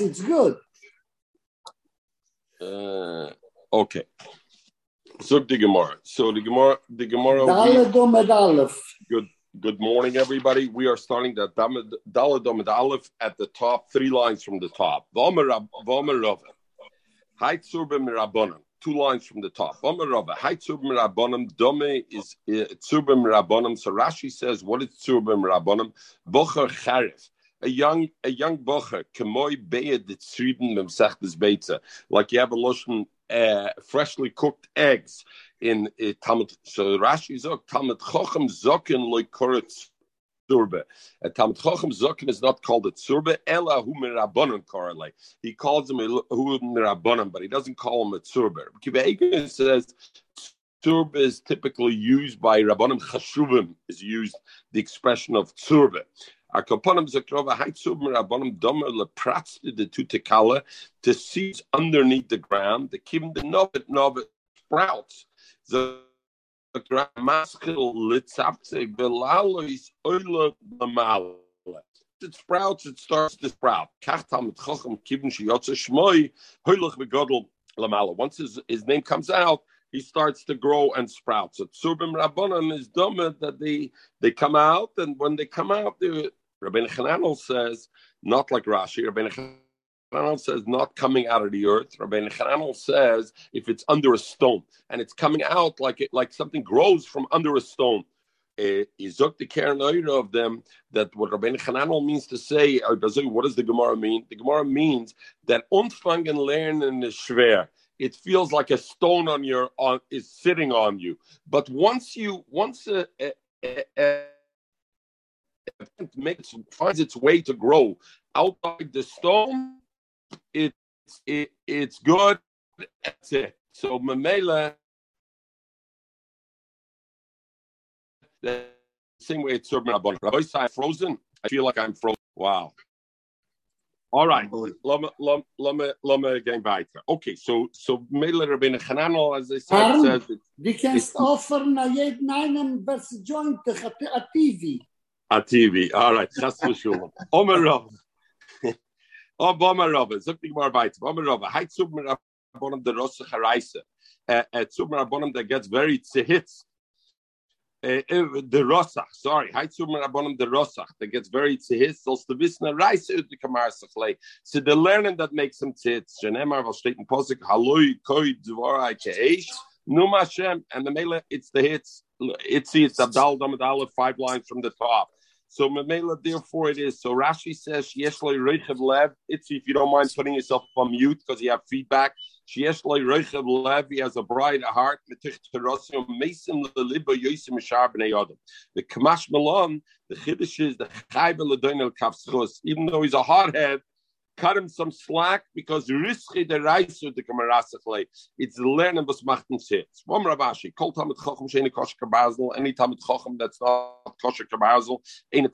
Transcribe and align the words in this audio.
it's 0.00 0.20
good. 0.20 0.56
Uh, 2.60 3.30
okay. 3.72 4.04
So 5.20 5.40
the 5.40 5.56
Gemara. 5.56 5.96
So 6.02 6.32
the 6.32 6.40
Gemara, 6.40 6.78
the 6.88 7.06
Gemara. 7.06 7.46
Good. 9.10 9.28
Good 9.58 9.80
morning, 9.80 10.18
everybody. 10.18 10.68
We 10.68 10.86
are 10.86 10.98
starting 10.98 11.34
the 11.34 11.48
Daladom 11.48 12.68
Aleph 12.68 13.08
at 13.22 13.38
the 13.38 13.46
top, 13.46 13.90
three 13.90 14.10
lines 14.10 14.42
from 14.42 14.58
the 14.58 14.68
top. 14.68 15.06
Two 18.82 18.92
lines 18.94 19.26
from 19.26 19.40
the 19.40 19.48
top. 19.48 19.80
Dome 19.80 20.02
is 22.10 22.36
Tzurbim 22.46 23.24
Rabbonim. 23.24 23.78
So 23.78 23.92
Rashi 23.92 24.30
says, 24.30 24.62
what 24.62 24.82
is 24.82 24.90
Tzurbim 24.90 25.42
Rabbonim? 25.42 25.90
Bocher 26.30 26.68
Charif 26.68 27.30
a 27.62 27.68
young 27.68 28.08
a 28.24 28.30
young 28.30 28.58
bocher 28.58 29.04
kemoy 29.14 29.56
beid 29.68 30.06
the 30.06 30.16
tzriben 30.16 30.74
memsechtes 30.76 31.36
beitza 31.36 31.78
like 32.10 32.32
you 32.32 32.38
have 32.38 32.52
a 32.52 32.56
lotion 32.56 33.06
uh, 33.30 33.70
freshly 33.84 34.30
cooked 34.30 34.68
eggs 34.76 35.24
in 35.60 35.88
uh, 36.02 36.12
Talmud. 36.22 36.52
So 36.62 36.98
Rashi 36.98 37.42
zok 37.42 37.66
Talmud 37.66 37.98
chochem 37.98 38.48
zokin 38.48 39.08
loy 39.08 39.24
koretz 39.24 39.88
tzurbe. 40.50 40.82
And 41.22 41.34
Talmud 41.34 41.56
chochem 41.56 41.92
zokin 41.92 42.28
is 42.28 42.42
not 42.42 42.62
called 42.62 42.86
a 42.86 42.92
tzurbe 42.92 43.36
ela 43.46 43.82
hu 43.82 43.94
mirabonon 43.94 44.64
korale. 44.64 45.12
He 45.42 45.54
calls 45.54 45.90
him 45.90 45.98
hu 45.98 46.58
mirabonon, 46.60 47.32
but 47.32 47.42
he 47.42 47.48
doesn't 47.48 47.76
call 47.76 48.06
him 48.06 48.14
a 48.14 48.20
tzurbe. 48.20 48.60
Kiva 48.80 49.48
says. 49.48 49.94
Tzurbe 50.84 51.16
is 51.16 51.40
typically 51.40 51.94
used 51.94 52.40
by 52.40 52.62
Rabbanim 52.62 53.00
Chashuvim, 53.00 53.74
is 53.88 54.00
used 54.00 54.36
the 54.70 54.78
expression 54.78 55.34
of 55.34 55.52
tzurbe. 55.56 56.02
A 56.54 56.62
kaponim 56.62 57.06
zakrova 57.06 57.56
haitzubim 57.56 58.14
rabbanim 58.14 58.58
domer 58.58 58.88
lepratzte 58.88 59.76
the 59.76 59.86
tutekala 59.86 60.62
to 61.02 61.12
seeds 61.12 61.62
underneath 61.72 62.28
the 62.28 62.38
ground, 62.38 62.90
the 62.90 62.98
kim 62.98 63.32
the 63.32 63.42
novet 63.42 63.88
novet 63.88 64.26
sprouts. 64.56 65.26
The 65.68 66.00
maskil 67.18 67.94
litzapse 67.94 68.94
belalois 68.94 69.90
oila 70.04 70.54
lamal. 70.78 71.36
It 72.22 72.34
sprouts, 72.34 72.86
it 72.86 72.98
starts 72.98 73.36
to 73.36 73.50
sprout. 73.50 73.88
Kachtam 74.00 74.46
mit 74.46 74.56
chochem 74.56 74.98
kibin 75.04 75.30
shiyotze 75.30 75.74
shmoi 75.74 76.30
hoilach 76.66 76.96
begodel 76.96 77.48
lamala. 77.78 78.16
Once 78.16 78.38
his, 78.38 78.58
his 78.68 78.86
name 78.86 79.02
comes 79.02 79.28
out, 79.28 79.62
he 79.92 80.00
starts 80.00 80.44
to 80.44 80.54
grow 80.54 80.92
and 80.92 81.10
sprout. 81.10 81.54
So 81.54 81.66
Tsurbim 81.66 82.14
Rabbanan 82.14 82.72
is 82.78 82.88
dumb 82.88 83.16
that 83.16 83.58
they 83.60 83.90
they 84.20 84.30
come 84.30 84.56
out, 84.56 84.90
and 84.96 85.18
when 85.18 85.36
they 85.36 85.46
come 85.46 85.70
out, 85.70 86.00
they 86.00 86.30
Rabbi 86.66 86.86
Chananel 86.86 87.38
says, 87.38 87.88
not 88.22 88.50
like 88.50 88.64
Rashi. 88.64 89.04
Rabbi 89.04 89.28
Chananel 89.28 90.40
says, 90.40 90.62
not 90.66 90.96
coming 90.96 91.28
out 91.28 91.44
of 91.44 91.52
the 91.52 91.66
earth. 91.66 91.98
Rabbi 91.98 92.20
Chananel 92.28 92.74
says, 92.74 93.32
if 93.52 93.68
it's 93.68 93.84
under 93.88 94.14
a 94.14 94.18
stone 94.18 94.62
and 94.90 95.00
it's 95.00 95.12
coming 95.12 95.42
out 95.44 95.78
like 95.78 96.00
it, 96.00 96.10
like 96.12 96.32
something 96.32 96.62
grows 96.62 97.06
from 97.06 97.26
under 97.30 97.54
a 97.56 97.60
stone. 97.60 98.04
Is 98.58 99.20
uh, 99.20 99.28
the 99.38 99.44
Karen 99.46 99.82
of 100.08 100.32
them 100.32 100.62
that 100.90 101.14
what 101.14 101.30
Rabbi 101.30 101.50
Chananel 101.50 102.04
means 102.04 102.26
to 102.28 102.38
say, 102.38 102.78
what 102.78 103.44
does 103.44 103.54
the 103.54 103.62
Gemara 103.62 103.96
mean? 103.96 104.24
The 104.30 104.36
Gemara 104.36 104.64
means 104.64 105.14
that 105.46 105.70
unfangen 105.70 106.36
lernen 106.36 107.04
is 107.04 107.14
schwer 107.14 107.68
it 107.98 108.14
feels 108.14 108.52
like 108.52 108.70
a 108.70 108.78
stone 108.78 109.28
on 109.28 109.42
your 109.42 109.70
on 109.78 110.00
is 110.10 110.30
sitting 110.30 110.70
on 110.70 110.98
you. 110.98 111.18
But 111.48 111.68
once 111.70 112.16
you 112.16 112.44
once 112.48 112.86
a, 112.86 113.06
a, 113.20 113.32
a, 113.98 114.24
makes 116.16 116.54
finds 116.72 117.00
its 117.00 117.16
way 117.16 117.40
to 117.42 117.54
grow 117.54 117.96
outside 118.34 118.92
the 118.92 119.02
stone, 119.02 119.78
it's 120.52 120.74
it, 121.26 121.50
it's 121.66 121.98
good. 121.98 122.38
That's 123.04 123.32
it. 123.32 123.56
So 123.72 123.98
Mamela, 123.98 124.74
the 128.42 128.64
same 129.20 129.42
way 129.42 129.52
it's 129.52 129.70
serving 129.70 129.92
Rabbi 129.92 130.14
I'm 130.54 130.68
frozen. 130.68 131.18
I 131.44 131.48
feel 131.48 131.64
like 131.64 131.78
I'm 131.78 131.94
frozen. 131.94 132.16
Wow. 132.34 132.72
All 134.12 134.26
right, 134.26 134.48
let 134.50 135.00
me 135.00 135.08
let 135.58 135.74
me 135.74 135.92
let 136.02 136.20
me 136.20 136.40
get 136.40 136.62
back. 136.62 136.86
Okay, 137.08 137.34
so 137.34 137.68
so 137.72 138.06
Mele 138.10 138.46
Rabbeinu 138.46 138.80
Chananel, 138.80 139.38
as 139.38 139.50
I 139.50 139.58
said, 139.58 140.00
says 140.00 140.38
die 140.56 140.72
kannst 140.72 141.16
offern 141.16 141.74
na 141.74 141.86
jeden 141.86 142.30
einen, 142.30 142.84
was 142.86 143.10
joint 143.22 143.60
a 143.66 144.28
TV. 144.34 144.80
A 145.30 145.40
TV. 145.42 145.92
All 145.92 146.14
right. 146.14 146.30
Chas 146.30 146.60
v'shulem. 146.60 147.10
Omer 147.32 147.60
Rav. 147.60 147.90
Oh, 149.38 149.54
Bomer 149.54 149.92
Rav. 149.92 150.12
Zog 150.20 150.40
dich 150.40 150.52
mal 150.52 150.72
weiter. 150.72 151.00
Bomer 151.00 151.26
Rav. 151.26 151.40
Mir 151.40 152.16
abonem 152.54 152.82
der 152.84 152.94
Rosse 152.94 153.24
Chareise. 153.24 153.82
Zub 154.68 154.90
mir 154.90 154.98
abonem 155.04 155.32
that 155.34 155.48
gets 155.48 155.66
very 155.66 155.98
tzehitz. 155.98 156.64
The 157.82 158.62
Rossach, 158.64 159.12
sorry, 159.12 159.50
mir 159.52 160.02
abonem 160.02 160.36
der 160.38 160.46
Rossach 160.46 160.88
that 160.98 161.08
gets 161.08 161.28
very 161.28 161.56
tzehitz. 161.58 162.02
Sollst 162.02 162.28
du 162.28 162.34
wissen, 162.38 162.66
a 162.66 162.72
Reise 162.72 163.10
ut 163.10 163.28
die 163.30 163.36
Kamarsachlei. 163.36 164.16
So 164.42 164.60
the 164.60 164.74
learning 164.74 165.16
that 165.18 165.32
makes 165.32 165.60
him 165.60 165.72
tzehitz. 165.72 166.16
Shenemar, 166.22 166.64
was 166.64 166.78
steht 166.78 166.96
in 166.98 167.06
Posik, 167.06 167.40
Haloi, 167.40 167.96
Koi, 168.06 168.32
Dvorai, 168.34 168.94
Ke'esh. 168.94 169.50
Num 169.88 170.10
Hashem, 170.18 170.64
and 170.72 170.84
the 170.84 170.90
Mele, 170.90 171.22
it's 171.30 171.50
the 171.50 171.62
hits. 171.62 172.02
It's 172.18 172.74
it's 172.74 172.98
Abdal 172.98 173.38
Damadal, 173.38 173.88
five 173.94 174.18
lines 174.18 174.48
from 174.48 174.60
the 174.60 174.70
top. 174.70 175.10
So 175.56 175.70
Mamela, 175.70 176.22
therefore 176.22 176.68
it 176.68 176.76
is. 176.76 177.00
So 177.00 177.14
Rashi 177.14 177.56
says, 177.56 177.92
Yeshloi 177.96 178.36
Reichev 178.36 178.78
Lev. 178.78 179.12
It's 179.26 179.50
if 179.50 179.66
you 179.66 179.72
don't 179.72 179.90
mind 179.90 180.10
putting 180.14 180.34
yourself 180.34 180.64
on 180.76 180.90
mute 180.90 181.22
because 181.26 181.40
you 181.40 181.48
have 181.48 181.60
feedback. 181.66 182.12
Yeshloi 182.58 183.00
Reichev 183.00 183.44
Lev. 183.64 183.86
He 183.90 183.96
has 184.00 184.16
a 184.16 184.22
bright 184.22 184.62
heart. 184.62 185.00
The 185.08 185.16
Kamash 188.82 189.30
Malon, 189.30 189.80
the 190.10 190.16
Chiddush 190.16 190.60
is 190.60 190.76
the 190.76 190.88
Chayve 191.10 191.38
Ladonel 191.38 191.90
Kavschus. 191.98 192.60
Even 192.62 192.84
though 192.84 193.00
he's 193.00 193.14
a 193.14 193.22
hardhead, 193.22 193.80
cut 194.36 194.56
him 194.56 194.68
some 194.68 194.90
slack 194.90 195.44
because 195.54 195.88
rischi 195.88 196.48
the 196.48 196.58
reisu 196.58 197.14
the 197.14 197.22
kamarasachle. 197.22 198.06
It's 198.38 198.56
the 198.56 198.68
learning 198.68 199.06
was 199.06 199.22
machten 199.22 199.58
Ravashi, 200.08 200.74
kol 200.74 200.92
sheni 200.92 201.72
kosher 201.72 201.96
kabazl, 202.02 202.50
any 202.56 202.72
that's 203.38 203.60
not 203.60 203.94
kosher 204.22 204.44
kabazl, 204.44 205.00
any. 205.32 205.48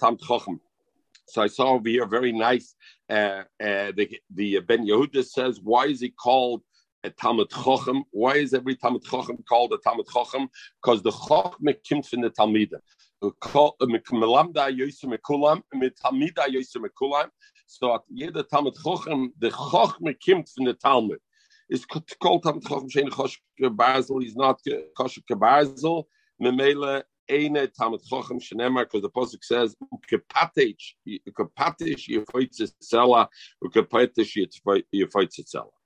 So 1.28 1.42
I 1.42 1.46
saw 1.46 1.74
over 1.74 1.88
here 1.88 2.06
very 2.06 2.32
nice. 2.32 2.74
Uh, 3.08 3.44
uh, 3.60 3.92
the 3.96 4.20
the 4.34 4.60
Ben 4.60 4.86
Yehoyada 4.86 5.24
says, 5.24 5.60
why 5.62 5.86
is 5.86 6.00
he 6.00 6.10
called 6.10 6.62
a 7.04 7.10
Talmud 7.10 7.50
Chochem. 7.50 8.02
Why 8.10 8.36
is 8.36 8.54
every 8.54 8.76
Talmud 8.76 9.02
Chochem 9.02 9.44
called 9.46 9.72
a 9.72 9.78
Talmud 9.78 10.06
Chochem? 10.06 10.48
Because 10.80 11.02
the 11.02 11.10
Chochem 11.10 11.74
comes 11.88 12.08
from 12.08 12.20
the 12.20 12.30
Talmidah. 12.30 12.80
So 17.74 17.94
at 17.94 18.02
jeder 18.10 18.42
Talmud 18.42 18.74
Chochem, 18.74 19.32
the 19.38 19.48
Chochme 19.48 20.14
kommt 20.22 20.50
von 20.54 20.66
der 20.66 20.74
Talmud. 20.74 21.18
Is 21.70 21.86
called 21.86 22.42
Talmud 22.42 22.64
Chochem 22.64 22.90
Shein 22.92 23.08
Choshke 23.08 23.74
Basel, 23.74 24.18
he's 24.20 24.36
not 24.36 24.60
Choshke 24.98 25.40
Basel. 25.40 26.06
Memele 26.40 27.02
Eine 27.30 27.68
Talmud 27.68 28.02
Chochem 28.02 28.38
Shenemar, 28.42 28.84
because 28.84 29.00
the 29.00 29.08
Pasuk 29.08 29.42
says, 29.42 29.74
Ukepatech, 29.90 30.96
Ukepatech, 31.26 32.08
Yefoitze 32.10 32.72
Tzela, 32.78 33.28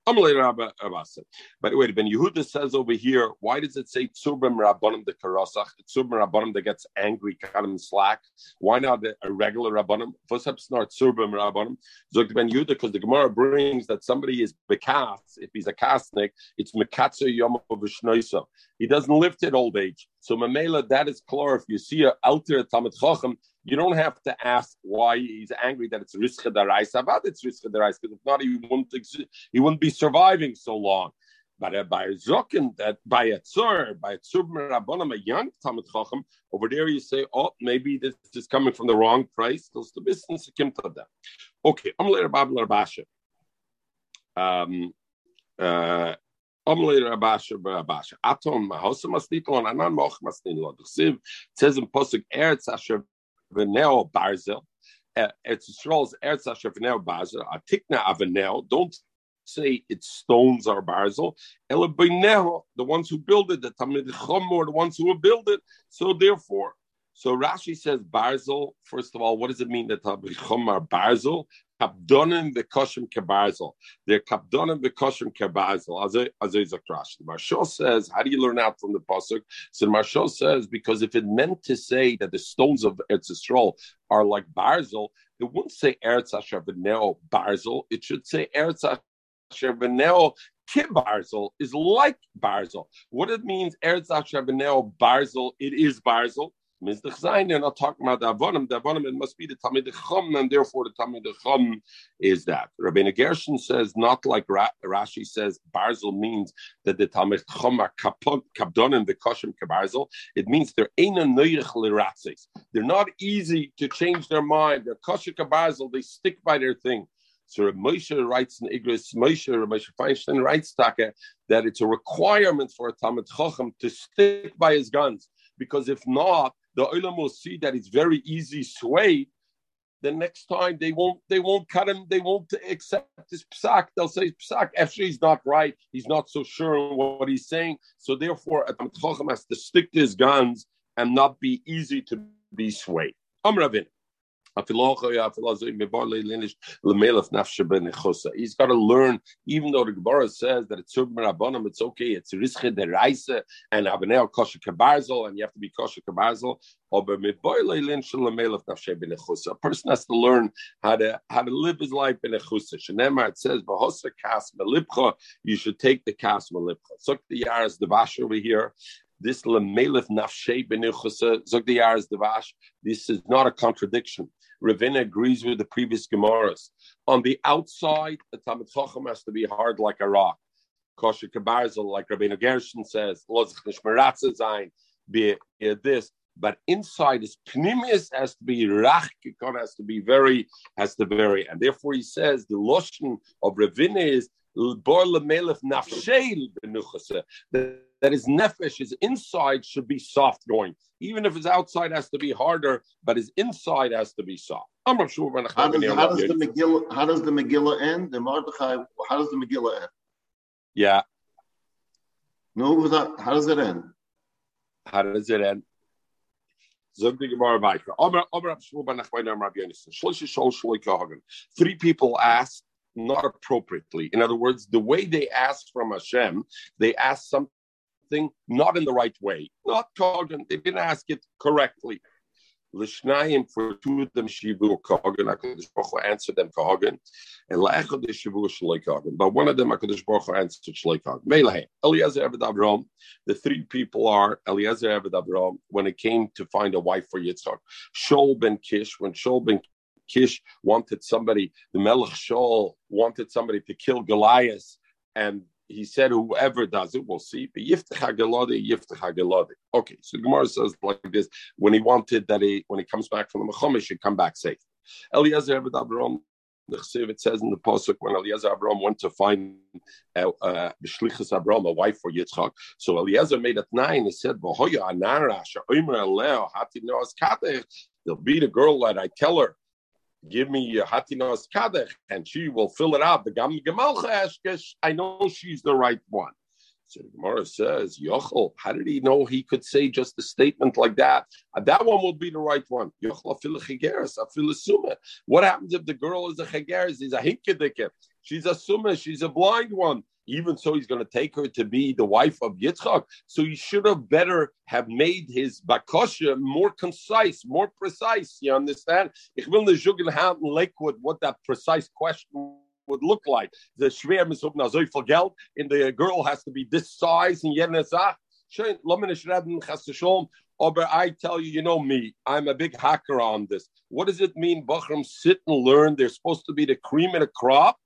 Tzela. 0.06 1.24
By 1.60 1.70
the 1.70 1.76
way, 1.76 1.90
Ben 1.90 2.06
Yehoyada 2.06 2.44
says 2.46 2.74
over 2.74 2.92
here, 2.92 3.32
why 3.40 3.58
does 3.60 3.76
it 3.76 3.88
say 3.88 4.08
Tzubim 4.08 4.56
Rabbanim 4.56 5.04
the 5.04 5.14
Karasach? 5.14 5.66
Tzubim 5.88 6.10
Rabbanim 6.10 6.54
that 6.54 6.62
gets 6.62 6.86
angry, 6.96 7.36
cut 7.42 7.64
him 7.64 7.76
slack. 7.76 8.20
Why 8.60 8.78
not 8.78 9.04
a 9.04 9.32
regular 9.32 9.72
Rabbanim? 9.72 10.12
Up, 10.30 10.58
not 10.70 10.90
Tzubim 10.90 11.32
Rabbanim. 11.32 11.76
Zog 12.14 12.32
Ben 12.34 12.48
Yehoyada, 12.48 12.68
because 12.68 12.92
the 12.92 13.00
Gemara 13.00 13.28
brings 13.30 13.86
that 13.88 14.04
somebody 14.04 14.42
is 14.42 14.54
bekas, 14.70 15.18
if 15.38 15.50
he's 15.52 15.66
a 15.66 15.72
kasnik, 15.72 16.30
it's 16.56 16.72
Mekatzer 16.72 17.34
Yom 17.34 17.56
of 17.68 18.46
He 18.78 18.86
doesn't 18.86 19.12
live 19.12 19.36
to 19.38 19.50
old 19.50 19.76
age. 19.76 20.08
So 20.20 20.36
Mamela, 20.36 20.88
that 20.88 21.08
is 21.08 21.20
clear. 21.20 21.56
If 21.56 21.64
you 21.68 21.78
see 21.78 22.04
a 22.04 22.14
alter 22.22 22.62
Talmud 22.62 22.94
Chacham, 22.94 23.38
you 23.66 23.76
don't 23.76 23.96
have 23.96 24.22
to 24.22 24.46
ask 24.46 24.76
why 24.82 25.18
he's 25.18 25.50
angry 25.62 25.88
that 25.88 26.00
it's 26.00 26.14
Rishcha 26.14 26.52
Daraisa. 26.54 27.00
About 27.00 27.22
it's 27.24 27.44
Rishcha 27.44 27.66
Daraisa, 27.66 27.98
because 28.00 28.16
if 28.16 28.24
not, 28.24 28.40
he 28.40 28.56
wouldn't, 28.56 28.94
he 29.52 29.60
wouldn't 29.60 29.80
be 29.80 29.90
surviving 29.90 30.54
so 30.54 30.76
long. 30.76 31.10
But 31.58 31.74
uh, 31.74 31.84
by 31.84 32.08
Zokin, 32.08 32.76
that 32.76 32.98
by 33.06 33.24
a 33.24 33.40
tzur, 33.40 33.98
by 33.98 34.12
a 34.12 34.18
tzur 34.18 34.44
rabbanim, 34.46 35.12
a 35.14 35.18
young 35.18 35.50
Talmud 35.62 35.86
Chacham, 35.92 36.24
over 36.52 36.68
there 36.68 36.86
you 36.86 37.00
say, 37.00 37.26
oh, 37.34 37.50
maybe 37.60 37.98
this 37.98 38.14
is 38.34 38.46
coming 38.46 38.72
from 38.72 38.86
the 38.86 38.94
wrong 38.94 39.26
place. 39.34 39.68
Those 39.74 39.90
the 39.92 40.00
business 40.00 40.48
kim 40.56 40.70
to 40.72 40.90
them. 40.90 41.06
Okay, 41.64 41.92
later 41.98 42.28
Babel 42.28 42.64
Rabasha. 42.64 43.04
Um, 44.36 44.92
uh, 45.58 46.14
Omle 46.68 47.00
Rabasha 47.00 47.56
Rabasha. 47.56 48.14
Atom 48.22 48.70
Mahosa 48.70 49.06
Masnitlo 49.06 49.58
and 49.58 49.66
Anan 49.66 49.94
Moch 49.94 50.18
Masnitlo. 50.22 50.76
The 50.76 50.84
Siv 50.84 51.18
says 51.56 51.78
in 51.78 51.86
Posuk 51.86 52.22
Eretz 52.34 52.68
Asher 52.68 53.02
V'neo 53.54 54.10
Barzel. 54.10 54.62
uh, 55.16 55.28
Eretz 55.46 55.70
Yisrael 55.70 56.06
is 56.06 56.14
Eretz 56.24 56.46
Asher 56.50 56.70
V'neo 56.70 57.02
Bazel, 57.02 57.44
Atikna 57.44 58.04
Avenel. 58.04 58.68
Don't 58.68 58.94
say 59.44 59.84
it's 59.88 60.08
stones 60.08 60.66
are 60.66 60.82
Barzel. 60.82 61.34
The 61.68 62.58
ones 62.84 63.08
who 63.08 63.18
build 63.18 63.52
it, 63.52 63.62
the 63.62 63.70
Tamid 63.70 64.12
Chum, 64.26 64.50
or 64.52 64.66
the 64.66 64.72
ones 64.72 64.96
who 64.96 65.06
will 65.06 65.18
build 65.18 65.48
it. 65.48 65.60
So 65.88 66.12
therefore, 66.12 66.74
so 67.18 67.34
Rashi 67.34 67.74
says 67.74 68.02
Barzel. 68.02 68.72
First 68.84 69.14
of 69.14 69.22
all, 69.22 69.38
what 69.38 69.48
does 69.48 69.62
it 69.62 69.68
mean 69.68 69.88
that 69.88 70.02
Tamid 70.02 70.36
Chum 70.46 70.68
are 70.68 70.82
Barzel? 70.82 71.46
Kapdonim 71.80 72.54
v'koshim 72.54 73.08
kebarzel. 73.10 73.72
They're 74.06 74.20
kapdonim 74.20 74.84
v'koshim 74.84 75.34
kebarzel. 75.34 76.04
As 76.04 76.14
a 76.14 76.28
Rashi. 76.42 77.22
Maharsha 77.24 77.66
says, 77.66 78.10
how 78.14 78.22
do 78.22 78.28
you 78.30 78.38
learn 78.40 78.58
out 78.58 78.78
from 78.78 78.92
the 78.92 79.00
pasuk? 79.00 79.40
So 79.72 79.86
Maharsha 79.86 80.28
says 80.28 80.66
because 80.66 81.00
if 81.00 81.14
it 81.14 81.24
meant 81.24 81.62
to 81.62 81.74
say 81.74 82.16
that 82.16 82.32
the 82.32 82.38
stones 82.38 82.84
of 82.84 83.00
Eretz 83.10 83.30
Yisrael 83.30 83.72
are 84.10 84.24
like 84.24 84.44
barzel, 84.54 85.08
it 85.40 85.44
wouldn't 85.44 85.72
say 85.72 85.96
Eretz 86.04 86.34
Asher 86.36 86.60
B'neo 86.60 87.16
barzel. 87.30 87.84
It 87.90 88.04
should 88.04 88.26
say 88.26 88.48
Eretz 88.54 88.84
Asher 88.84 89.74
Kibarzel 90.74 91.50
is 91.60 91.72
like 91.72 92.18
Barzel. 92.40 92.86
What 93.10 93.30
it 93.30 93.44
means, 93.44 93.76
Eretz 93.84 94.10
Asher 94.10 94.42
Barzel, 94.42 95.52
it 95.60 95.72
is 95.72 96.00
Barzel. 96.00 96.50
Mizdach 96.84 97.18
Zayin, 97.18 97.48
they're 97.48 97.58
not 97.58 97.76
talking 97.76 98.06
about 98.06 98.20
the 98.20 98.34
Avonim. 98.34 98.68
The 98.68 98.80
Avonim, 98.80 99.06
it 99.06 99.14
must 99.14 99.38
be 99.38 99.46
the 99.46 99.56
Tamid 99.56 99.90
Chum, 100.08 100.34
and 100.36 100.50
therefore 100.50 100.84
the 100.84 100.92
Tamid 100.98 101.24
Chum 101.42 101.80
is 102.20 102.44
that. 102.44 102.68
Rabbeinu 102.78 103.16
Gershon 103.16 103.58
says, 103.58 103.94
not 103.96 104.26
like 104.26 104.44
Ra- 104.48 104.68
Rashi 104.84 105.24
says, 105.24 105.58
Barzel 105.74 106.18
means 106.18 106.52
that 106.84 106.98
the 106.98 107.06
Tamid 107.06 107.42
Chum 107.58 107.80
are 107.80 107.92
Kabdonim, 107.98 109.06
the 109.06 109.14
Koshim 109.14 109.54
Kabarzel. 109.62 110.08
It 110.34 110.48
means 110.48 110.74
they're 110.74 110.90
Eina 110.98 111.26
Neurich 111.26 111.64
Liratzis. 111.64 112.46
They're 112.74 112.82
not 112.82 113.08
easy 113.20 113.72
to 113.78 113.88
change 113.88 114.28
their 114.28 114.42
mind. 114.42 114.84
They're 114.84 114.96
Koshim 114.96 115.34
Kabarzel, 115.34 115.90
they 115.90 116.02
stick 116.02 116.42
by 116.44 116.58
their 116.58 116.74
thing. 116.74 117.06
So 117.46 117.70
Moshe 117.72 118.28
writes 118.28 118.60
in 118.60 118.68
Igris, 118.68 119.14
Moshe, 119.14 119.48
Moshe 119.48 119.90
Feinstein 119.98 120.42
writes 120.42 120.74
Taka, 120.74 121.14
that 121.48 121.64
it's 121.64 121.80
a 121.80 121.86
requirement 121.86 122.72
for 122.76 122.88
a 122.88 122.92
Talmud 122.92 123.26
Chacham 123.34 123.72
to 123.80 123.88
stick 123.88 124.52
by 124.58 124.74
his 124.74 124.90
guns, 124.90 125.28
because 125.56 125.88
if 125.88 126.06
not, 126.06 126.54
the 126.76 126.84
Olam 126.84 127.16
will 127.16 127.28
see 127.28 127.56
that 127.62 127.74
it's 127.74 127.88
very 127.88 128.18
easy 128.24 128.62
swayed. 128.62 129.28
The 130.02 130.12
next 130.12 130.46
time 130.46 130.76
they 130.78 130.92
won't 130.92 131.20
they 131.28 131.40
won't 131.40 131.68
cut 131.68 131.88
him, 131.88 132.04
they 132.08 132.20
won't 132.20 132.52
accept 132.68 133.08
his 133.30 133.44
psak. 133.52 133.88
They'll 133.96 134.08
say 134.08 134.32
psak. 134.32 134.70
Actually, 134.76 135.06
he's 135.06 135.22
not 135.22 135.40
right. 135.44 135.74
He's 135.90 136.06
not 136.06 136.28
so 136.28 136.44
sure 136.44 136.94
what 136.94 137.28
he's 137.28 137.48
saying. 137.48 137.78
So 137.98 138.14
therefore, 138.14 138.66
a 138.68 138.74
Chacham 139.00 139.28
has 139.28 139.44
to 139.46 139.56
stick 139.56 139.90
to 139.92 140.00
his 140.00 140.14
guns 140.14 140.66
and 140.98 141.14
not 141.14 141.40
be 141.40 141.62
easy 141.66 142.02
to 142.02 142.20
be 142.54 142.70
swayed. 142.70 143.14
Amravin. 143.44 143.86
He's 144.56 144.64
got 148.54 148.66
to 148.66 148.74
learn, 148.74 149.20
even 149.46 149.70
though 149.70 149.84
the 149.84 149.92
Gemara 149.92 150.28
says 150.28 150.66
that 150.68 150.78
it's 150.78 150.96
Rabbanim, 150.96 151.66
it's 151.66 151.82
okay, 151.82 152.12
it's 152.12 152.32
Rizche 152.32 152.74
de 152.74 152.86
Reise 152.86 153.42
and 153.70 153.86
Abenel 153.86 154.32
Kosher 154.32 154.58
Kabarzel, 154.58 155.28
and 155.28 155.36
you 155.36 155.44
have 155.44 155.52
to 155.52 155.58
be 155.58 155.70
Kosher 155.78 156.00
Kabarzel. 156.08 156.56
A 156.92 157.02
person 159.56 159.90
has 159.90 160.06
to 160.06 160.14
learn 160.14 160.52
how 160.82 160.96
to 160.96 161.20
how 161.28 161.42
to 161.42 161.50
live 161.50 161.80
his 161.80 161.90
life 161.92 162.16
in 162.22 162.32
a 162.32 162.38
chusa. 162.38 162.76
Shenemar 162.78 163.30
it 163.30 163.38
says 163.38 163.60
kas 164.24 164.52
You 165.42 165.56
should 165.56 165.80
take 165.80 166.04
the 166.04 166.12
kas 166.12 166.50
melipcha. 166.50 166.76
Look 167.08 167.22
the 167.28 167.42
yaras 167.42 167.78
the 167.78 167.88
vash 167.88 168.20
over 168.20 168.34
here 168.34 168.72
this 169.20 169.42
lemelef 169.42 170.08
nafshei 170.08 170.66
benichusa 170.68 171.46
zog 171.48 171.66
the 171.66 171.78
yaras 171.78 172.06
devash. 172.12 172.52
This 172.82 173.08
is 173.08 173.22
not 173.28 173.46
a 173.46 173.50
contradiction. 173.50 174.30
Ravina 174.62 175.00
agrees 175.00 175.44
with 175.44 175.58
the 175.58 175.64
previous 175.66 176.06
Gemaras. 176.06 176.70
On 177.06 177.22
the 177.22 177.38
outside, 177.44 178.18
the 178.32 178.38
Talmud 178.38 178.68
Chacham 178.68 179.06
has 179.06 179.22
to 179.24 179.32
be 179.32 179.44
hard 179.44 179.78
like 179.78 179.96
a 180.00 180.08
rock. 180.08 180.38
Kosher 180.96 181.28
Kabarzel, 181.28 181.84
like 181.84 182.08
Rabbeinu 182.08 182.40
Gershon 182.40 182.84
says, 182.84 183.24
be 185.10 185.36
this. 185.82 186.10
But 186.38 186.58
inside 186.66 187.22
is 187.22 187.38
pnimius 187.48 188.08
has 188.12 188.34
to 188.36 188.44
be 188.44 188.66
rach, 188.66 189.08
has 189.58 189.74
to 189.76 189.82
be 189.82 190.00
very, 190.00 190.46
has 190.76 190.94
to 190.96 191.06
vary. 191.06 191.48
And 191.48 191.58
therefore 191.58 191.94
he 191.94 192.02
says 192.02 192.46
the 192.46 192.58
lotion 192.58 193.18
of 193.42 193.54
Ravina 193.54 194.06
is 194.06 194.28
bor 194.54 195.04
lemelef 195.04 195.60
nafshel 195.62 196.48
that 197.52 197.80
that 198.06 198.12
his 198.12 198.26
nefesh, 198.26 198.78
his 198.78 198.94
inside 199.00 199.64
should 199.64 199.88
be 199.88 199.98
soft 199.98 200.46
going. 200.46 200.76
Even 201.00 201.26
if 201.26 201.34
his 201.34 201.44
outside 201.44 201.90
has 201.90 202.08
to 202.10 202.18
be 202.18 202.30
harder, 202.30 202.84
but 203.02 203.16
his 203.16 203.32
inside 203.36 203.90
has 203.90 204.12
to 204.12 204.22
be 204.22 204.36
soft. 204.36 204.70
I'm 204.86 204.96
not 204.96 205.10
sure. 205.10 205.28
How 205.56 205.66
does, 205.66 205.84
how 205.92 206.06
does 206.06 206.18
the 206.18 206.34
Megillah? 206.34 206.82
How 206.94 207.04
does 207.04 207.22
the 207.22 207.32
Megillah 207.32 207.82
end? 207.82 208.12
The 208.12 208.20
Mordechai. 208.20 208.76
How 209.08 209.18
does 209.18 209.28
the 209.30 209.36
Megillah 209.44 209.80
end? 209.80 209.88
Yeah. 210.72 211.02
No, 212.54 212.88
how 213.18 213.34
does 213.34 213.48
it 213.48 213.58
end? 213.58 213.82
How 214.86 215.02
does 215.02 215.28
it 215.28 215.40
end? 215.40 215.64
Three 221.58 221.74
people 221.74 222.20
asked 222.20 222.62
not 222.94 223.24
appropriately. 223.24 224.10
In 224.12 224.22
other 224.22 224.36
words, 224.36 224.68
the 224.68 224.78
way 224.78 225.06
they 225.06 225.28
asked 225.28 225.70
from 225.72 225.90
Hashem, 225.90 226.44
they 226.78 226.94
asked 226.94 227.28
something 227.28 227.50
something 228.06 228.30
not 228.48 228.76
in 228.76 228.84
the 228.84 228.92
right 228.92 229.16
way. 229.20 229.50
Not 229.66 229.88
Kogan, 229.98 230.48
they 230.48 230.56
didn't 230.56 230.78
ask 230.78 231.04
it 231.08 231.24
correctly. 231.40 232.00
Lishnayim 232.74 233.50
for 233.52 233.74
two 233.76 234.02
of 234.02 234.12
them 234.12 234.28
Shivu 234.28 234.78
Kogan, 234.82 235.34
HaKadosh 235.34 235.68
Baruch 235.74 235.90
Hu 235.92 235.98
answered 236.00 236.36
them 236.36 236.50
Kogan, 236.56 236.98
and 237.48 237.58
La'echad 237.58 238.04
Shivu 238.08 238.50
Shalei 238.50 238.84
Kogan. 238.84 239.16
But 239.16 239.32
one 239.32 239.48
of 239.48 239.56
them 239.56 239.70
HaKadosh 239.70 240.04
Baruch 240.04 240.26
Hu 240.26 240.34
answered 240.34 240.74
Shalei 240.74 241.00
Kogan. 241.00 241.24
Melehe, 241.26 241.64
Eliezer 241.84 242.28
Eved 242.28 242.40
Avram, 242.40 242.84
the 243.26 243.34
three 243.34 243.62
people 243.62 244.06
are 244.08 244.40
Eliezer 244.46 245.00
Eved 245.00 245.12
Avram, 245.12 245.56
when 245.68 245.86
it 245.86 245.96
came 245.96 246.28
to 246.34 246.44
find 246.46 246.74
a 246.74 246.80
wife 246.80 247.06
for 247.10 247.20
Yitzhak. 247.20 247.58
Shol 247.94 248.38
ben 248.38 248.58
Kish, 248.58 248.96
when 248.98 249.12
Shol 249.12 249.44
ben 249.44 249.60
Kish 250.08 250.42
wanted 250.62 251.02
somebody, 251.02 251.52
the 251.72 251.80
Melech 251.80 252.10
Shol 252.10 252.74
wanted 252.90 253.32
somebody 253.32 253.60
to 253.60 253.74
kill 253.74 254.02
Goliath, 254.02 254.76
and 255.14 255.42
he 255.68 255.84
said 255.84 256.10
whoever 256.10 256.66
does 256.66 256.94
it 256.94 257.04
we'll 257.06 257.18
see. 257.18 257.50
Okay, 259.74 259.96
so 260.00 260.18
Gemara 260.18 260.46
says 260.46 260.74
like 260.82 261.00
this: 261.12 261.28
when 261.56 261.72
he 261.72 261.80
wanted 261.80 262.26
that 262.28 262.42
he 262.42 262.64
when 262.68 262.78
he 262.78 262.86
comes 262.86 263.08
back 263.08 263.30
from 263.30 263.46
the 263.46 263.52
Mechom, 263.52 263.74
he 263.74 263.80
should 263.80 264.00
come 264.00 264.16
back 264.16 264.36
safe. 264.36 264.58
Eliezer 265.14 265.56
Abram, 265.56 266.20
the 266.68 266.78
it 267.08 267.20
says 267.20 267.42
in 267.42 267.50
the 267.50 267.56
pasuk 267.56 267.96
when 268.00 268.14
Eliezer 268.14 268.48
Abram 268.48 268.80
went 268.80 268.98
to 269.00 269.10
find 269.10 269.56
uh, 270.14 270.30
uh, 270.42 270.72
Abram 271.32 271.66
a 271.66 271.72
wife 271.72 271.98
for 272.00 272.12
Yitzchak. 272.12 272.52
So 272.78 272.98
Eliezer 272.98 273.38
made 273.38 273.58
it 273.58 273.66
nine. 273.72 274.04
He 274.04 274.12
said, 274.12 274.40
"There'll 274.40 274.54
be 278.22 278.40
the 278.40 278.48
girl 278.48 278.80
that 278.80 278.98
I 278.98 279.08
tell 279.16 279.38
her." 279.40 279.56
Give 280.28 280.50
me 280.50 280.60
your 280.60 280.86
Hatinos 280.86 281.44
Kadech, 281.54 281.90
and 282.10 282.26
she 282.26 282.48
will 282.48 282.68
fill 282.68 282.94
it 282.94 283.02
out. 283.02 283.24
The 283.24 283.30
Gam 283.30 283.58
Gemalcha 283.66 284.28
Eshkesh, 284.44 284.74
I 284.82 284.92
know 284.92 285.28
she's 285.32 285.62
the 285.62 285.74
right 285.74 286.00
one. 286.08 286.32
So 286.88 287.00
the 287.02 287.08
Gemara 287.16 287.44
says, 287.44 287.98
Yochel, 287.98 288.52
how 288.56 288.72
did 288.72 288.86
he 288.86 289.00
know 289.00 289.24
he 289.24 289.42
could 289.42 289.64
say 289.64 289.88
just 289.88 290.18
a 290.18 290.22
statement 290.22 290.76
like 290.76 290.96
that? 290.96 291.26
Uh, 291.56 291.60
that 291.62 291.84
one 291.84 292.00
will 292.00 292.12
be 292.12 292.30
the 292.30 292.38
right 292.38 292.62
one. 292.68 292.92
Yochel 293.02 294.96
What 295.26 295.44
happens 295.44 295.74
if 295.74 295.84
the 295.84 295.94
girl 295.94 296.30
is 296.30 296.38
a 296.38 296.46
chageres? 296.46 296.98
He's 296.98 297.12
a 297.12 297.18
hinkediker. 297.18 297.90
She's 298.22 298.46
a 298.46 298.54
summa. 298.54 298.94
She's 298.94 299.22
a 299.22 299.28
blind 299.28 299.72
one 299.72 300.04
even 300.26 300.56
so 300.56 300.74
he's 300.74 300.86
going 300.86 301.04
to 301.04 301.10
take 301.10 301.34
her 301.36 301.46
to 301.46 301.64
be 301.64 301.92
the 301.92 302.04
wife 302.04 302.38
of 302.42 302.56
Yitzchak. 302.56 303.04
So 303.26 303.44
he 303.44 303.54
should 303.54 303.86
have 303.86 304.08
better 304.08 304.52
have 304.66 304.88
made 304.88 305.26
his 305.28 305.60
bakosha 305.60 306.38
more 306.38 306.70
concise, 306.70 307.44
more 307.44 307.70
precise. 307.78 308.38
You 308.40 308.54
understand? 308.54 309.10
Ich 309.36 309.46
will 309.46 309.64
nicht 309.64 309.86
haben 309.86 310.42
Lakewood 310.42 310.96
what 311.00 311.20
that 311.20 311.36
precise 311.44 311.88
question 311.94 312.56
would 312.86 313.02
look 313.02 313.22
like. 313.26 313.50
The 313.78 313.86
schwer 313.86 314.30
is 314.30 314.44
na 314.54 314.68
so 314.68 315.02
Geld, 315.02 315.34
and 315.56 315.70
the 315.70 315.92
girl 315.92 316.22
has 316.22 316.42
to 316.44 316.50
be 316.50 316.66
this 316.70 316.92
size 316.92 317.44
and 317.44 317.54
yet 317.54 317.70
Schön, 318.48 318.78
ah, 320.60 320.70
but 320.70 320.88
I 320.90 321.10
tell 321.10 321.40
you, 321.40 321.50
you 321.50 321.62
know 321.62 321.80
me, 321.80 322.14
I'm 322.24 322.48
a 322.48 322.54
big 322.54 322.78
hacker 322.78 323.20
on 323.20 323.46
this. 323.50 323.68
What 323.88 324.06
does 324.06 324.20
it 324.20 324.36
mean, 324.36 324.64
Bachram, 324.64 325.04
sit 325.04 325.40
and 325.46 325.64
learn? 325.64 325.96
They're 325.96 326.08
supposed 326.08 326.46
to 326.46 326.52
be 326.52 326.64
the 326.64 326.76
cream 326.76 327.14
of 327.14 327.20
the 327.20 327.26
crop. 327.26 327.76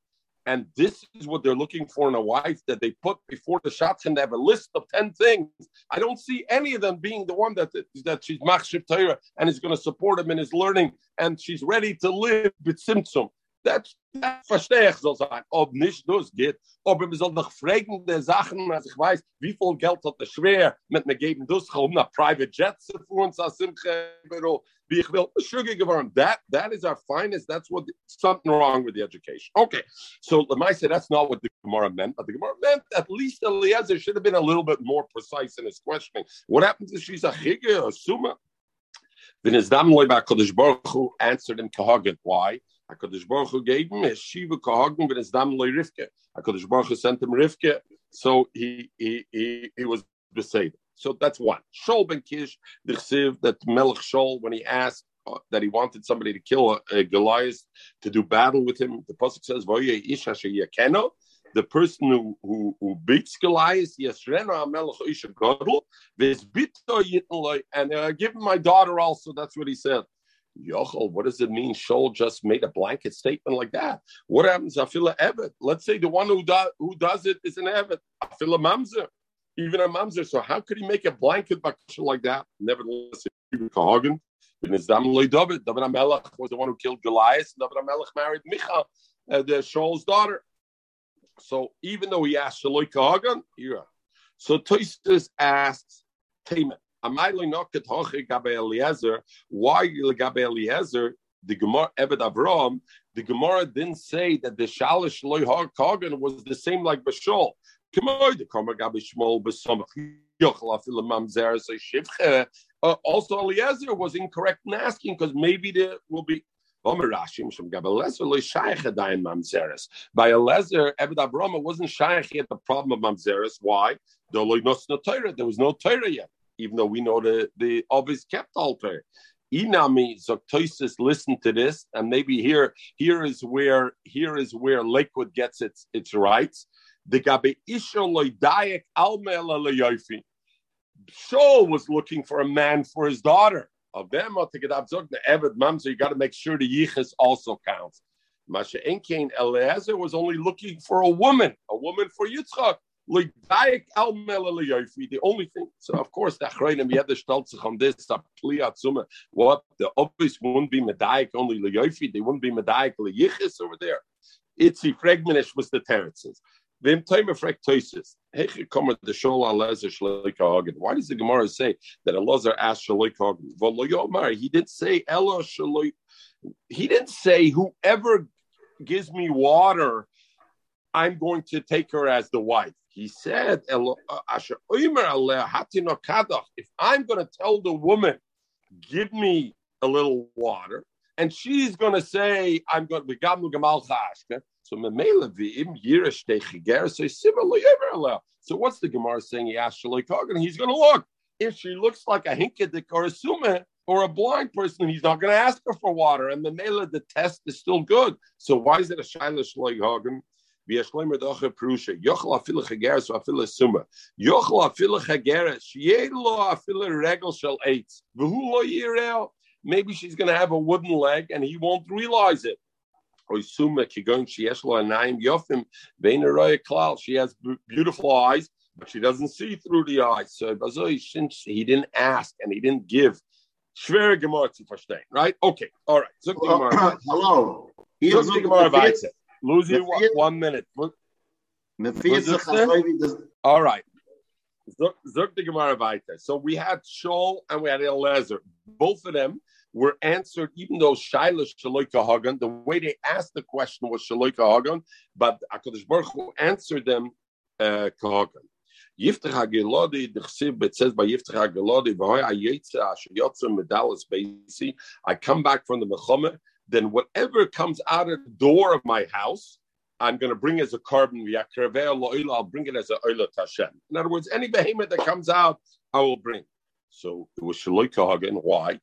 And 0.51 0.67
this 0.75 1.05
is 1.15 1.29
what 1.29 1.45
they're 1.45 1.55
looking 1.55 1.87
for 1.87 2.09
in 2.09 2.17
a 2.17 2.21
wife 2.21 2.61
that 2.67 2.81
they 2.81 2.91
put 3.05 3.19
before 3.29 3.61
the 3.63 3.71
shots 3.71 4.07
and 4.07 4.17
they 4.17 4.21
have 4.21 4.33
a 4.33 4.37
list 4.37 4.71
of 4.75 4.83
10 4.93 5.13
things. 5.13 5.49
I 5.93 6.01
don't 6.01 6.19
see 6.19 6.45
any 6.51 6.75
of 6.75 6.81
them 6.81 6.97
being 6.97 7.25
the 7.25 7.35
one 7.35 7.55
that, 7.55 7.71
that 8.05 8.25
she's 8.25 8.41
machshiv 8.41 8.85
Torah 8.89 9.17
and 9.39 9.49
is 9.49 9.61
going 9.61 9.77
to 9.77 9.81
support 9.81 10.19
him 10.19 10.29
in 10.33 10.39
his 10.39 10.53
learning 10.53 10.91
and 11.19 11.41
she's 11.41 11.63
ready 11.63 11.95
to 12.03 12.11
live 12.11 12.51
with 12.65 12.85
Simtsum. 12.85 13.29
Das, 13.63 13.95
das 14.13 14.47
verstehe 14.47 14.91
ich 14.91 14.97
so 14.97 15.15
sein. 15.15 15.43
Ob 15.51 15.73
nicht 15.73 16.09
das 16.09 16.33
geht, 16.33 16.59
ob 16.85 17.01
wir 17.01 17.17
soll 17.17 17.33
noch 17.33 17.53
fragende 17.53 18.23
Sachen, 18.23 18.71
als 18.73 18.87
ich 18.87 18.97
weiß, 18.97 19.23
wie 19.41 19.53
viel 19.53 19.77
Geld 19.77 19.99
hat 20.05 20.15
es 20.19 20.31
schwer, 20.31 20.77
mit 20.89 21.05
mir 21.07 21.17
geben 21.17 21.47
das, 21.47 21.69
um 21.71 21.93
nach 21.93 22.11
Private 22.13 22.51
Jets 22.53 22.87
für 22.87 23.15
uns 23.15 23.39
aus 23.39 23.57
dem 23.59 23.75
Büro, 24.29 24.65
wie 24.89 25.01
ich 25.01 25.13
will, 25.13 25.27
sugar 25.39 25.75
geworden. 25.75 26.11
That, 26.15 26.41
that 26.51 26.73
is 26.73 26.85
our 26.85 26.97
finest, 27.07 27.49
that's 27.49 27.71
what, 27.71 27.85
something 28.07 28.51
wrong 28.51 28.85
with 28.85 28.95
the 28.95 29.03
education. 29.03 29.51
Okay, 29.57 29.83
so 30.23 30.45
Lemai 30.47 30.75
said 30.75 30.91
that's 30.91 31.11
not 31.11 31.29
what 31.29 31.41
the 31.43 31.49
Gemara 31.63 31.91
meant, 31.91 32.17
but 32.17 32.27
the 32.27 32.33
Gemara 32.33 32.55
meant 32.63 32.83
at 32.97 33.11
least 33.11 33.43
Eliezer 33.43 33.99
should 33.99 34.17
have 34.17 34.25
been 34.25 34.35
a 34.35 34.41
little 34.41 34.65
bit 34.65 34.79
more 34.81 35.07
precise 35.13 35.59
in 35.59 35.67
his 35.67 35.81
questioning. 35.85 36.25
What 36.47 36.65
happens 36.65 36.93
if 36.93 37.03
she's 37.03 37.25
a 37.25 37.31
chige, 37.31 37.87
a 37.87 37.93
summa? 37.93 38.37
Then 39.45 39.55
his 39.55 39.69
dam 39.69 39.91
loy 39.91 40.07
Kodesh 40.07 40.55
Baruch 40.55 40.87
Hu 40.89 41.11
answered 41.21 41.61
him 41.61 41.69
kahaget. 41.69 42.19
Why? 42.23 42.61
HaKadosh 42.91 43.27
Baruch 43.29 43.51
Hu 43.51 43.63
gave 43.63 43.91
him 43.91 44.15
Shiva 44.15 44.57
Kahagim 44.57 45.09
with 45.09 45.17
his 45.17 45.31
dam 45.31 45.57
loy 45.57 45.69
Rivke. 45.69 46.07
HaKadosh 46.37 46.69
Baruch 46.69 46.89
Hu 46.89 46.97
sent 46.97 47.23
him 47.23 47.31
Rivke, 47.31 47.79
so 48.11 48.49
he 48.53 48.91
he 48.97 49.25
he, 49.31 49.71
he 49.77 49.85
was 49.85 50.05
beside. 50.33 50.73
So 50.95 51.17
that's 51.21 51.41
one. 51.41 51.61
Shol 51.87 52.07
ben 52.07 52.23
Kish, 52.23 52.59
the 52.85 52.95
chsiv 52.95 53.41
that 53.41 53.57
Melech 53.67 53.99
Shol, 53.99 54.41
when 54.43 54.53
he 54.53 54.65
asked 54.65 55.05
uh, 55.27 55.39
that 55.51 55.63
he 55.63 55.69
wanted 55.69 56.05
somebody 56.05 56.33
to 56.33 56.41
kill 56.41 56.73
a, 56.73 56.81
a 56.93 57.05
Goliath 57.05 57.63
to 58.03 58.11
do 58.11 58.23
battle 58.23 58.65
with 58.65 58.81
him, 58.81 59.05
the 59.09 59.15
pasuk 59.15 59.45
says, 59.45 59.65
"Voye 59.65 60.03
Isha 60.09 60.33
yakeno." 60.33 61.11
The 61.53 61.65
person 61.65 62.11
who, 62.11 62.39
who, 62.45 62.77
who 62.81 62.95
beats 63.05 63.37
Goliath, 63.37 63.97
Yesrena 64.01 64.71
Melech 64.71 65.01
Isha 65.09 65.31
Godel, 65.31 65.81
and 67.75 67.93
uh, 67.93 68.13
give 68.13 68.37
him 68.37 68.45
my 68.45 68.57
daughter 68.57 69.01
also. 69.01 69.33
That's 69.33 69.57
what 69.57 69.67
he 69.67 69.75
said. 69.75 70.05
Yochel, 70.59 71.11
what 71.13 71.25
does 71.25 71.41
it 71.41 71.51
mean? 71.51 71.75
Shol 71.75 72.15
just 72.15 72.45
made 72.45 72.65
a 72.65 72.69
blanket 72.69 73.15
statement 73.15 73.57
like 73.57 73.73
that. 73.73 74.01
What 74.27 74.47
happens? 74.47 74.77
Afila 74.77 75.17
Evet. 75.17 75.51
Let's 75.61 75.85
say 75.85 75.99
the 75.99 76.09
one 76.09 76.27
who 76.27 76.43
does 76.43 76.69
who 76.79 76.95
does 76.97 77.27
it 77.27 77.39
is 77.45 77.57
an 77.57 77.67
Evet. 77.67 77.99
Afila 78.23 78.59
Mamzer, 78.59 79.07
even 79.57 79.81
a 79.81 79.89
Mamzer. 79.89 80.27
So 80.27 80.41
how 80.41 80.61
could 80.61 80.79
he 80.79 80.87
make 80.87 81.05
a 81.05 81.11
blanket 81.11 81.61
like 81.99 82.23
that? 82.23 82.47
Nevertheless, 82.59 83.25
Kahagan. 83.55 84.21
David 84.63 85.65
David 85.65 85.65
Amelech 85.65 86.31
was 86.39 86.51
the 86.51 86.57
one 86.57 86.69
who 86.69 86.77
killed 86.77 87.03
Goliath. 87.03 87.53
David 87.59 87.77
Amelech 87.79 88.15
married 88.15 88.43
Micha, 88.53 88.85
uh, 89.31 89.43
the 89.43 89.63
Shaul's 89.63 90.05
daughter. 90.05 90.43
So 91.39 91.73
even 91.83 92.11
though 92.11 92.25
he 92.25 92.37
asked 92.37 92.63
Shaloi 92.63 92.91
Kahagan, 92.91 93.43
yeah. 93.57 93.85
So 94.37 94.59
Toistus 94.59 95.29
asks 95.39 96.05
Taman. 96.45 96.77
Why 97.03 97.33
Eliezer, 99.85 101.17
the 101.45 101.57
Gemara 101.57 101.91
Ebed 101.97 102.21
Avram, 102.21 102.81
the 103.15 103.23
Gemara 103.23 103.65
didn't 103.67 103.97
say 103.97 104.37
that 104.39 104.57
the 104.57 104.65
Shalish 104.65 105.23
Loy 105.25 105.43
Kagan 105.43 106.19
was 106.19 106.43
the 106.45 106.55
same 106.55 106.83
like 106.83 107.03
Bashol. 107.03 107.53
Uh, 112.83 112.95
also, 113.05 113.41
Eliezer 113.41 113.95
was 113.95 114.15
incorrect 114.15 114.61
in 114.65 114.73
asking 114.75 115.17
because 115.19 115.35
maybe 115.35 115.73
there 115.73 115.97
will 116.09 116.23
be 116.23 116.45
by 116.83 116.95
Eliezer, 120.31 120.95
Ebed 120.99 121.19
Abraham 121.21 121.63
wasn't 121.63 121.91
shaykh 121.91 122.33
yet 122.33 122.49
the 122.49 122.57
problem 122.57 122.93
of 122.93 123.01
Mamzeres. 123.01 123.59
Why? 123.61 123.99
There 124.33 124.43
was 124.43 125.59
no 125.59 125.73
Torah 125.73 126.11
yet 126.11 126.31
even 126.61 126.77
though 126.77 126.87
we 126.87 127.01
know 127.01 127.21
the 127.21 127.49
the 127.57 127.85
obvious 127.91 128.25
kept 128.25 128.51
altar. 128.55 129.05
Inami 129.53 130.17
Zoktosis 130.25 130.95
listen 131.01 131.37
to 131.41 131.53
this, 131.53 131.87
and 131.95 132.09
maybe 132.09 132.41
here 132.41 132.75
here 132.97 133.25
is 133.25 133.43
where 133.43 133.93
here 134.05 134.37
is 134.37 134.55
where 134.55 134.85
Lakewood 134.85 135.35
gets 135.35 135.61
its 135.61 135.87
its 135.93 136.15
rights. 136.15 136.67
The 137.09 137.21
Gabe 137.21 137.57
Isha 137.67 137.99
Loidayak 137.99 138.83
Almela. 138.97 139.59
Shaul 141.11 141.69
was 141.69 141.89
looking 141.89 142.23
for 142.23 142.41
a 142.41 142.49
man 142.49 142.85
for 142.85 143.09
his 143.09 143.21
daughter. 143.21 143.71
Of 143.93 144.11
them, 144.11 144.37
Evid 144.37 145.57
Mamzer, 145.57 145.87
you 145.87 145.97
got 145.97 146.11
to 146.11 146.15
make 146.15 146.33
sure 146.33 146.57
the 146.57 146.69
Yichus 146.69 147.13
also 147.19 147.61
counts. 147.67 148.03
Masha 148.47 148.79
Enkain 148.89 149.31
Eliezer 149.39 149.97
was 149.97 150.15
only 150.15 150.37
looking 150.37 150.79
for 150.81 151.03
a 151.03 151.09
woman, 151.09 151.55
a 151.71 151.77
woman 151.77 152.09
for 152.17 152.29
Yitzchak. 152.29 152.77
The 153.13 153.33
only 155.23 155.51
thing, 155.53 155.67
so 155.81 155.95
of 155.95 156.13
course, 156.13 156.39
the 156.39 156.45
Achrayim 156.47 156.89
Yeder 156.93 157.17
stellt 157.17 157.49
sich 157.49 157.65
on 157.65 157.77
this, 157.77 158.07
what 159.33 159.63
the 159.79 159.91
obvious 159.97 160.39
wouldn't 160.41 160.71
be 160.71 160.81
Medaik 160.81 161.31
only 161.35 161.59
Leyofi, 161.59 162.13
they 162.13 162.21
wouldn't 162.21 162.43
be 162.43 162.53
Medaik 162.53 162.95
Leyichis 163.01 163.61
over 163.61 163.75
there. 163.81 163.99
Itzi 164.61 164.95
Fregmanish 164.97 165.57
was 165.57 165.71
the 165.71 165.81
Teretzes. 165.81 166.41
Vim 166.83 167.03
Taimer 167.03 167.37
Frek 167.39 167.57
Toises. 167.67 168.15
Heche 168.35 168.67
kommer 168.69 168.97
the 169.03 169.13
Shol 169.13 169.45
Alezer 169.45 169.91
Shleika 169.91 170.45
Hagen. 170.57 170.77
Why 170.79 170.95
does 170.95 171.09
the 171.09 171.17
Gemara 171.17 171.49
say 171.49 171.77
that 172.05 172.15
Elazar 172.15 172.55
asked 172.59 172.87
Shleika 172.89 173.19
Hagen? 173.19 173.55
Voloyomar, 173.61 174.37
he 174.37 174.49
didn't 174.49 174.71
say 174.71 175.03
Elo 175.09 175.43
Shleik. 175.43 175.95
He 176.69 176.87
didn't 176.87 177.11
say 177.11 177.51
whoever 177.51 178.29
gives 178.85 179.11
me 179.13 179.31
water, 179.31 180.07
I'm 180.95 181.19
going 181.19 181.43
to 181.49 181.61
take 181.61 181.91
her 181.93 182.09
as 182.09 182.31
the 182.31 182.41
wife. 182.41 182.73
He 183.01 183.09
said, 183.09 183.63
if 183.67 183.79
I'm 186.79 187.07
going 187.07 187.19
to 187.19 187.29
tell 187.41 187.63
the 187.63 187.73
woman, 187.73 188.19
give 188.91 189.11
me 189.15 189.55
a 189.81 189.87
little 189.87 190.29
water, 190.37 190.85
and 191.17 191.33
she's 191.33 191.77
going 191.77 191.95
to 191.95 192.03
say, 192.03 192.61
I'm 192.69 192.85
going 192.85 193.09
to 193.09 193.17
Gamal 193.17 193.87
so 194.63 194.77
so 198.43 198.57
what's 198.57 198.81
the 198.81 198.89
Gemara 198.89 199.21
saying? 199.23 199.47
He 199.47 199.57
asked 199.57 199.83
Kagan. 199.83 200.39
He's 200.39 200.59
going 200.59 200.69
to 200.69 200.77
look. 200.77 201.07
If 201.39 201.57
she 201.57 201.71
looks 201.71 202.03
like 202.07 202.27
a 202.27 202.37
hinkadik 202.37 202.85
or 202.93 203.07
a 203.07 203.11
sume 203.11 203.61
or 203.87 204.03
a 204.03 204.09
blind 204.09 204.53
person, 204.53 204.91
he's 204.91 205.03
not 205.03 205.23
going 205.23 205.33
to 205.33 205.39
ask 205.39 205.63
her 205.67 205.73
for 205.73 205.95
water. 205.95 206.29
And 206.29 206.45
the 206.45 206.53
mela, 206.53 206.87
the 206.87 207.01
test 207.01 207.41
is 207.47 207.61
still 207.61 207.81
good. 207.81 208.17
So 208.37 208.57
why 208.57 208.81
is 208.81 208.91
it 208.91 209.01
a 209.01 209.03
Shaila 209.03 209.43
Shaloi 209.43 209.79
Kagan? 209.79 210.21
וישלם 210.70 211.14
את 211.14 211.24
אוכל 211.24 211.50
פרושה, 211.50 211.92
יאכל 212.02 212.36
אפילו 212.36 212.62
חגרס 212.62 213.10
ואפילו 213.10 213.48
סומה, 213.48 213.80
יאכל 214.18 214.62
אפילו 214.66 215.00
חגרס, 215.00 215.62
שיהיה 215.62 216.10
לו 216.10 216.52
אפילו 216.52 216.82
רגל 217.06 217.32
של 217.32 217.56
עץ, 217.66 218.02
והוא 218.16 218.52
לא 218.52 218.66
יראה, 218.66 219.26
maybe 219.66 219.94
she's 219.94 220.16
going 220.16 220.28
to 220.28 220.38
have 220.38 220.52
a 220.52 220.58
wooden 220.58 220.92
leg 220.92 221.32
and 221.32 221.44
he 221.44 221.58
won't 221.58 221.86
realize 221.90 222.46
it. 222.46 222.60
Or 223.28 223.42
suma 223.42 223.86
kigon 223.86 224.28
sheyesh 224.28 224.64
lo 224.64 224.76
anayim 224.82 225.18
yofim 225.20 225.66
vein 226.00 226.22
klal. 226.68 227.00
She 227.00 227.16
has 227.16 227.36
beautiful 227.68 228.16
eyes, 228.16 228.48
but 228.78 228.90
she 228.90 229.00
doesn't 229.00 229.30
see 229.30 229.56
through 229.56 229.86
the 229.86 230.02
eyes. 230.02 230.38
So 230.38 230.56
since 231.00 231.42
he 231.44 231.64
didn't 231.64 231.90
ask 231.96 232.36
and 232.42 232.54
he 232.54 232.60
didn't 232.60 232.86
give, 232.86 233.20
schwere 233.76 234.16
Gemara 234.22 234.50
zu 234.54 234.64
verstehen, 234.66 235.06
right? 235.12 235.36
Okay, 235.42 235.70
all 235.88 236.00
right. 236.02 236.16
So, 236.20 236.34
hello. 236.34 237.70
Zok 238.04 238.42
Gemara 238.44 238.70
Lose 239.43 239.71
you 239.71 239.85
one, 239.85 240.03
one 240.15 240.39
minute. 240.39 240.67
All 243.43 243.63
right. 243.63 243.85
Zuk 244.81 245.35
the 245.35 245.43
Gemara 245.43 245.75
weiter. 245.75 246.19
So 246.19 246.37
we 246.37 246.55
had 246.55 246.83
Shaul 246.83 247.39
and 247.49 247.63
we 247.63 247.71
had 247.71 247.81
Eliezer. 247.83 248.43
Both 248.67 249.05
of 249.05 249.15
them 249.15 249.41
were 249.73 249.97
answered, 250.03 250.51
even 250.55 250.79
though 250.79 250.95
Shaila 250.95 251.47
Shaloika 251.65 252.07
Hagan, 252.07 252.39
the 252.39 252.49
way 252.49 252.79
they 252.79 252.97
asked 253.05 253.35
the 253.35 253.43
question 253.43 253.89
was 253.89 254.07
Shaloika 254.09 254.55
Hagan, 254.55 254.83
but 255.17 255.41
Akadosh 255.53 255.87
Baruch 255.87 256.13
Hu 256.13 256.33
answered 256.39 256.85
them 256.85 257.11
uh, 257.59 257.91
Kahagan. 258.03 258.47
Yiftach 259.01 259.33
HaGelodi, 259.33 260.13
the 260.13 260.21
Chsiv, 260.21 260.63
it 260.63 260.75
says 260.77 260.93
by 260.93 261.05
Yiftach 261.07 261.55
HaGelodi, 261.55 261.95
V'hoi 261.95 262.23
HaYetza 262.23 262.93
Asher 262.93 263.11
Yotzer 263.17 263.49
Medalas 263.49 264.03
Beisi, 264.13 264.75
I 265.07 265.15
come 265.15 265.43
back 265.43 265.67
from 265.67 265.81
the 265.81 265.87
Mechomeh, 265.87 266.37
then 266.71 266.91
whatever 266.91 267.47
comes 267.47 267.81
out 267.89 268.09
of 268.09 268.19
the 268.25 268.31
door 268.31 268.75
of 268.75 268.85
my 268.85 269.07
house, 269.13 269.59
I'm 269.99 270.17
going 270.17 270.31
to 270.31 270.37
bring 270.37 270.61
as 270.61 270.73
a 270.73 270.79
carbon. 270.79 271.27
I'll 271.37 272.43
bring 272.43 272.67
it 272.67 272.77
as 272.77 272.91
a 272.91 272.97
oila 273.07 273.27
tashem. 273.37 273.71
In 273.91 273.97
other 273.97 274.09
words, 274.09 274.29
any 274.33 274.49
behemoth 274.49 274.89
that 274.91 275.01
comes 275.01 275.29
out, 275.29 275.61
I 275.93 276.01
will 276.01 276.17
bring. 276.17 276.45
So 276.91 277.29
it 277.37 277.45
was 277.45 277.57
Shaloika 277.57 278.43
Why? 278.43 278.81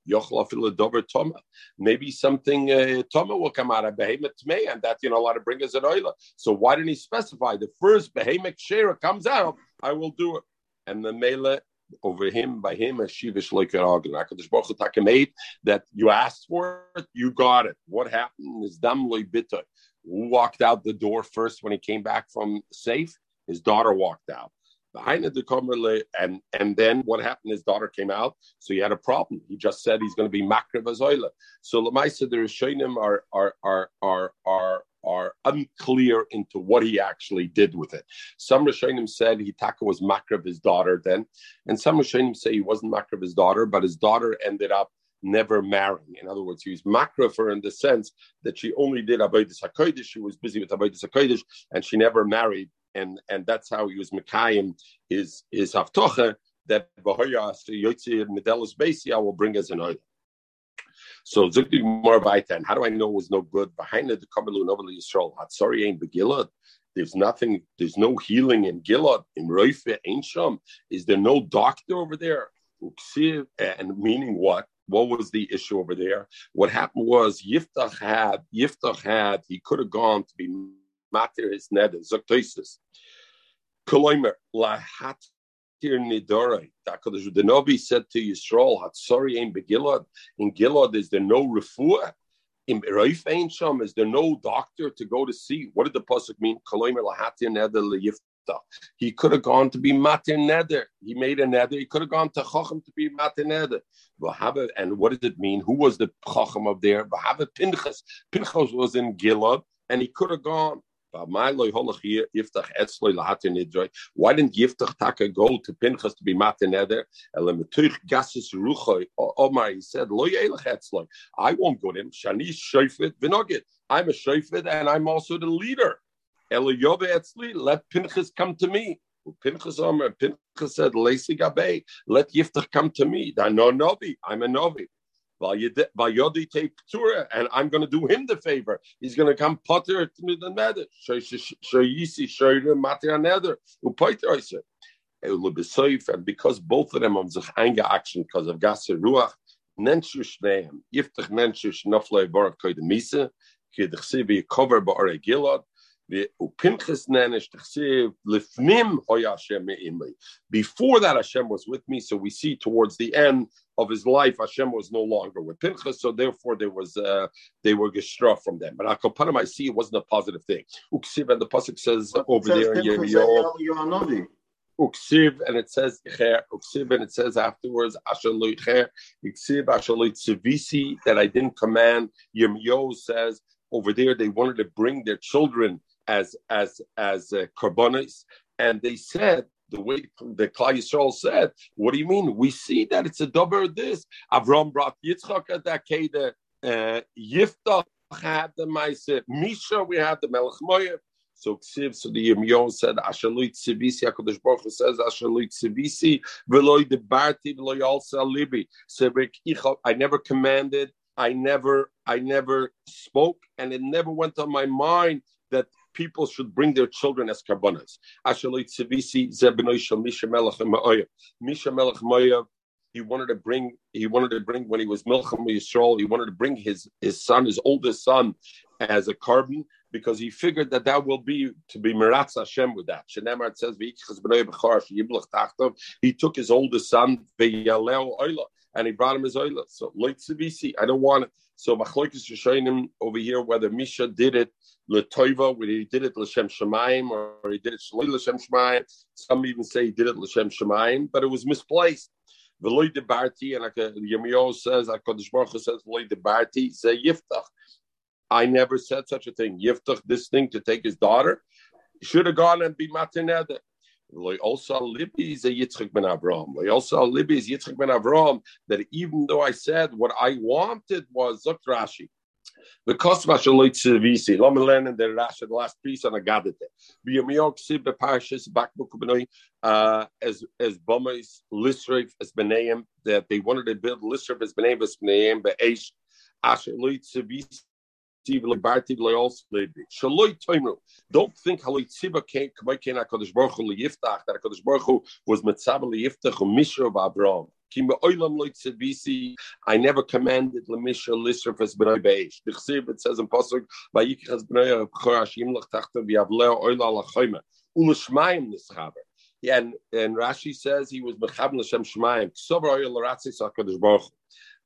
Toma. 1.11 1.33
Maybe 1.77 2.11
something 2.11 2.71
uh, 2.71 3.03
Toma 3.11 3.35
will 3.35 3.49
come 3.49 3.71
out 3.71 3.85
of 3.85 3.97
behemoth 3.97 4.45
me, 4.45 4.67
and 4.67 4.81
that 4.81 4.99
you 5.01 5.09
know, 5.09 5.17
allowed 5.17 5.33
to 5.33 5.41
bring 5.41 5.61
as 5.61 5.75
an 5.75 5.83
oila. 5.83 6.13
So 6.37 6.53
why 6.53 6.75
didn't 6.75 6.89
he 6.89 6.95
specify 6.95 7.57
the 7.57 7.69
first 7.79 8.13
behemoth 8.13 8.59
share 8.59 8.93
comes 8.95 9.27
out? 9.27 9.55
I 9.83 9.91
will 9.91 10.11
do 10.11 10.37
it. 10.37 10.43
And 10.85 11.03
the 11.03 11.11
mele 11.11 11.59
over 12.03 12.25
him 12.29 12.61
by 12.61 12.75
him 12.75 13.01
as 13.01 13.11
Shivish 13.11 13.51
Loikaragan. 13.51 14.11
Hakadosh 14.11 15.03
made 15.03 15.31
that 15.63 15.83
you 15.93 16.09
asked 16.09 16.45
for 16.47 16.83
it, 16.95 17.05
you 17.13 17.31
got 17.31 17.65
it. 17.65 17.75
What 17.87 18.11
happened 18.11 18.63
is 18.65 18.77
Dam 18.77 19.09
Bitter. 19.09 19.61
Who 20.03 20.29
walked 20.29 20.61
out 20.61 20.83
the 20.83 20.93
door 20.93 21.23
first 21.23 21.63
when 21.63 21.73
he 21.73 21.77
came 21.77 22.03
back 22.03 22.29
from 22.31 22.61
safe? 22.71 23.17
His 23.47 23.61
daughter 23.61 23.93
walked 23.93 24.29
out. 24.29 24.51
And 25.05 26.41
and 26.53 26.75
then 26.75 27.01
what 27.05 27.21
happened? 27.21 27.51
His 27.51 27.63
daughter 27.63 27.87
came 27.87 28.11
out, 28.11 28.35
so 28.59 28.73
he 28.73 28.79
had 28.79 28.91
a 28.91 28.97
problem. 28.97 29.41
He 29.47 29.57
just 29.57 29.83
said 29.83 30.01
he's 30.01 30.15
going 30.15 30.27
to 30.27 30.31
be 30.31 30.41
makriv 30.41 30.83
azoila. 30.83 31.29
So 31.61 31.81
Lamaisa, 31.81 32.29
the 32.29 32.37
Rishonim 32.37 32.97
are 32.97 33.23
are 33.33 33.55
are 33.63 33.89
are 34.01 34.33
are 34.45 34.83
are 35.03 35.33
unclear 35.45 36.25
into 36.31 36.59
what 36.59 36.83
he 36.83 36.99
actually 36.99 37.47
did 37.47 37.75
with 37.75 37.93
it. 37.93 38.05
Some 38.37 38.65
Rishonim 38.65 39.07
said 39.07 39.39
Hitaka 39.39 39.81
was 39.81 40.01
makriv 40.01 40.45
his 40.45 40.59
daughter 40.59 41.01
then, 41.03 41.25
and 41.67 41.79
some 41.79 41.99
Rishonim 41.99 42.35
say 42.35 42.53
he 42.53 42.61
wasn't 42.61 42.93
makriv 42.93 43.21
his 43.21 43.33
daughter, 43.33 43.65
but 43.65 43.83
his 43.83 43.95
daughter 43.95 44.37
ended 44.45 44.71
up 44.71 44.91
never 45.23 45.61
marrying. 45.61 46.15
In 46.21 46.27
other 46.27 46.43
words, 46.43 46.63
he 46.63 46.71
was 46.71 46.83
makriv 46.83 47.51
in 47.51 47.61
the 47.61 47.71
sense 47.71 48.11
that 48.43 48.57
she 48.57 48.73
only 48.75 49.01
did 49.01 49.19
avodas 49.19 49.61
hakodesh. 49.63 50.03
She 50.03 50.19
was 50.19 50.37
busy 50.37 50.59
with 50.59 50.69
avodas 50.69 51.03
hakodesh, 51.03 51.41
and 51.71 51.83
she 51.83 51.97
never 51.97 52.25
married. 52.25 52.69
And 52.97 53.21
and 53.29 53.45
that's 53.45 53.69
how 53.69 53.87
he 53.87 53.97
was 53.97 54.11
mekayim 54.11 54.67
his 55.09 55.43
his 55.51 55.73
haftocha 55.73 56.35
that 56.69 56.89
Bahoyas 57.05 57.59
Yotzi 57.69 58.25
Medelis 58.35 58.75
Basi 58.79 59.13
I 59.13 59.17
will 59.17 59.37
bring 59.41 59.55
as 59.55 59.69
an 59.69 59.79
order. 59.79 59.99
So 61.23 61.49
Zukti 61.49 61.81
more 61.81 62.19
Vaitan, 62.19 62.63
how 62.65 62.75
do 62.75 62.85
I 62.85 62.89
know 62.89 63.09
it 63.09 63.13
was 63.13 63.29
no 63.29 63.41
good? 63.41 63.75
Behind 63.75 64.09
it, 64.11 64.21
the 64.21 64.27
Kamalu 64.27 64.65
Novel 64.65 64.85
Yisrael, 64.85 65.35
Hatsari 65.35 65.85
ain't 65.85 66.01
Begilad. 66.01 66.47
There's 66.95 67.15
nothing, 67.15 67.61
there's 67.77 67.97
no 67.97 68.17
healing 68.17 68.65
in 68.65 68.81
Gilad, 68.81 69.23
in 69.35 69.47
Roife, 69.47 69.97
Ain 70.05 70.21
Sham. 70.23 70.59
Is 70.89 71.05
there 71.05 71.17
no 71.17 71.41
doctor 71.41 71.97
over 71.97 72.17
there? 72.17 72.47
And 73.59 73.97
meaning 73.97 74.35
what? 74.35 74.65
What 74.87 75.09
was 75.09 75.29
the 75.31 75.47
issue 75.51 75.79
over 75.79 75.95
there? 75.95 76.27
What 76.53 76.71
happened 76.71 77.05
was 77.05 77.43
Yiftach 77.43 77.99
had, 77.99 78.43
Yiftach 78.55 79.01
had, 79.03 79.43
he 79.47 79.61
could 79.63 79.79
have 79.79 79.89
gone 79.89 80.23
to 80.23 80.33
be 80.37 80.47
matir 81.13 81.51
his 81.51 81.67
ned, 81.71 81.93
Zuktoisis. 81.93 82.77
Koloimer, 83.87 84.33
Lahat 84.55 85.15
Nidore. 85.83 86.69
The 86.85 87.43
Nabi 87.43 87.79
said 87.79 88.09
to 88.09 88.19
Yisrael, 88.19 88.81
Hatsori 88.81 89.35
in 89.35 89.53
Begilad. 89.53 90.05
In 90.39 90.51
Gilad, 90.51 90.95
is 90.95 91.09
there 91.09 91.19
no 91.19 91.47
refuah? 91.47 92.13
In 92.65 92.81
Raif 92.81 93.25
Ein 93.31 93.47
Sham, 93.47 93.81
is 93.81 93.93
there 93.93 94.05
no 94.05 94.39
doctor 94.43 94.89
to 94.89 95.05
go 95.05 95.25
to 95.25 95.31
see? 95.31 95.69
What 95.73 95.85
did 95.85 95.93
the 95.93 96.01
pasuk 96.01 96.39
mean? 96.39 96.57
Koloimer 96.67 97.03
lahatir 97.03 97.49
neder 97.49 97.81
leyifta. 97.81 98.59
He 98.95 99.11
could 99.11 99.31
have 99.33 99.43
gone 99.43 99.69
to 99.69 99.77
be 99.77 99.93
matir 99.93 100.37
neder. 100.37 100.85
He 101.05 101.13
made 101.13 101.39
a 101.39 101.45
neder. 101.45 101.73
He 101.73 101.85
could 101.85 102.01
have 102.01 102.09
gone 102.09 102.29
to 102.31 102.41
chacham 102.41 102.81
to 102.81 102.91
be 102.95 103.09
matir 103.09 103.45
neder. 103.45 103.81
And 104.77 104.97
what 104.97 105.11
did 105.11 105.23
it 105.23 105.39
mean? 105.39 105.61
Who 105.61 105.75
was 105.75 105.97
the 105.97 106.09
chacham 106.27 106.65
of 106.65 106.81
there? 106.81 107.05
Pinchas. 107.55 108.03
Pinchas 108.31 108.71
was 108.73 108.95
in 108.95 109.15
Gilad, 109.15 109.63
and 109.89 110.01
he 110.01 110.07
could 110.07 110.31
have 110.31 110.43
gone. 110.43 110.81
Why 111.25 111.51
didn't 114.33 114.55
Yiftach 114.55 114.97
Taka 114.97 115.27
go 115.29 115.59
to 115.63 115.73
Pinchas 115.73 116.15
to 116.15 116.23
be 116.23 116.33
Matan 116.33 116.73
Eder? 116.73 117.07
Omar, 117.35 119.07
oh, 119.17 119.33
oh 119.37 119.65
he 119.65 119.81
said, 119.81 120.09
I 121.37 121.53
won't 121.53 121.81
go 121.81 121.91
to 121.91 121.99
him. 121.99 122.11
Shani 122.11 122.49
Shofet 122.49 123.13
Vinogit. 123.21 123.61
I'm 123.89 124.09
a 124.09 124.13
Shofet 124.13 124.67
and 124.67 124.89
I'm 124.89 125.07
also 125.07 125.37
the 125.37 125.47
leader. 125.47 125.99
Let 126.49 127.89
Pinchas 127.89 128.31
come 128.35 128.55
to 128.55 128.67
me. 128.67 128.99
Pinchas 129.41 129.79
Omer, 129.79 130.11
Pinchas 130.11 130.75
said, 130.75 130.95
let 130.95 132.29
Yiftach 132.31 132.71
come 132.71 132.89
to 132.91 133.05
me. 133.05 133.33
I'm 133.37 134.41
a 134.41 134.47
Novi. 134.47 134.87
And 135.39 135.87
I'm 137.51 137.69
going 137.69 137.81
to 137.81 137.87
do 137.87 138.07
him 138.07 138.25
the 138.25 138.37
favor. 138.37 138.79
He's 138.99 139.15
going 139.15 139.29
to 139.29 139.35
come 139.35 139.59
potter 139.67 140.07
to 140.07 140.23
me 140.23 140.35
the 140.35 140.87
oiser. 144.25 144.61
And 146.13 146.25
because 146.25 146.59
both 146.59 146.93
of 146.93 147.01
them 147.01 147.17
on 147.17 147.29
sich 147.29 147.45
action 147.57 148.23
because 148.23 148.47
of 148.47 148.59
gas 148.59 148.87
Gasser 148.87 148.99
Ruach, 148.99 149.33
nenshu 149.79 150.21
shneim, 150.21 150.81
yiftach 150.93 151.29
nenshu 151.29 151.73
shnoflei 151.73 152.31
barak 152.31 152.59
koide 152.59 152.79
misa, 152.79 153.29
kidich 153.77 154.27
be 154.27 154.43
cover 154.43 154.81
ba'are 154.81 155.21
gilad, 155.21 155.63
before 156.09 156.29
that, 161.01 161.15
Hashem 161.15 161.49
was 161.49 161.65
with 161.67 161.81
me. 161.89 161.99
So 161.99 162.15
we 162.15 162.29
see 162.29 162.55
towards 162.55 162.95
the 162.95 163.13
end 163.13 163.47
of 163.77 163.89
his 163.89 164.05
life, 164.05 164.37
Hashem 164.39 164.71
was 164.71 164.89
no 164.91 165.01
longer 165.01 165.41
with 165.41 165.59
Pinchas. 165.59 165.99
So 165.99 166.13
therefore, 166.13 166.55
there 166.55 166.69
was 166.69 166.95
uh, 166.95 167.27
they 167.63 167.73
were 167.73 167.91
gestraf 167.91 168.41
from 168.41 168.57
them. 168.57 168.75
But 168.77 168.87
Akopanim, 168.87 169.37
I 169.37 169.43
see 169.43 169.65
it 169.65 169.75
wasn't 169.75 169.97
a 169.97 170.01
positive 170.01 170.45
thing. 170.45 170.63
Uksiv 170.93 171.29
and 171.29 171.41
the 171.41 171.47
pasuk 171.47 171.77
says 171.77 172.13
over 172.27 172.47
there 172.47 172.73
in. 172.73 174.27
Uksiv 174.79 175.41
and 175.47 175.57
it 175.57 175.69
says 175.71 175.99
Uksiv 176.07 176.91
and 176.91 177.03
it 177.03 177.11
says 177.11 177.35
afterwards 177.35 177.97
Ashaloi 178.07 178.55
Uksiv 179.25 179.65
Ashaloi 179.65 180.11
Tzivisi 180.11 180.97
that 181.05 181.17
I 181.17 181.25
didn't 181.25 181.57
command. 181.57 182.09
Yirmiyahu 182.35 182.95
says 182.95 183.41
over 183.71 183.91
there 183.91 184.15
they 184.15 184.29
wanted 184.29 184.57
to 184.57 184.65
bring 184.65 185.03
their 185.03 185.17
children 185.17 185.81
as 186.07 186.35
as 186.49 186.81
as 186.97 187.33
uh, 187.33 187.45
and 188.59 188.81
they 188.81 188.95
said 188.95 189.45
the 189.69 189.81
way 189.81 190.03
the 190.19 190.47
Klal 190.47 190.73
Yisrael 190.73 191.13
said, 191.13 191.51
"What 191.75 191.93
do 191.93 191.99
you 191.99 192.07
mean? 192.07 192.35
We 192.35 192.51
see 192.51 192.85
that 192.85 193.05
it's 193.05 193.21
a 193.21 193.27
double 193.27 193.67
this." 193.69 194.05
Avram 194.31 194.71
brought 194.71 194.95
Yitzchak 195.05 195.49
at 195.49 195.65
that 195.65 195.83
keda. 195.89 196.33
Uh, 196.63 197.01
Yiftach 197.19 197.85
had 198.21 198.51
the 198.57 198.65
Maisa. 198.65 199.21
Misha, 199.27 199.83
we 199.83 199.97
had 199.97 200.19
the 200.21 200.29
Melech 200.29 200.59
Moyev. 200.63 200.99
So 201.39 201.57
Ksiv, 201.57 201.95
so 201.95 202.09
the 202.09 202.31
Yirmiyahu 202.31 202.71
said, 202.71 202.95
Ashalut 202.95 203.51
Tzivisi, 203.51 204.03
HaKadosh 204.05 204.41
Baruch 204.41 204.63
Hu 204.63 204.71
says, 204.71 204.97
Ashalut 204.97 205.49
Tzivisi, 205.49 206.19
Veloy 206.51 206.83
Debarti, 206.83 207.55
Veloy 207.55 207.79
Alsa 207.81 208.25
Libi. 208.25 208.65
So 208.87 209.11
I 209.85 209.93
never 209.93 210.17
commanded, 210.17 210.91
I 211.15 211.33
never, 211.33 211.91
I 212.07 212.17
never 212.17 212.71
spoke, 212.87 213.37
and 213.59 213.71
it 213.71 213.81
never 213.83 214.09
went 214.09 214.39
on 214.39 214.51
my 214.51 214.65
mind 214.65 215.21
that 215.51 215.67
people 215.97 216.27
should 216.27 216.53
bring 216.53 216.73
their 216.75 216.87
children 216.87 217.27
as 217.29 217.41
karbonas. 217.41 217.97
Misha 221.41 221.71
Melech 221.71 222.45
he 222.93 223.01
wanted 223.01 223.27
to 223.27 223.35
bring, 223.35 223.75
he 223.93 224.07
wanted 224.07 224.29
to 224.31 224.39
bring 224.39 224.63
when 224.69 224.79
he 224.79 224.85
was 224.85 225.03
Milcham 225.03 225.45
Yisrael, 225.47 225.99
he 225.99 226.05
wanted 226.05 226.27
to 226.27 226.31
bring 226.31 226.55
his, 226.55 226.87
his 227.01 227.23
son, 227.23 227.45
his 227.45 227.59
oldest 227.65 228.03
son, 228.03 228.33
as 228.79 229.07
a 229.07 229.13
carbon 229.13 229.65
because 229.91 230.19
he 230.19 230.29
figured 230.29 230.69
that 230.69 230.85
that 230.85 231.05
will 231.05 231.17
be 231.17 231.49
to 231.69 231.79
be 231.79 231.93
Miratz 231.93 232.37
Hashem 232.37 232.75
with 232.75 232.85
that. 232.87 233.05
Shenemar 233.09 233.55
says, 233.57 233.75
he 236.01 236.13
took 236.13 236.35
his 236.35 236.51
oldest 236.51 236.89
son, 236.89 237.25
and 238.75 238.87
he 238.87 238.93
brought 238.93 239.15
him 239.15 239.23
his 239.23 239.35
oila. 239.35 239.63
So, 239.67 239.93
I 239.97 240.85
don't 240.85 241.01
want 241.01 241.25
it. 241.25 241.31
So 241.59 241.75
Machlokes 241.75 242.29
Rishonim 242.31 242.89
over 243.01 243.17
here 243.17 243.41
whether 243.41 243.71
Misha 243.71 244.07
did 244.07 244.35
it 244.35 244.53
Letoiva, 244.91 245.57
whether 245.57 245.71
he 245.71 245.85
did 245.85 246.05
it 246.05 246.15
L'Shem 246.15 246.47
Shemaim 246.47 247.09
or 247.09 247.33
he 247.49 247.57
did 247.57 247.73
it 247.73 247.81
Shaloi 247.81 248.07
L'Shem 248.07 248.37
Shemaim. 248.37 248.83
Some 249.15 249.43
even 249.45 249.63
say 249.63 249.85
he 249.85 249.91
did 249.91 250.07
it 250.07 250.17
L'Shem 250.17 250.49
Shemaim, 250.49 251.09
but 251.11 251.23
it 251.23 251.27
was 251.27 251.47
misplaced. 251.47 252.11
V'loi 252.63 252.93
de 252.93 253.01
Barti, 253.01 253.55
and 253.55 253.63
like 253.63 253.77
uh, 253.77 253.91
Yirmiyahu 253.91 254.53
says, 254.53 254.87
HaKadosh 254.87 255.31
Baruch 255.31 255.51
Hu 255.51 255.59
says, 255.59 255.81
V'loi 255.87 256.07
de 256.07 256.15
Barti, 256.15 256.71
say 256.71 257.01
Yiftach. 257.01 257.43
I 258.29 258.45
never 258.45 258.77
said 258.77 259.07
such 259.07 259.27
a 259.27 259.31
thing. 259.31 259.59
Yiftach, 259.59 260.01
this 260.05 260.27
thing 260.27 260.49
to 260.49 260.59
take 260.59 260.83
his 260.83 260.95
daughter, 260.95 261.43
should 262.01 262.25
have 262.25 262.35
gone 262.35 262.61
and 262.61 262.77
be 262.77 262.87
Matineder. 262.89 263.59
That 268.67 268.85
even 268.91 269.25
though 269.27 269.41
I 269.41 269.51
said 269.51 269.93
what 269.93 270.13
I 270.19 270.37
wanted 270.39 271.05
was 271.11 271.43
Zok 271.43 271.59
Rashi. 271.67 272.07
Because 272.85 273.25
Tzivisi, 273.25 274.39
Lama 274.39 274.65
and 274.65 274.97
the 274.97 275.03
Rashi, 275.03 275.47
the 275.47 275.53
last 275.53 275.77
piece 275.83 276.05
on 276.05 276.15
a 276.15 276.21
Gadete. 276.21 276.53
Uh, 279.63 280.05
as 280.21 280.43
as 280.59 280.77
Bomas 280.77 281.41
Lisrev 281.53 282.09
as 282.21 282.31
Beneim, 282.31 282.85
that 283.03 283.27
they 283.29 283.39
wanted 283.41 283.65
to 283.65 283.75
build 283.75 284.01
Lisrev 284.01 284.41
as 284.41 284.53
Beneim 284.53 284.81
as 284.81 284.95
Beneim, 285.03 285.43
but 285.43 285.59
Aish 285.59 285.91
Ashaloi 286.45 287.01
Tzivisi. 287.01 287.63
Don't 291.11 291.37
think 291.37 291.61
Halitziba 291.61 292.21
Hakadosh 292.21 293.33
Baruch 293.33 293.53
Hu 293.53 293.75
that 293.75 294.39
Hakadosh 294.43 295.01
was 295.25 295.43
Mitzvah 295.43 295.79
Yiftach 295.79 296.55
Mishra 296.55 296.87
Abraham. 296.87 297.47
I 299.67 299.77
never 299.77 300.03
commanded 300.03 300.67
Lemisha 300.67 301.09
Lisraf 301.09 301.61
as 301.61 301.75
B'nai 301.75 302.01
Beish. 302.01 302.35
The 302.45 302.51
Chsiv 302.51 302.89
it 302.89 303.01
says 303.01 303.19
in 303.19 303.27
Pasuk 303.27 303.65
Vayikas 303.95 304.43
B'nai 304.43 304.87
Chorashim 304.87 305.53
Lachtachter 305.55 306.03
V'Yavleo 306.03 306.63
Oila 306.63 307.03
Lachayma 307.03 307.39
Ulashmayim 307.77 308.51
Nischaber. 308.53 309.03
And 309.49 309.73
and 309.93 310.17
Rashi 310.17 310.53
says 310.53 310.89
he 310.89 311.01
was 311.01 311.15
Mechabn 311.15 311.59
L'Shem 311.59 311.83
Shmayim. 311.83 312.31
Ksover 312.31 312.69
Oil 312.69 313.01
Ratzis 313.01 313.41
Hakadosh 313.41 313.79
Baruch 313.79 314.11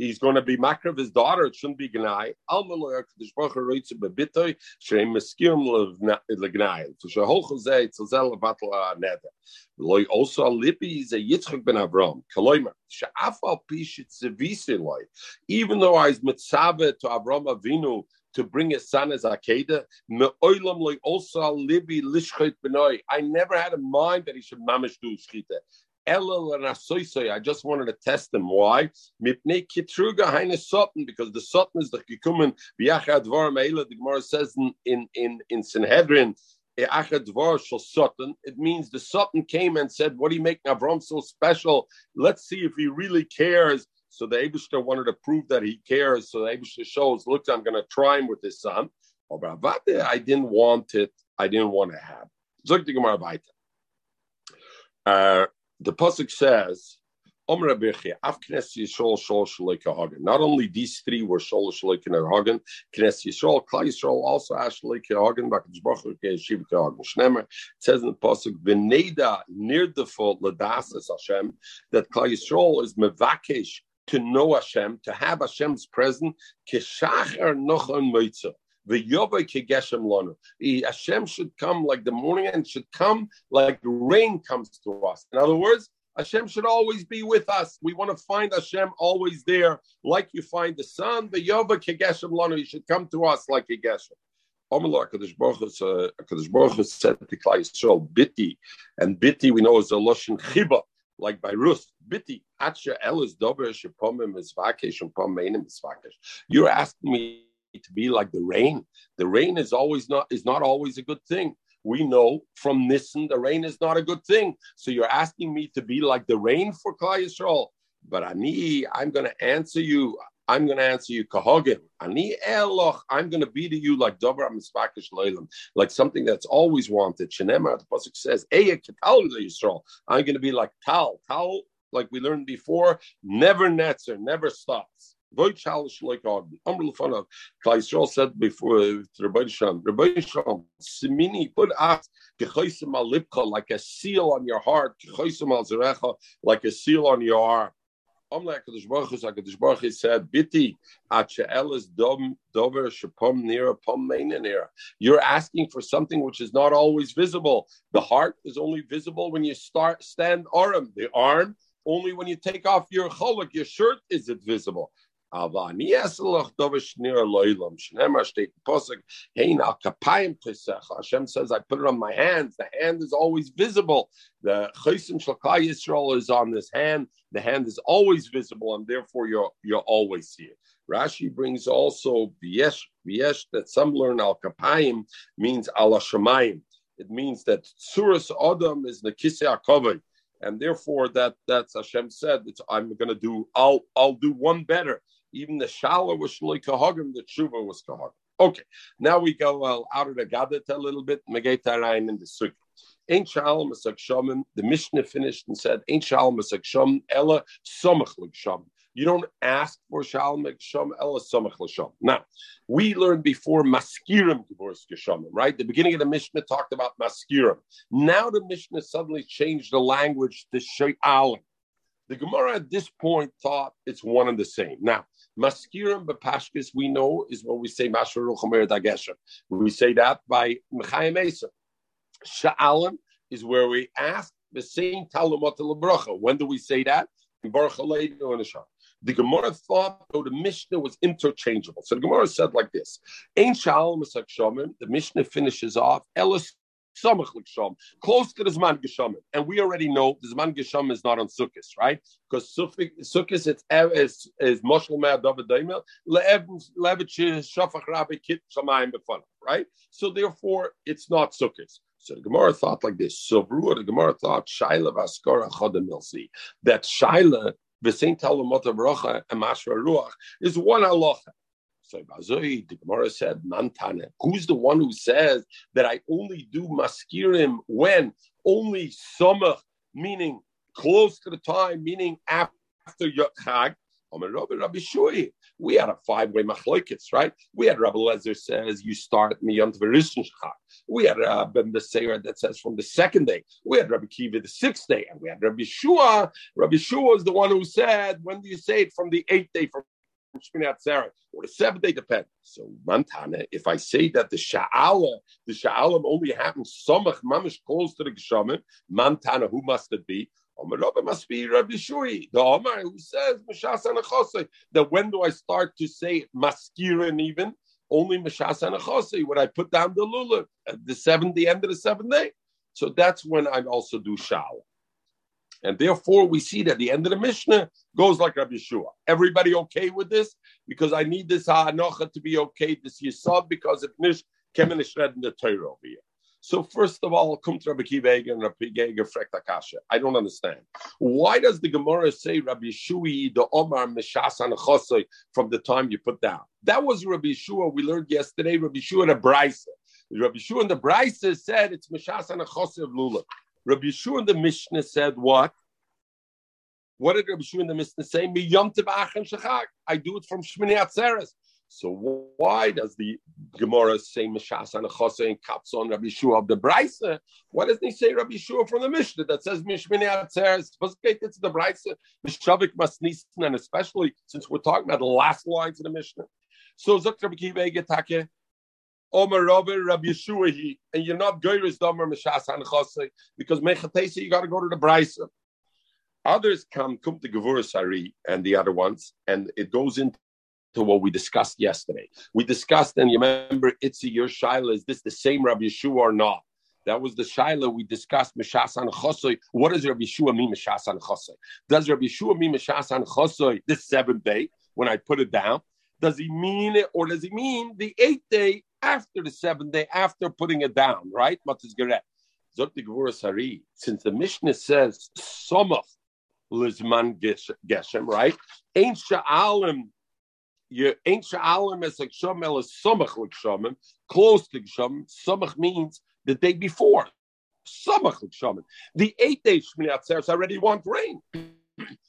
he's 0.00 0.18
going 0.18 0.34
to 0.34 0.42
be 0.42 0.56
makra 0.56 0.86
of 0.86 0.96
his 0.96 1.10
daughter. 1.10 1.44
It 1.44 1.54
shouldn't 1.54 1.78
be 1.78 1.88
gnai. 1.88 2.32
Loy 9.78 10.04
also 10.04 10.50
lipi 10.50 11.00
is 11.02 11.12
a 11.12 11.18
Yitzchak 11.18 11.64
ben 11.64 11.74
Avram. 11.76 12.22
Kaloimer 12.34 12.72
she'afal 12.88 13.58
pishit 13.70 14.08
zevisi 14.10 14.78
loy. 14.78 15.02
Even 15.48 15.78
though 15.78 15.96
I 15.96 16.08
was 16.08 16.20
mitzabe 16.20 16.98
to 16.98 17.06
Avram 17.08 17.44
Avinu 17.44 18.04
to 18.34 18.44
bring 18.44 18.70
his 18.70 18.88
son 18.88 19.12
as 19.12 19.24
Akeda. 19.24 19.84
I 23.10 23.20
never 23.20 23.58
had 23.58 23.74
a 23.74 23.78
mind 23.78 24.24
that 24.26 24.36
he 24.36 24.40
should 24.40 24.60
mamish 24.60 24.96
do 25.02 25.16
shchita. 25.16 25.58
I 26.06 27.38
just 27.38 27.64
wanted 27.64 27.86
to 27.86 27.96
test 28.02 28.32
them. 28.32 28.48
Why? 28.48 28.90
Because 29.22 29.48
the 31.32 31.40
Sutton 31.40 31.82
is 31.82 31.90
the 31.90 31.98
Kikumen 31.98 32.56
Biachad 32.80 33.24
Dvar. 33.24 33.88
The 33.88 33.94
Gemara 33.94 34.22
says 34.22 34.54
in 34.56 34.74
in 34.84 35.08
in, 35.14 35.40
in 35.50 35.62
Sanhedrin. 35.62 36.34
It 36.76 36.88
means 38.56 38.90
the 38.90 38.98
Sutton 38.98 39.44
came 39.44 39.76
and 39.76 39.92
said, 39.92 40.16
What 40.16 40.32
are 40.32 40.34
you 40.34 40.40
making 40.40 40.72
Avram 40.72 41.02
so 41.02 41.20
special? 41.20 41.88
Let's 42.16 42.48
see 42.48 42.60
if 42.60 42.72
he 42.76 42.86
really 42.86 43.24
cares. 43.24 43.86
So 44.08 44.26
the 44.26 44.36
Abishter 44.36 44.82
wanted 44.82 45.04
to 45.04 45.12
prove 45.22 45.46
that 45.48 45.62
he 45.62 45.80
cares. 45.86 46.30
So 46.30 46.40
the 46.40 46.56
Abishter 46.56 46.86
shows, 46.86 47.26
Look, 47.26 47.44
I'm 47.50 47.62
going 47.62 47.74
to 47.74 47.84
try 47.90 48.18
him 48.18 48.28
with 48.28 48.40
his 48.42 48.60
son. 48.60 48.88
I 49.30 50.18
didn't 50.18 50.50
want 50.50 50.94
it. 50.94 51.12
I 51.38 51.48
didn't 51.48 51.70
want 51.70 51.92
to 51.92 51.98
have. 51.98 52.28
Zog 52.66 52.86
the 52.86 52.92
Gemara 52.92 53.18
uh, 55.06 55.46
the 55.80 55.92
pasuk 55.92 56.30
says, 56.30 56.98
Not 57.48 57.58
only 60.40 60.68
these 60.68 61.00
three 61.00 61.22
were 61.22 61.38
Shol 61.38 61.72
Shalik 61.72 62.06
in 62.06 62.12
Hagen, 62.12 62.60
Knes 62.96 63.26
Yisrael, 63.26 63.64
Klal 63.66 63.86
Yisrael 63.86 64.22
also 64.22 64.54
Ash 64.54 64.80
Shalik 64.80 65.06
Hagen, 65.08 65.50
Bakish 65.50 65.82
Baruch 65.82 66.20
Yeshiva 66.22 66.64
Hagen 66.70 67.02
Shnemer. 67.02 67.40
It 67.40 67.48
says 67.78 68.02
in 68.02 68.08
the 68.08 68.14
pasuk, 68.14 68.54
V'neda 68.62 69.42
near 69.48 69.88
the 69.88 70.06
fault 70.06 70.40
Ladasas 70.42 71.08
Hashem 71.10 71.54
that 71.92 72.10
Klal 72.10 72.30
Yisrael 72.30 72.84
is 72.84 72.94
mevakesh 72.94 73.80
to 74.08 74.18
know 74.18 74.54
Hashem, 74.54 75.00
to 75.04 75.12
have 75.12 75.40
Hashem's 75.40 75.86
presence, 75.86 76.36
Keshachar 76.70 77.56
Nochon 77.56 78.12
Moitzah. 78.88 80.34
Hashem 80.84 81.26
should 81.26 81.56
come 81.58 81.84
like 81.84 82.04
the 82.04 82.12
morning 82.12 82.46
and 82.46 82.66
should 82.66 82.90
come 82.92 83.28
like 83.50 83.78
rain 83.82 84.40
comes 84.40 84.78
to 84.84 85.02
us. 85.04 85.26
In 85.32 85.38
other 85.38 85.54
words, 85.54 85.90
Hashem 86.16 86.48
should 86.48 86.66
always 86.66 87.04
be 87.04 87.22
with 87.22 87.48
us. 87.48 87.78
We 87.82 87.94
want 87.94 88.10
to 88.10 88.16
find 88.24 88.52
Hashem 88.52 88.90
always 88.98 89.44
there, 89.44 89.80
like 90.04 90.28
you 90.32 90.42
find 90.42 90.76
the 90.76 90.84
sun. 90.84 91.30
The 91.30 91.40
Yova 91.40 91.78
Kegeshem 91.78 92.30
Lanu, 92.30 92.56
he 92.56 92.64
should 92.64 92.86
come 92.86 93.06
to 93.08 93.24
us 93.24 93.48
like 93.48 93.66
a 93.70 93.76
Geshem. 93.76 94.16
Omelach 94.72 95.12
Kadosh 95.12 95.36
Baruch 95.36 95.58
Hu 95.58 96.84
said 96.84 97.18
to 97.28 97.36
Klal 97.36 97.58
Yisrael, 97.58 98.08
Biti, 98.08 98.58
and 98.98 99.18
Biti 99.18 99.50
we 99.50 99.62
know 99.62 99.78
is 99.78 99.90
a 99.92 99.94
Loshen 99.94 100.38
Chiba, 100.38 100.82
like 101.18 101.40
by 101.40 101.52
Ruth. 101.52 101.86
Misvakesh. 102.08 102.42
You're 106.48 106.68
asking 106.68 107.12
me 107.12 107.44
to 107.78 107.92
be 107.92 108.08
like 108.08 108.32
the 108.32 108.42
rain. 108.42 108.84
The 109.18 109.26
rain 109.26 109.56
is 109.58 109.72
always 109.72 110.08
not 110.08 110.26
is 110.30 110.44
not 110.44 110.62
always 110.62 110.98
a 110.98 111.02
good 111.02 111.24
thing. 111.28 111.54
We 111.84 112.04
know 112.04 112.40
from 112.56 112.88
Nissen 112.88 113.28
the 113.28 113.38
rain 113.38 113.64
is 113.64 113.80
not 113.80 113.96
a 113.96 114.02
good 114.02 114.24
thing. 114.24 114.54
So 114.76 114.90
you're 114.90 115.06
asking 115.06 115.54
me 115.54 115.70
to 115.74 115.82
be 115.82 116.00
like 116.00 116.26
the 116.26 116.38
rain 116.38 116.72
for 116.72 116.96
Klal 116.96 117.24
Yisrael. 117.24 117.68
But 118.08 118.24
Ani, 118.24 118.86
I'm 118.92 119.10
going 119.10 119.26
to 119.26 119.44
answer 119.44 119.80
you. 119.80 120.18
I'm 120.48 120.66
going 120.66 120.78
to 120.78 120.84
answer 120.84 121.12
you 121.12 121.24
kahogim. 121.26 121.78
Ani 122.02 122.36
eloch. 122.44 123.02
I'm 123.08 123.30
going 123.30 123.42
to 123.42 123.50
be 123.50 123.68
to 123.68 123.76
you 123.76 123.96
like 123.96 124.18
dover 124.18 124.48
mispakish 124.50 125.10
leilam, 125.12 125.48
like 125.76 125.90
something 125.90 126.24
that's 126.24 126.46
always 126.46 126.90
wanted. 126.90 127.30
Shenema, 127.30 127.78
the 127.78 127.84
pasuk 127.84 128.16
says, 128.16 128.46
Eya 128.52 128.78
kital 128.78 129.28
Yisrael. 129.30 129.82
I'm 130.08 130.24
going 130.24 130.34
to 130.34 130.40
be 130.40 130.52
like 130.52 130.70
tal. 130.84 131.20
Tal, 131.28 131.62
like 131.92 132.08
we 132.10 132.20
learned 132.20 132.46
before, 132.46 133.00
never 133.22 133.68
netzer, 133.68 134.18
never 134.18 134.50
stops. 134.50 135.16
Void 135.32 135.56
chalish 135.56 136.02
like 136.02 136.22
God. 136.22 136.50
Amr 136.66 136.84
Lefanav. 136.84 137.26
Yisrael 137.64 138.08
said 138.08 138.38
before 138.38 138.78
uh, 138.78 139.02
to 139.14 139.28
Rabbi 139.28 139.46
Sham, 139.46 139.82
Rabbi 139.84 140.20
Sham, 140.20 140.64
Simini, 140.80 141.54
put 141.54 141.70
us 141.78 142.08
like 142.40 143.70
a 143.70 143.78
seal 143.78 144.30
on 144.30 144.46
your 144.46 144.60
heart, 144.60 144.94
like 146.42 146.64
a 146.64 146.70
seal 146.70 147.06
on 147.06 147.20
your 147.20 147.40
arm. 147.40 147.70
Amle 148.32 148.54
Hakadosh 148.54 148.88
Baruch 148.88 149.10
Hu, 149.10 149.56
Baruch 149.58 149.80
Hu 149.80 149.90
said, 149.90 150.30
"Biti 150.30 150.76
at 151.10 151.30
she'elas 151.32 151.86
dom 151.86 152.36
dover 152.54 152.84
shepom 152.84 153.42
nira 153.42 153.76
pom 153.82 154.08
nira." 154.08 154.68
You're 155.00 155.20
asking 155.20 155.68
for 155.70 155.80
something 155.80 156.22
which 156.22 156.40
is 156.40 156.52
not 156.52 156.72
always 156.72 157.10
visible. 157.10 157.68
The 157.92 158.00
heart 158.00 158.36
is 158.44 158.56
only 158.56 158.82
visible 158.82 159.32
when 159.32 159.42
you 159.42 159.54
start 159.54 160.04
stand 160.04 160.46
arm. 160.52 160.92
The 160.94 161.10
arm 161.12 161.56
only 161.86 162.12
when 162.12 162.28
you 162.28 162.36
take 162.36 162.68
off 162.68 162.86
your 162.90 163.08
cholak, 163.08 163.52
your 163.52 163.64
shirt, 163.64 163.98
is 164.10 164.28
it 164.28 164.38
visible. 164.44 164.92
Hashem 165.32 165.76
says, 171.26 171.52
I 171.52 171.58
put 171.68 171.78
it 171.78 171.86
on 171.86 171.98
my 171.98 172.12
hands. 172.12 172.56
The 172.56 172.66
hand 172.80 173.02
is 173.02 173.12
always 173.12 173.50
visible. 173.50 174.10
The 174.42 174.70
Chaysim 174.76 175.22
Shalkai 175.24 175.68
Yisrael 175.68 176.16
is 176.16 176.30
on 176.30 176.50
this 176.50 176.68
hand. 176.72 177.06
The 177.30 177.40
hand 177.40 177.68
is 177.68 177.78
always 177.84 178.26
visible, 178.26 178.74
and 178.74 178.84
therefore 178.86 179.28
you're 179.28 179.52
you're 179.62 179.84
always 179.86 180.34
here. 180.36 180.56
Rashi 180.90 181.32
brings 181.32 181.68
also 181.68 182.32
v'yesh 182.42 182.80
v'yesh 183.06 183.44
that 183.52 183.68
some 183.68 183.94
learn 183.94 184.18
al 184.18 184.40
kapayim 184.44 185.04
means 185.38 185.68
al. 185.76 185.94
It 185.96 187.08
means 187.08 187.44
that 187.44 187.68
tsuras 187.78 188.32
adam 188.44 188.84
is 188.84 189.02
nekise 189.02 189.42
akovay, 189.42 190.00
and 190.40 190.58
therefore 190.58 191.08
that 191.10 191.34
that's 191.46 191.74
Hashem 191.74 192.10
said. 192.10 192.42
I'm 192.68 192.96
going 192.96 193.10
to 193.10 193.14
do. 193.14 193.46
I'll 193.54 193.82
I'll 193.94 194.14
do 194.14 194.32
one 194.32 194.64
better 194.64 195.00
even 195.32 195.58
the 195.58 195.66
shala 195.66 196.18
was 196.18 196.38
shloi 196.38 196.62
kahagim, 196.62 197.12
the 197.14 197.22
tshuva 197.22 197.64
was 197.64 197.82
kahagim. 197.88 198.12
Okay, 198.40 198.62
now 198.98 199.18
we 199.18 199.34
go 199.34 199.86
out 199.92 200.08
of 200.08 200.16
the 200.16 200.24
gadet 200.24 200.68
a 200.70 200.78
little 200.78 201.02
bit. 201.02 201.20
Megetarayin 201.28 202.08
in 202.08 202.18
the 202.18 202.24
sukkah. 202.24 202.54
Ain't 203.10 203.28
shalom 203.28 203.72
shomim. 203.72 204.44
The 204.54 204.62
Mishnah 204.62 205.02
finished 205.02 205.48
and 205.48 205.58
said, 205.58 205.82
"Ain't 205.88 206.04
shalom 206.04 206.38
shom 206.38 207.02
ella 207.10 207.44
somach 207.64 208.14
shom." 208.32 208.64
You 208.94 209.04
don't 209.04 209.24
ask 209.42 209.78
for 209.90 210.02
shalom 210.02 210.44
shom 210.44 210.90
ella 210.98 211.20
somach 211.20 211.56
shom. 211.58 211.92
Now, 212.00 212.24
we 212.68 212.94
learned 212.94 213.24
before 213.24 213.62
maskirim 213.62 214.46
divorce 214.48 214.86
geshomim, 214.90 215.30
right? 215.32 215.58
The 215.58 215.64
beginning 215.64 215.94
of 215.94 216.00
the 216.00 216.06
Mishnah 216.06 216.42
talked 216.42 216.72
about 216.72 216.96
maskirim. 216.98 217.58
Now 217.90 218.30
the 218.30 218.44
Mishnah 218.46 218.82
suddenly 218.82 219.24
changed 219.24 219.72
the 219.72 219.80
language 219.80 220.46
to 220.52 220.60
shayalim. 220.60 221.42
The 222.08 222.16
Gemara 222.16 222.56
at 222.56 222.70
this 222.70 222.88
point 222.88 223.32
thought 223.42 223.72
it's 223.86 224.02
one 224.04 224.28
and 224.28 224.38
the 224.38 224.44
same. 224.44 224.78
Now, 224.80 225.04
Maskirim 225.38 226.04
bepashkis 226.06 226.70
we 226.74 226.88
know 226.88 227.26
is 227.30 227.44
what 227.44 227.58
we 227.58 227.68
say 227.68 227.88
Masharu 227.88 228.36
Chomer 228.38 228.66
Dageshem. 228.66 229.14
We 229.48 229.70
say 229.70 229.92
that 229.94 230.20
by 230.28 230.56
Mechayim 230.72 231.14
Mesa. 231.14 231.48
Sha'alim 232.26 232.96
is 233.30 233.44
where 233.44 233.68
we 233.68 233.88
ask 233.96 234.32
the 234.52 234.62
same 234.62 235.06
Talmud 235.06 235.40
Bracha. 235.40 236.18
When 236.18 236.36
do 236.36 236.46
we 236.46 236.58
say 236.58 236.82
that? 236.84 237.08
In 237.42 237.50
Baruch 237.50 237.76
the 239.02 239.14
Gemara 239.14 239.52
thought 239.52 240.04
though 240.12 240.22
the 240.22 240.30
Mishnah 240.30 240.78
was 240.78 240.98
interchangeable. 241.00 241.82
So 241.82 241.94
the 241.94 242.02
Gemara 242.02 242.26
said 242.26 242.52
like 242.52 242.70
this: 242.72 242.98
Ein 243.36 243.54
Shalom 243.54 244.02
The 244.02 244.86
Mishnah 244.86 245.24
finishes 245.24 245.76
off 245.76 246.02
Close 247.02 248.32
to 248.34 248.44
the 248.44 248.50
Zman 248.50 248.78
Geshamim. 248.82 249.22
And 249.32 249.46
we 249.46 249.60
already 249.60 249.88
know 249.88 250.18
the 250.20 250.34
Zman 250.34 250.56
Geshamim 250.56 250.90
is 250.92 251.02
not 251.04 251.18
on 251.18 251.28
Sukkot, 251.28 251.66
right? 251.78 252.00
Because 252.28 252.54
Sukkot 252.58 253.46
it's 253.46 253.64
is 253.72 254.32
is 254.38 254.60
Moshel 254.62 254.98
Me'ad 254.98 255.22
David 255.22 255.48
Daimel, 255.48 255.82
Levich 256.08 257.18
Shafach 257.18 257.86
Rabbi 257.86 258.16
Kit 258.16 258.42
Shamayim 258.56 258.92
Befana, 258.92 259.22
right? 259.46 259.66
So 259.90 260.10
therefore, 260.10 260.72
it's 260.84 261.08
not 261.10 261.32
Sukkot. 261.32 261.78
So 261.98 262.14
the 262.14 262.22
Gemara 262.22 262.52
thought 262.52 262.82
like 262.82 262.96
this. 262.96 263.18
So 263.18 263.46
the 263.48 263.84
Gemara 263.84 264.14
thought 264.14 264.46
Shaila 264.46 264.92
Vaskara 264.94 265.50
Chodem 265.50 265.86
Milsi 265.88 266.30
that 266.62 266.84
Shaila 266.84 267.52
V'Saint 267.84 268.18
Talmud 268.18 268.62
Bracha 268.62 269.22
and 269.30 269.42
Mashra 269.42 269.76
Ruach 269.76 270.12
is 270.40 270.58
one 270.58 270.82
halacha. 270.82 271.32
So 271.90 272.02
Bazoi, 272.02 272.68
the 272.68 272.76
Gemara 272.76 273.10
said, 273.10 273.42
Mantane. 273.44 274.04
Who's 274.20 274.46
the 274.46 274.54
one 274.54 274.78
who 274.78 274.92
says 274.92 275.44
that 275.74 275.84
I 275.84 275.98
only 276.08 276.48
do 276.52 276.68
maskirim 276.68 277.58
when 277.66 278.12
only 278.46 278.92
summer, 278.92 279.56
meaning 279.92 280.38
close 280.72 281.18
to 281.18 281.30
the 281.30 281.38
time, 281.38 281.82
meaning 281.82 282.18
after 282.28 282.54
Chag? 283.44 283.74
We 285.58 285.74
had 285.74 285.88
a 285.88 285.96
five-way 286.06 286.42
machlokes, 286.44 287.12
right? 287.12 287.32
We 287.54 287.66
had 287.66 287.80
Rabbi 287.80 287.98
Lezer 287.98 288.36
says 288.36 288.84
you 288.84 288.94
start 288.94 289.42
miyant 289.42 289.78
v'rishon 289.78 290.24
We 290.88 291.06
had 291.06 291.20
uh, 291.20 291.46
Rabbi 291.52 291.70
Meseir 291.70 292.22
that 292.22 292.38
says 292.38 292.58
from 292.60 292.76
the 292.76 292.82
second 292.82 293.26
day. 293.26 293.44
We 293.64 293.78
had 293.78 293.90
Rabbi 293.90 294.06
Kiva 294.06 294.40
the 294.40 294.48
sixth 294.48 294.86
day, 294.88 295.06
and 295.10 295.20
we 295.20 295.28
had 295.28 295.42
Rabbi 295.42 295.64
Shua. 295.64 296.30
Rabbi 296.56 296.76
Shua 296.76 297.16
is 297.16 297.24
the 297.24 297.32
one 297.32 297.50
who 297.50 297.64
said, 297.64 298.18
when 298.22 298.40
do 298.40 298.48
you 298.48 298.56
say 298.56 298.82
it 298.82 298.92
from 298.94 299.10
the 299.10 299.24
eighth 299.28 299.50
day 299.52 299.66
from 299.66 299.82
Atzeret, 300.36 301.10
or 301.32 301.42
the 301.42 301.48
seventh 301.48 301.82
day 301.82 301.92
depend. 301.92 302.24
So 302.42 302.70
Mantana, 302.86 303.44
if 303.52 303.66
I 303.66 303.76
say 303.76 304.08
that 304.10 304.30
the 304.30 304.36
Sha'ala, 304.36 305.18
the 305.46 305.52
Sha'alim 305.52 306.02
only 306.04 306.32
happens 306.32 306.84
Somach 306.88 307.20
Mamish 307.22 307.58
calls 307.66 307.94
to 307.94 308.04
the 308.04 308.10
Geshamin, 308.10 308.60
Mantana, 308.92 309.50
who 309.50 309.62
must 309.62 309.92
it 309.92 310.06
be? 310.06 310.30
Omer 310.58 310.76
Rabbi 310.76 311.00
must 311.00 311.26
be 311.28 311.48
Rabbi 311.48 311.76
Shui, 311.76 312.28
the 312.32 312.40
Omer 312.40 312.82
who 312.82 312.98
says 312.98 313.42
Mashas 313.50 313.84
Anachosei. 313.84 314.46
That 314.72 314.92
when 314.92 315.10
do 315.10 315.22
I 315.22 315.30
start 315.30 315.76
to 315.78 315.88
say 315.88 316.26
Maskirin 316.36 317.20
even? 317.20 317.54
Only 317.90 318.18
Mashas 318.18 318.62
Anachosei 318.62 319.24
when 319.26 319.38
I 319.38 319.46
put 319.46 319.70
down 319.70 319.94
the 319.96 320.04
lulav 320.04 320.46
at 320.68 320.84
the 320.84 320.94
seventh, 320.94 321.34
the 321.34 321.48
end 321.48 321.64
of 321.64 321.70
the 321.70 321.76
seventh 321.76 322.10
day. 322.10 322.32
So 322.74 322.90
that's 322.90 323.24
when 323.24 323.46
I 323.46 323.62
also 323.62 323.98
do 323.98 324.16
Sha'ala. 324.16 324.60
And 325.62 325.78
therefore, 325.78 326.26
we 326.26 326.40
see 326.40 326.62
that 326.64 326.78
the 326.78 326.90
end 326.90 327.06
of 327.06 327.10
the 327.10 327.18
Mishnah 327.18 327.70
goes 327.96 328.18
like 328.18 328.36
Rabbi 328.36 328.54
Yeshua. 328.54 328.86
Everybody 329.06 329.54
okay 329.54 329.90
with 329.90 330.08
this? 330.08 330.34
Because 330.66 330.92
I 330.92 331.02
need 331.02 331.28
this 331.28 331.46
Ha'anocha 331.46 332.12
to 332.12 332.20
be 332.20 332.38
okay, 332.38 332.78
this 332.82 333.02
Yisod, 333.02 333.48
because 333.48 333.82
if 333.82 333.90
Nish 333.98 334.22
came 334.54 334.72
in 334.72 334.82
shred 334.82 335.14
in 335.14 335.20
the 335.20 335.30
Torah 335.32 335.68
over 335.68 335.78
here. 335.82 335.98
So 336.42 336.62
first 336.62 337.00
of 337.04 337.12
all, 337.12 337.36
come 337.36 337.58
to 337.58 337.70
Rabbi 337.70 337.82
Kiva 337.82 338.14
and 338.14 338.42
Rabbi 338.42 338.68
Geiger 338.74 339.06
Akasha. 339.34 339.76
I 339.90 339.98
don't 339.98 340.16
understand. 340.16 340.60
Why 340.98 341.38
does 341.38 341.60
the 341.60 341.68
Gemara 341.68 342.10
say 342.10 342.40
Rabbi 342.40 342.68
Yeshua 342.68 343.34
the 343.34 343.46
Omar 343.52 343.86
Mishasan 343.86 344.56
Chosoi 344.56 345.04
from 345.34 345.50
the 345.50 345.58
time 345.58 345.90
you 345.90 345.98
put 345.98 346.20
down? 346.22 346.40
That 346.62 346.82
was 346.82 347.04
Rabbi 347.04 347.28
Yeshua 347.28 347.72
we 347.72 347.82
learned 347.82 348.06
yesterday. 348.08 348.56
Rabbi 348.56 348.78
Yeshua 348.78 349.02
and 349.02 349.10
the 349.10 349.16
Brisa. 349.16 349.66
Rabbi 350.10 350.38
Yeshua 350.38 350.62
and 350.62 350.70
the 350.70 350.78
Brisa 350.78 351.38
said 351.38 351.74
it's 351.74 351.88
Mishasan 351.88 352.42
Chosoi 352.46 352.84
of 352.84 352.94
Lula. 352.94 353.22
Rabbi 353.70 353.86
Yeshua 353.86 354.20
in 354.20 354.26
the 354.26 354.34
Mishnah 354.34 354.82
said 354.82 355.16
what? 355.16 355.52
What 356.98 357.14
did 357.14 357.26
Rabbi 357.28 357.42
Yeshua 357.42 357.60
in 357.60 357.66
the 357.68 357.74
Mishnah 357.74 358.04
say? 358.04 358.24
I 358.26 359.96
do 359.96 360.16
it 360.16 360.24
from 360.28 360.42
Shmini 360.42 360.76
Atzeres. 360.76 361.30
So 361.72 362.34
why 362.36 362.72
does 362.72 362.96
the 362.96 363.16
Gemara 363.56 363.96
say 364.00 364.26
Mishas 364.26 364.74
and 364.74 364.90
Chose 364.90 365.20
and 365.20 365.40
Kaps 365.40 365.72
on 365.72 365.88
Rabbi 365.88 366.08
Yeshua 366.08 366.40
of 366.40 366.48
the 366.48 366.56
Brisa? 366.56 367.20
Why 367.52 367.66
doesn't 367.66 367.84
he 367.84 367.92
say 367.92 368.12
Rabbi 368.12 368.34
Yeshua 368.34 368.68
from 368.68 368.82
the 368.82 368.88
Mishnah 368.90 369.26
that 369.26 369.44
says 369.44 369.62
Mishmini 369.62 370.08
Atzeres? 370.08 370.72
It's 371.04 371.38
the 371.38 371.50
Brisa, 371.50 371.94
Mishavik 372.26 372.74
Masnisen, 372.76 373.46
and 373.46 373.54
especially 373.54 374.12
since 374.26 374.50
we're 374.50 374.58
talking 374.58 374.84
about 374.84 374.98
the 374.98 375.06
last 375.06 375.46
lines 375.46 375.78
of 375.78 375.84
the 375.84 375.90
Mishnah. 375.90 376.24
So 376.74 376.98
Zok 376.98 377.22
Rabbi 377.22 377.36
Kiva 377.36 377.70
Getake, 377.70 378.26
Omer 379.12 379.44
Rabbi 379.44 379.74
Rabbi 379.74 380.08
Yeshua 380.08 380.78
and 380.92 381.04
you're 381.04 381.16
not 381.16 381.42
Geiris 381.42 381.78
Domer 381.78 382.10
Mishas 382.10 382.46
Hanchase 382.46 383.08
because 383.36 383.60
Mechatesa 383.60 384.16
you 384.16 384.30
got 384.30 384.42
to 384.42 384.48
go 384.48 384.60
to 384.60 384.68
the 384.68 384.76
Brisa. 384.76 385.26
Others 386.24 386.66
come 386.72 386.98
come 386.98 387.18
to 387.20 387.28
Gevurah 387.28 387.64
Sari 387.64 388.14
and 388.28 388.44
the 388.44 388.56
other 388.56 388.72
ones, 388.72 389.14
and 389.26 389.50
it 389.56 389.72
goes 389.72 389.98
into 389.98 390.16
what 390.74 391.00
we 391.00 391.10
discussed 391.10 391.58
yesterday. 391.58 392.08
We 392.34 392.44
discussed, 392.44 392.98
and 392.98 393.10
you 393.10 393.18
remember, 393.18 393.72
Itzi, 393.82 394.12
your 394.12 394.28
Shaila, 394.28 394.74
is 394.74 394.84
this 394.84 395.02
the 395.02 395.10
same 395.10 395.44
Rabbi 395.44 395.64
Yeshua 395.64 395.96
or 395.96 396.12
not? 396.12 396.40
That 396.86 397.00
was 397.00 397.14
the 397.14 397.22
Shaila 397.22 397.72
we 397.72 397.84
discussed, 397.84 398.36
Mishas 398.36 398.76
Chosoi. 398.76 399.38
What 399.52 399.72
does 399.72 399.86
Rabbi 399.86 400.04
Yeshua 400.04 400.36
mean, 400.36 400.52
Mishas 400.52 400.86
Chosoi? 400.86 401.36
Does 401.68 401.88
Rabbi 401.88 402.02
Yeshua 402.02 402.38
mean 402.38 402.54
Mishas 402.54 402.88
Chosoi 403.06 403.62
the 403.66 403.76
seventh 403.76 404.24
day 404.24 404.50
when 404.74 404.88
I 404.88 404.96
put 404.96 405.20
it 405.20 405.30
down? 405.30 405.60
Does 406.00 406.18
he 406.18 406.30
mean 406.30 406.76
it, 406.76 406.86
or 406.94 407.06
does 407.06 407.22
he 407.22 407.30
mean 407.30 407.74
the 407.76 407.94
eighth 407.98 408.24
day 408.30 408.62
after 408.82 409.22
the 409.22 409.30
seventh 409.30 409.72
day, 409.72 409.86
after 409.92 410.30
putting 410.30 410.62
it 410.62 410.74
down, 410.74 411.10
right? 411.12 411.40
Matis 411.46 411.74
Geret. 411.78 412.00
Since 413.74 414.02
the 414.02 414.10
Mishnah 414.10 414.54
says 414.54 415.10
Somach 415.16 415.84
Lizman 416.52 417.18
Geshem, 417.66 418.06
right? 418.06 418.36
Ain't 418.74 418.98
Sha'alim, 418.98 419.88
ain't 421.06 421.24
Sha'alim 421.24 421.84
as 421.84 422.00
like 422.00 422.10
Shom 422.10 422.44
el 422.44 422.56
Somach 422.62 423.16
L'Kshomim, 423.16 423.76
close 424.08 424.48
to 424.48 424.60
Gshamim. 424.60 425.06
Somach 425.06 425.56
means 425.56 426.00
the 426.24 426.34
day 426.34 426.52
before. 426.52 427.06
Somach 427.64 428.20
L'Kshomim. 428.22 428.64
The 428.96 429.14
eight 429.18 429.44
days 429.44 429.68
Shmini 429.72 429.96
Atzeres 429.96 430.28
already 430.28 430.58
want 430.58 430.82
rain. 430.84 431.22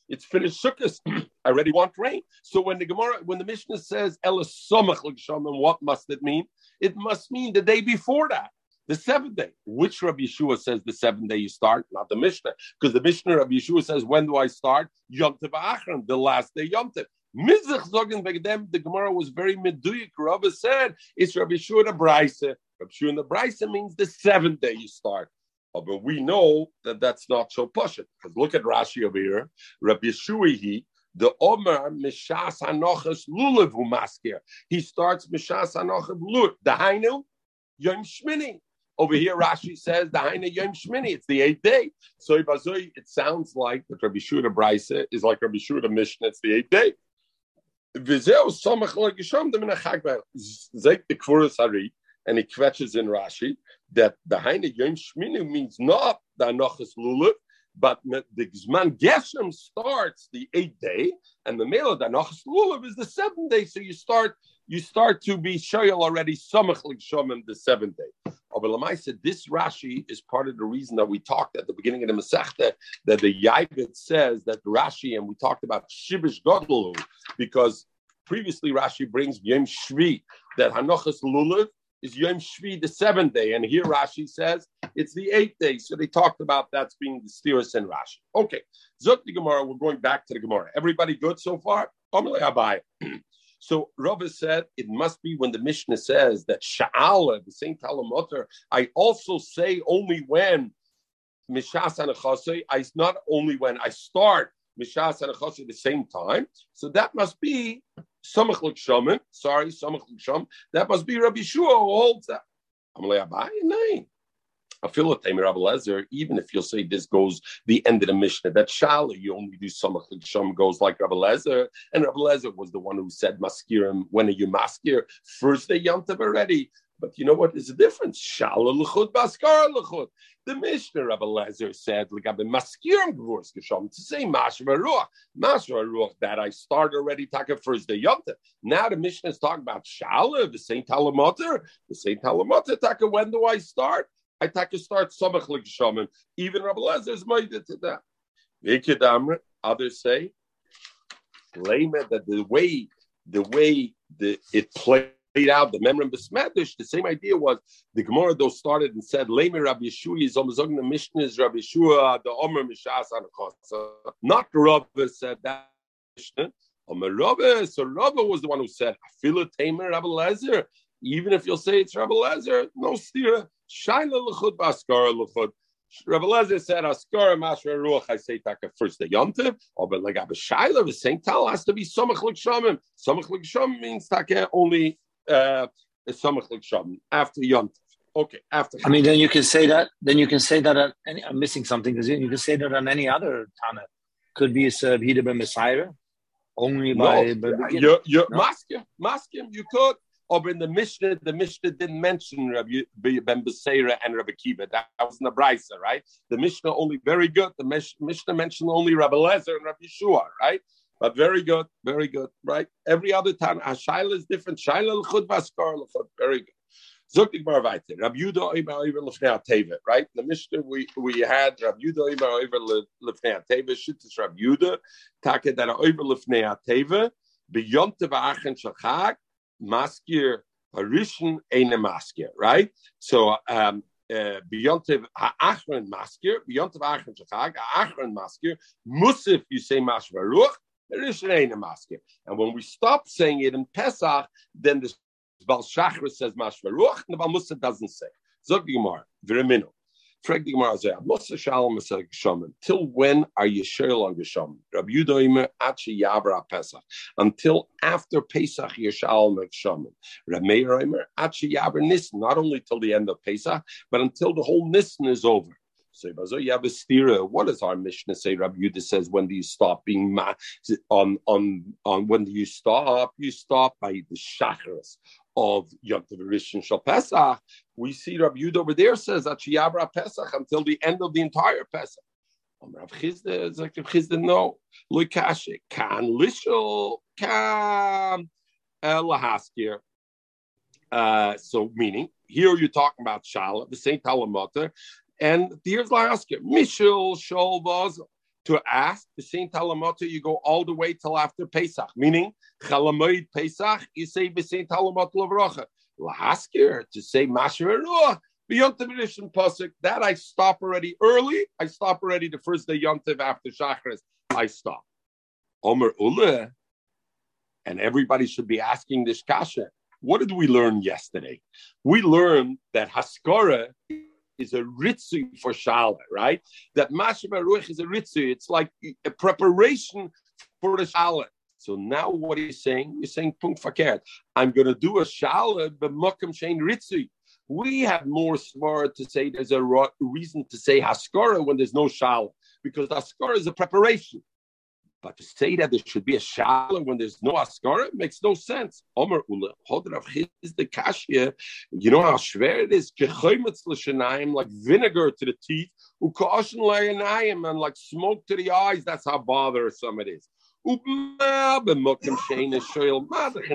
It's 0.10 0.26
finished 0.26 0.64
Sukkot. 0.64 1.00
I 1.46 1.50
already 1.50 1.72
want 1.72 1.94
rain. 1.98 2.22
So 2.44 2.62
when 2.62 2.80
the 2.80 2.86
Gemara, 2.86 3.20
when 3.26 3.38
the 3.38 3.46
Mishnah 3.46 3.78
says 3.78 4.18
Elas 4.24 4.68
Somach 4.72 5.00
what 5.04 5.82
must 5.82 6.10
it 6.10 6.22
mean? 6.22 6.46
It 6.80 6.96
must 6.96 7.32
mean 7.32 7.54
the 7.54 7.62
day 7.62 7.82
before 7.82 8.28
that. 8.30 8.50
The 8.88 8.96
seventh 8.96 9.36
day, 9.38 9.52
which 9.66 10.02
Rabbi 10.02 10.24
Yeshua 10.24 10.58
says 10.60 10.82
the 10.86 10.92
seventh 10.92 11.30
day 11.30 11.38
you 11.38 11.48
start, 11.48 11.86
not 11.92 12.10
the 12.10 12.16
Mishnah, 12.18 12.52
because 12.80 12.94
the 12.94 13.02
Mishnah 13.02 13.38
Rabbi 13.38 13.54
Yeshua 13.54 13.84
says, 13.84 14.04
when 14.04 14.26
do 14.26 14.36
I 14.36 14.48
start? 14.48 14.90
Yom 15.08 15.38
Tov 15.42 15.52
Achron, 15.52 16.06
the 16.06 16.18
last 16.18 16.52
day 16.56 16.64
Yom 16.64 16.92
Tov. 16.92 17.06
Mizrach 17.34 17.90
Zogen 17.90 18.22
Begdem, 18.22 18.70
the 18.70 18.80
Gemara 18.80 19.14
was 19.14 19.30
very 19.30 19.56
meduyik. 19.56 20.10
Rabbi 20.18 20.50
said, 20.50 20.96
it's 21.16 21.36
Rabbi 21.38 21.54
Yeshua 21.54 21.86
the 21.86 21.94
Brisa. 21.94 22.56
Rabbi 22.80 22.92
Yeshua 22.92 23.16
the 23.16 23.24
Brisa 23.24 23.72
means 23.72 23.96
the 23.96 24.06
seventh 24.06 24.60
day 24.60 24.74
you 24.74 24.90
start. 24.90 25.30
Oh, 25.74 25.82
but 25.82 26.04
we 26.04 26.22
know 26.22 26.68
that 26.84 27.00
that's 27.00 27.30
not 27.30 27.52
so 27.52 27.66
pushing. 27.68 28.06
Because 28.22 28.36
look 28.36 28.56
at 28.56 28.64
Rashi 28.64 29.06
over 29.06 29.18
here. 29.18 29.50
Rabbi 29.82 30.08
Yeshua, 30.08 30.56
he, 30.56 30.86
the 31.16 31.34
Omer 31.40 31.92
Mishas 31.92 32.62
Hanochas 32.62 33.30
Lulav 33.30 33.72
Maskir. 33.72 34.40
He 34.70 34.82
starts 34.82 35.28
Mishas 35.28 35.76
Hanochas 35.76 36.20
Lulav. 36.20 36.56
The 36.64 36.72
Hainu 36.72 37.24
Yom 37.78 38.04
Shmini. 38.04 38.60
Over 38.98 39.16
here, 39.16 39.38
Rashi 39.38 39.78
says 39.78 40.12
the 40.12 40.20
Hainu 40.20 40.54
Yom 40.54 40.74
Shmini. 40.74 41.16
It's 41.16 41.26
the 41.28 41.42
eighth 41.42 41.62
day. 41.62 41.92
So 42.20 42.36
it 42.36 43.08
sounds 43.08 43.54
like 43.56 43.86
that 43.90 44.04
Rabbi 44.04 44.20
Shuda 44.20 44.54
Brisa 44.54 45.06
is 45.12 45.24
like 45.24 45.42
Rabbi 45.42 45.58
Shuda 45.58 45.90
Mishnah. 45.90 46.28
It's 46.28 46.42
the 46.44 46.54
eighth 46.56 46.70
day. 46.70 46.94
Vizeu 47.98 48.48
Samach 48.48 48.96
Lagisham 48.96 49.52
Dem 49.52 49.64
Nachagba 49.64 50.20
Zek 50.38 51.08
the 51.10 51.16
Kfuras 51.16 51.56
Hari, 51.58 51.94
and 52.26 52.38
he 52.38 52.44
kvetches 52.44 52.96
in 52.96 53.08
Rashi 53.08 53.58
that 53.94 54.16
the 54.26 54.38
Hainu 54.38 54.72
Yom 54.76 54.96
Shmini 54.96 55.48
means 55.50 55.78
not 55.80 56.20
the 56.38 56.46
Anochas 56.46 56.90
Lulav 56.98 57.34
but 57.78 58.00
the 58.04 58.24
Gzman 58.38 58.98
Geshem 58.98 59.54
starts 59.54 60.30
the 60.34 60.50
eighth 60.54 60.80
day, 60.82 61.14
and 61.46 61.60
the 61.60 61.66
Mela 61.66 61.98
Danachas 61.98 62.46
Lulav 62.46 62.86
is 62.86 62.96
the 62.96 63.06
seventh 63.06 63.50
day. 63.50 63.66
So 63.66 63.80
you 63.80 63.94
start 63.94 64.36
you 64.68 64.80
start 64.80 65.22
to 65.24 65.38
be 65.38 65.56
shoyal 65.56 66.02
already 66.02 66.36
Samach 66.36 66.84
Shomim 67.00 67.46
the 67.46 67.56
seventh 67.56 67.98
day. 67.98 68.32
Abalamai 68.54 69.00
said 69.00 69.20
this 69.24 69.48
Rashi 69.48 70.10
is 70.10 70.22
part 70.22 70.48
of 70.48 70.58
the 70.58 70.64
reason 70.64 70.96
that 70.98 71.08
we 71.08 71.20
talked 71.20 71.58
at 71.58 71.68
the 71.68 71.74
beginning 71.74 72.04
of 72.04 72.16
the 72.16 72.22
Masechta 72.22 72.74
that 73.06 73.20
the 73.20 73.42
Yaibit 73.42 73.96
says 73.96 74.44
that 74.46 74.64
Rashi 74.64 75.18
and 75.18 75.28
we 75.28 75.36
talked 75.36 75.64
about 75.64 75.90
Shibish 75.90 76.42
Godlu 76.44 77.02
because 77.38 77.86
previously 78.26 78.72
Rashi 78.72 79.10
brings 79.10 79.40
Yom 79.42 79.66
Shvi 79.66 80.24
that 80.58 80.72
Hanochas 80.72 81.24
Lulav 81.24 81.68
is 82.02 82.18
Yom 82.18 82.36
Shvi, 82.36 82.82
the 82.82 82.88
seventh 82.88 83.34
day. 83.34 83.54
And 83.54 83.64
here 83.64 83.84
Rashi 83.84 84.28
says 84.28 84.68
it's 84.96 85.14
the 85.14 85.32
eighth 85.32 85.56
day. 85.60 85.78
So 85.78 85.96
they 85.96 86.08
talked 86.08 86.42
about 86.42 86.68
that's 86.72 86.96
being 86.96 87.22
the 87.24 87.30
steers 87.30 87.76
and 87.76 87.88
Rashi. 87.88 88.18
Okay. 88.36 88.62
Zuk 89.04 89.20
the 89.26 89.34
Gemara, 89.34 89.66
we're 89.66 89.76
going 89.76 90.00
back 90.00 90.26
to 90.28 90.34
the 90.34 90.40
Gemara. 90.40 90.70
Everybody 90.76 91.16
good 91.16 91.40
so 91.40 91.58
far? 91.58 91.90
So 93.64 93.92
Rava 93.96 94.28
said 94.28 94.66
it 94.76 94.88
must 94.90 95.22
be 95.22 95.36
when 95.38 95.52
the 95.52 95.60
Mishnah 95.60 95.98
says 95.98 96.46
that 96.46 96.64
Sha'ala, 96.64 97.46
the 97.46 97.52
same 97.52 97.76
Talamotar, 97.76 98.46
I 98.72 98.90
also 98.96 99.38
say 99.38 99.84
only 99.86 100.24
when 100.28 100.72
Mishas 101.50 102.00
and 102.00 102.64
I 102.72 102.84
not 102.96 103.18
only 103.30 103.58
when 103.58 103.78
I 103.80 103.90
start 103.90 104.52
Mishas 104.82 105.22
and 105.22 105.30
at 105.32 105.68
the 105.68 105.74
same 105.74 106.06
time. 106.06 106.48
So 106.74 106.90
that 106.90 107.14
must 107.14 107.40
be 107.40 107.84
Samach 108.24 108.62
L'Kshamim, 108.62 109.20
sorry, 109.32 109.68
Samach 109.68 110.04
L'Kshamim, 110.10 110.48
that 110.74 110.90
must 110.90 111.06
be 111.06 111.20
Rabbi 111.20 111.42
Shua 111.42 111.80
who 111.80 111.86
holds 111.86 112.28
that. 112.28 112.42
I'm 112.96 113.06
like, 113.06 113.28
nine. 113.64 114.06
I 114.84 114.88
feel 114.88 115.08
like 115.08 115.24
Rabbi 115.24 115.60
Lezer, 115.60 116.06
even 116.12 116.40
if 116.40 116.54
you'll 116.54 116.64
say 116.64 116.84
this 116.84 117.06
goes 117.06 117.40
the 117.68 117.86
end 117.86 118.02
of 118.02 118.08
the 118.08 118.16
Mishnah, 118.16 118.52
that 118.52 118.68
Shala, 118.68 119.16
you 119.20 119.36
only 119.36 119.58
do 119.58 119.68
Samach 119.68 120.06
L'Kshamim 120.12 120.56
goes 120.56 120.82
like 120.82 121.00
Rabbi 121.00 121.16
Lezer, 121.16 121.68
and 121.94 122.04
Rabbi 122.04 122.18
Lezer 122.18 122.56
was 122.56 122.72
the 122.72 122.80
one 122.80 122.98
who 122.98 123.10
said 123.10 123.40
Maskirim, 123.40 124.06
when 124.10 124.28
are 124.28 124.32
you 124.32 124.48
Maskir? 124.48 125.04
First 125.40 125.70
day 125.70 125.78
Yom 125.78 126.04
already. 126.10 126.72
But 127.02 127.18
you 127.18 127.26
know 127.26 127.34
what 127.34 127.56
is 127.56 127.68
the 127.68 127.74
difference? 127.74 128.20
Shala 128.22 128.74
L'chut, 128.74 129.12
Baskar 129.12 129.70
L'chut. 129.70 130.08
The 130.46 130.56
Mishnah 130.56 131.06
Rabbi 131.06 131.26
Lezer 131.26 131.76
said, 131.76 132.10
"Legabe 132.10 132.42
maskirim 132.42 133.16
gvurs 133.16 133.52
geshom." 133.58 133.90
The 133.90 134.02
same 134.02 134.32
mashva 134.32 134.78
ruach, 134.78 135.08
mashva 135.38 135.84
ruach 135.84 136.14
that 136.22 136.40
I 136.40 136.50
start 136.52 136.94
already 136.94 137.26
taka 137.26 137.58
first 137.58 137.88
day 137.88 138.02
yomta. 138.02 138.36
Now 138.64 138.88
the 138.88 138.96
Mishnah 138.96 139.32
is 139.32 139.40
talking 139.40 139.64
about 139.64 139.84
shala, 139.86 140.52
the 140.52 140.60
same 140.60 140.84
talamoter, 140.84 141.62
the 141.90 141.96
same 141.96 142.18
talamoter 142.18 142.80
taka. 142.80 143.08
When 143.08 143.32
do 143.32 143.46
I 143.46 143.58
start? 143.58 144.08
I 144.40 144.48
taka 144.48 144.78
start 144.78 145.10
samach 145.10 145.50
l'geshomim. 145.50 146.08
Even 146.38 146.62
Rabbi 146.64 146.80
Lezer 146.80 147.14
is 147.14 147.26
minded 147.26 147.66
to 147.68 147.78
that. 147.78 148.02
Others 149.64 150.02
say 150.02 150.32
Lema 151.56 152.10
that 152.10 152.26
the 152.26 152.44
way 152.44 152.88
the 153.30 153.44
way 153.44 153.94
the 154.18 154.40
it 154.54 154.74
played 155.34 155.50
out 155.50 155.72
the 155.72 155.80
Memram 155.80 156.12
Besmedish, 156.12 156.76
the 156.78 156.84
same 156.84 157.06
idea 157.06 157.36
was 157.38 157.58
the 157.94 158.04
Gemara 158.04 158.36
though 158.36 158.50
started 158.50 158.94
and 158.94 159.04
said 159.04 159.28
Lema 159.28 159.64
Rabbi 159.64 159.86
Yeshua 159.86 160.24
is 160.24 160.38
almost 160.38 160.58
the 160.58 160.68
Mishnah 160.68 161.24
is 161.24 161.40
Rabbi 161.40 161.58
Yeshua 161.58 162.22
the 162.24 162.32
Omer 162.32 162.64
Mishas 162.64 163.06
So 163.62 163.92
Not 164.22 164.48
Rabbi 164.54 165.08
said 165.08 165.38
that 165.44 165.70
Mishnah. 166.18 166.52
Omer 166.88 167.14
Rabbi, 167.14 167.66
so 167.66 167.84
Rabbi 167.84 168.22
was 168.22 168.42
the 168.42 168.48
one 168.48 168.60
who 168.60 168.68
said 168.68 168.96
Afila 169.24 169.50
Tamer 169.58 169.90
Rabbi 169.92 170.08
Lezer. 170.08 170.66
Even 171.04 171.34
if 171.34 171.46
you'll 171.46 171.58
say 171.58 171.82
it's 171.82 171.96
Rabbi 171.96 172.14
Lezer, 172.14 172.68
no 172.76 172.94
stira. 172.94 173.48
Shaila 173.70 174.26
l'chud 174.28 174.58
b'askara 174.58 175.16
l'chud. 175.16 175.50
Rabbi 176.06 176.26
Lezer 176.26 176.62
said, 176.62 176.86
Askara 176.86 177.36
Mashra 177.36 177.76
Ruach, 177.76 178.06
I 178.10 178.16
say 178.16 178.38
taka 178.38 178.72
first 178.78 179.00
the 179.00 179.10
Yontiv, 179.10 179.56
or 179.76 179.86
oh, 179.86 179.88
but 179.88 180.02
like 180.02 180.16
Shaila 180.16 180.86
was 180.86 181.02
saying, 181.02 181.22
Tal 181.22 181.48
has 181.48 181.66
to 181.66 181.74
be 181.74 181.84
Samach 181.84 182.22
L'Kshamim. 182.24 182.78
Samach 182.98 183.30
L'Kshamim 183.30 183.80
means 183.82 184.08
taka 184.08 184.48
only 184.54 184.98
uh, 185.30 185.68
after 187.12 187.42
Yontiv. 187.42 187.70
Okay, 188.14 188.40
after. 188.52 188.78
I 188.86 188.90
mean, 188.90 189.04
then 189.04 189.20
you 189.20 189.30
can 189.30 189.44
say 189.44 189.68
that. 189.68 189.90
Then 190.02 190.18
you 190.18 190.28
can 190.28 190.40
say 190.40 190.60
that. 190.60 190.94
Any, 191.08 191.24
I'm 191.24 191.40
missing 191.40 191.64
something 191.64 191.94
because 191.94 192.10
you 192.10 192.28
can 192.28 192.38
say 192.38 192.56
that 192.58 192.74
on 192.74 192.88
any 192.88 193.08
other 193.08 193.48
Tana. 193.64 193.84
Could 194.34 194.54
be 194.54 194.66
a 194.66 194.70
Hida 194.70 195.26
ben 195.26 195.38
Messiah, 195.38 195.88
only 196.58 196.94
by. 196.94 197.34
No, 197.34 197.36
by 197.36 197.70
you're, 197.70 198.00
you're 198.06 198.28
no? 198.30 198.40
Maskim, 198.40 198.84
Maskim, 199.02 199.48
you 199.52 199.66
could. 199.70 199.96
Or 200.30 200.50
in 200.50 200.60
the 200.60 200.68
Mishnah, 200.70 201.20
the 201.22 201.34
Mishnah 201.34 201.72
didn't 201.72 202.00
mention 202.00 202.52
Rabbi 202.52 202.84
Ben 203.26 203.44
Beseira 203.44 203.98
and 204.06 204.16
Rabbi 204.16 204.32
Kiva. 204.42 204.66
That, 204.72 204.86
was 205.02 205.18
in 205.20 205.26
the 205.26 205.32
Brisa, 205.34 205.78
right? 205.84 206.02
The 206.30 206.38
Mishnah 206.38 206.74
only 206.74 207.02
very 207.04 207.28
good. 207.28 207.52
The 207.58 207.66
Mishnah 207.66 208.34
mentioned 208.34 208.70
only 208.70 208.96
Rabbi 208.96 209.18
Lezer 209.18 209.58
and 209.58 209.66
Rabbi 209.66 209.88
Shua, 209.88 210.24
right? 210.42 210.62
But 211.02 211.18
very 211.18 211.42
good, 211.42 211.66
very 211.84 212.08
good, 212.08 212.30
right? 212.46 212.68
Every 212.88 213.12
other 213.12 213.34
time, 213.34 213.60
Shaila 213.60 214.16
is 214.16 214.26
different. 214.26 214.60
Shaila 214.60 214.94
l'chud 215.02 215.26
vaskar 215.28 215.76
l'chud. 215.76 216.08
Very 216.18 216.42
good. 216.46 216.60
Zuktik 217.14 217.44
bar 217.44 217.62
weiter. 217.62 217.96
Rabbi 218.00 218.20
Yuda 218.20 218.54
Oimer 218.54 218.78
Oimer 218.84 219.04
Lefnei 219.08 219.42
Teva, 219.50 219.78
right? 219.86 220.08
The 220.16 220.24
Mishnah 220.24 220.62
we 220.64 220.88
we 220.96 221.20
had 221.22 221.60
Rabbi 221.62 221.80
Yuda 221.86 222.02
Oimer 222.10 222.30
Oimer 222.40 222.84
Lefnei 223.04 223.42
Teva. 223.52 223.72
Shittis 223.72 224.18
Rabbi 224.20 224.40
Yuda 224.46 224.78
Taka 225.24 225.52
that 225.54 225.70
Oimer 225.70 226.06
Lefnei 226.12 226.56
Teva. 226.70 227.10
Beyond 227.50 227.94
the 228.00 228.08
Achen 228.14 228.56
Shachak 228.56 229.16
maskir 229.62 230.40
harishon 230.76 231.40
eine 231.52 231.78
maskir, 231.78 232.30
right? 232.38 232.70
So 233.00 233.36
um, 233.50 233.84
uh, 234.12 234.40
beyontiv 234.52 235.06
ha'achron 235.16 235.88
maskir, 235.88 236.38
beyontiv 236.50 236.82
achron 236.82 237.16
shachag, 237.16 237.56
ha'achron 237.58 238.14
maskir, 238.14 238.58
musif 238.88 239.44
you 239.50 239.60
say 239.60 239.80
mashvaruch. 239.80 240.54
And 240.92 242.38
when 242.38 242.54
we 242.54 242.62
stop 242.62 243.08
saying 243.08 243.42
it 243.42 243.54
in 243.54 243.66
Pesach, 243.74 244.28
then 244.54 244.82
the 244.82 244.94
Bal 245.48 245.64
Shachar 245.64 246.10
says 246.10 246.34
mashvaruch, 246.34 247.04
and 247.08 247.14
the 247.14 247.18
Bal 247.18 247.30
Musa 247.30 247.56
doesn't 247.56 247.88
say. 247.90 248.08
Zog 248.46 248.66
the 248.66 248.74
Gemara, 248.74 249.06
v'reminu. 249.26 249.70
Frag 250.24 250.46
the 250.46 250.52
Gemara 250.52 250.76
Zeh, 250.76 251.04
Musa 251.04 251.36
Shalom 251.36 251.80
Geshaman. 251.80 252.54
Till 252.62 252.86
when 252.86 253.26
are 253.38 253.48
you 253.48 253.64
shayl 253.64 254.06
on 254.06 254.14
Geshaman? 254.14 254.58
Rabbi 254.72 254.92
Yudoimer 254.94 255.48
Achi 255.60 256.00
Yavra 256.00 256.48
Pesach. 256.48 256.84
Until 257.18 257.70
after 257.82 258.22
Pesach 258.22 258.78
Yeshalom 258.78 259.38
Geshaman. 259.38 259.94
Rabbi 260.28 260.46
Meir 260.46 261.08
Achi 261.18 261.56
Yavra 261.56 261.82
Nissen. 261.82 262.20
Not 262.20 262.38
only 262.38 262.60
till 262.60 262.80
the 262.80 262.94
end 262.94 263.10
of 263.10 263.24
Pesach, 263.24 263.64
but 263.90 264.02
until 264.02 264.36
the 264.36 264.44
whole 264.44 264.70
Nissen 264.70 265.08
is 265.08 265.26
over. 265.26 265.58
So 265.94 266.38
you 266.38 266.52
have 266.52 266.64
a 266.64 266.68
stira. 266.68 267.30
What 267.30 267.48
does 267.48 267.62
our 267.62 267.76
Mishnah 267.76 268.16
say? 268.16 268.36
Rabbi 268.36 268.58
Yudah 268.58 268.82
says, 268.82 269.10
when 269.10 269.28
do 269.28 269.36
you 269.36 269.44
stop 269.44 269.84
being 269.86 270.14
ma- 270.14 270.34
on 270.90 271.18
on 271.26 271.74
on? 271.86 272.08
When 272.08 272.24
do 272.24 272.32
you 272.32 272.46
stop? 272.46 273.14
You 273.18 273.32
stop 273.32 273.76
by 273.82 274.02
the 274.10 274.16
shacharis 274.16 274.98
of 275.36 275.70
Yom 275.82 276.04
Tov 276.04 276.20
Rishon 276.20 276.64
Shal 276.64 276.80
Pesach, 276.80 277.40
we 277.76 277.94
see 277.94 278.18
Rabbi 278.18 278.40
Yud 278.40 278.58
over 278.58 278.74
there 278.74 278.96
says 278.96 279.24
that 279.26 279.92
Pesach 279.94 280.34
until 280.34 280.64
the 280.64 280.80
end 280.84 281.00
of 281.02 281.14
the 281.14 281.22
entire 281.22 281.66
Pesach. 281.72 282.04
Rav 282.62 282.90
Chisda 282.90 283.58
like 283.58 283.74
Chisda, 283.74 284.22
no. 284.22 284.58
Loikashi, 284.92 285.62
kan 285.70 286.04
lishol, 286.04 286.98
kan 287.18 288.30
lahaskir. 288.84 289.78
Uh, 290.92 291.38
so 291.38 291.72
meaning, 291.74 292.10
here 292.28 292.56
you're 292.56 292.68
talking 292.68 293.04
about 293.04 293.24
Shala, 293.24 293.70
the 293.70 293.76
Saint 293.76 294.04
Talamata, 294.04 294.72
and 295.22 295.54
here's 295.64 295.90
lahaskir. 295.90 296.40
Mishul 296.44 297.16
shol 297.16 297.98
to 298.46 298.60
ask 298.70 299.08
the 299.16 299.24
same 299.24 299.50
talamata, 299.50 300.02
you 300.02 300.20
go 300.20 300.40
all 300.44 300.66
the 300.66 300.74
way 300.74 300.94
till 300.94 301.18
after 301.18 301.46
Pesach, 301.46 301.90
meaning 301.96 302.32
Chalamoid 302.64 303.28
Pesach, 303.36 303.88
you 303.94 304.08
say 304.08 304.30
the 304.30 304.42
same 304.42 304.66
talamata 304.66 305.14
lavracha. 305.16 305.66
Lahaskir 306.00 306.84
to 306.92 307.02
say 307.02 307.28
Masher 307.28 307.80
Beyond 308.50 308.76
the 308.80 308.86
Rishon 308.86 309.32
Pasuk, 309.32 309.70
that 309.82 310.04
I 310.04 310.16
stop 310.16 310.58
already 310.62 310.98
early. 311.02 311.46
I 311.58 311.68
stop 311.68 312.02
already 312.04 312.28
the 312.28 312.40
first 312.40 312.68
day 312.68 312.82
Yontiv 312.82 313.22
after 313.22 313.50
Shachris. 313.50 314.00
I 314.30 314.48
stop. 314.48 314.84
Omer 315.64 315.94
Ule, 315.98 316.50
and 317.66 317.80
everybody 317.80 318.26
should 318.26 318.48
be 318.48 318.60
asking 318.60 319.06
this 319.06 319.22
kasha. 319.22 319.68
What 320.02 320.18
did 320.18 320.32
we 320.32 320.48
learn 320.48 320.82
yesterday? 320.82 321.40
We 321.86 322.02
learned 322.02 322.58
that 322.74 322.90
Haskara 322.90 323.68
is 324.42 324.54
a 324.54 324.64
ritzu 324.64 325.38
for 325.40 325.52
Shala, 325.52 325.98
right? 326.12 326.42
That 326.76 326.92
Mashma 326.92 327.42
Ruach 327.44 327.70
is 327.70 327.80
a 327.80 327.86
ritzu. 327.86 328.32
It's 328.32 328.50
like 328.50 328.70
a 329.06 329.12
preparation 329.12 330.10
for 330.60 330.78
the 330.78 330.84
Shala. 330.84 331.26
So 331.58 331.76
now 331.76 332.10
what 332.10 332.38
you 332.40 332.52
saying? 332.52 332.98
You're 333.00 333.08
saying 333.08 333.36
Punkt 333.40 333.62
Fakert. 333.62 334.00
I'm 334.36 334.52
going 334.52 334.68
to 334.68 334.74
do 334.74 335.00
a 335.00 335.04
Shala, 335.04 335.72
but 335.80 335.94
Mokam 335.94 336.34
Shein 336.34 336.58
Ritzu. 336.60 337.08
We 337.48 337.82
have 337.82 338.06
more 338.08 338.38
smart 338.38 338.96
to 338.96 339.06
say 339.06 339.30
there's 339.30 339.52
a 339.52 339.62
reason 340.00 340.46
to 340.50 340.58
say 340.58 340.82
Haskara 340.82 341.46
when 341.46 341.58
there's 341.58 341.74
no 341.74 341.86
Shala, 341.86 342.30
because 342.64 342.88
Haskara 342.88 343.36
is 343.38 343.46
a 343.48 343.52
preparation. 343.52 344.24
But 345.02 345.18
to 345.18 345.24
say 345.24 345.56
that 345.56 345.72
there 345.72 345.80
should 345.84 346.06
be 346.06 346.16
a 346.16 346.20
shala 346.20 346.86
when 346.86 346.98
there's 346.98 347.18
no 347.24 347.32
askara 347.34 347.92
makes 347.94 348.22
no 348.24 348.36
sense. 348.36 348.84
Omer 348.96 349.22
ule 349.28 349.52
hodrav 349.70 350.06
is 350.44 350.54
the 350.54 350.66
kashya. 350.66 351.34
You 351.72 351.92
know 351.92 352.02
how 352.02 352.18
schwer 352.18 352.66
it 352.66 352.72
is. 352.72 352.92
Like 353.00 354.48
vinegar 354.50 355.12
to 355.12 355.26
the 355.26 355.34
teeth, 355.42 355.70
and 356.02 357.60
like 357.60 357.76
smoke 357.76 358.26
to 358.28 358.36
the 358.36 358.52
eyes. 358.52 358.84
That's 358.86 359.06
how 359.06 359.18
bothersome 359.18 360.00
it 360.02 360.08
is. 360.08 360.28
In 360.66 360.80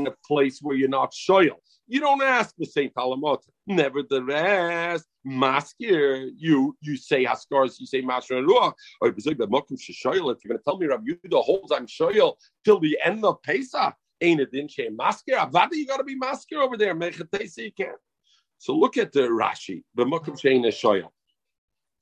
a 0.06 0.14
place 0.26 0.58
where 0.60 0.76
you're 0.76 0.88
not 0.88 1.12
shoyal. 1.12 1.60
You 1.88 2.00
don't 2.00 2.22
ask 2.22 2.56
for 2.56 2.64
Saint 2.64 2.92
Talamot. 2.94 3.42
Nevertheless, 3.66 5.04
maskir, 5.24 6.30
you 6.36 6.76
you 6.80 6.96
say 6.96 7.24
haskars, 7.24 7.78
you 7.78 7.86
say 7.86 8.00
masher 8.00 8.42
ruach. 8.42 8.74
Or 9.00 9.08
if 9.08 9.24
you're 9.24 9.34
going 9.34 9.50
to 9.50 10.58
tell 10.64 10.78
me 10.78 10.86
Rabbi 10.86 11.04
Yehuda 11.10 11.44
holds 11.44 11.70
I'm 11.70 11.86
shoyal 11.86 12.34
till 12.64 12.80
the 12.80 12.98
end 13.04 13.24
of 13.24 13.40
Pesach, 13.42 13.94
ain't 14.20 14.40
it 14.40 14.52
in 14.52 14.66
shem 14.66 14.96
maskir? 14.96 15.36
Avada, 15.36 15.72
you 15.74 15.86
got 15.86 15.98
to 15.98 16.04
be 16.04 16.18
maskir 16.18 16.58
over 16.58 16.76
there. 16.76 16.94
Mechatesi, 16.94 17.58
you 17.58 17.72
can't. 17.72 17.96
So 18.58 18.74
look 18.74 18.96
at 18.96 19.12
the 19.12 19.20
Rashi. 19.20 19.84
B'mokum 19.96 20.40
shein 20.40 20.66
is 20.66 20.74
shoyal. 20.74 21.10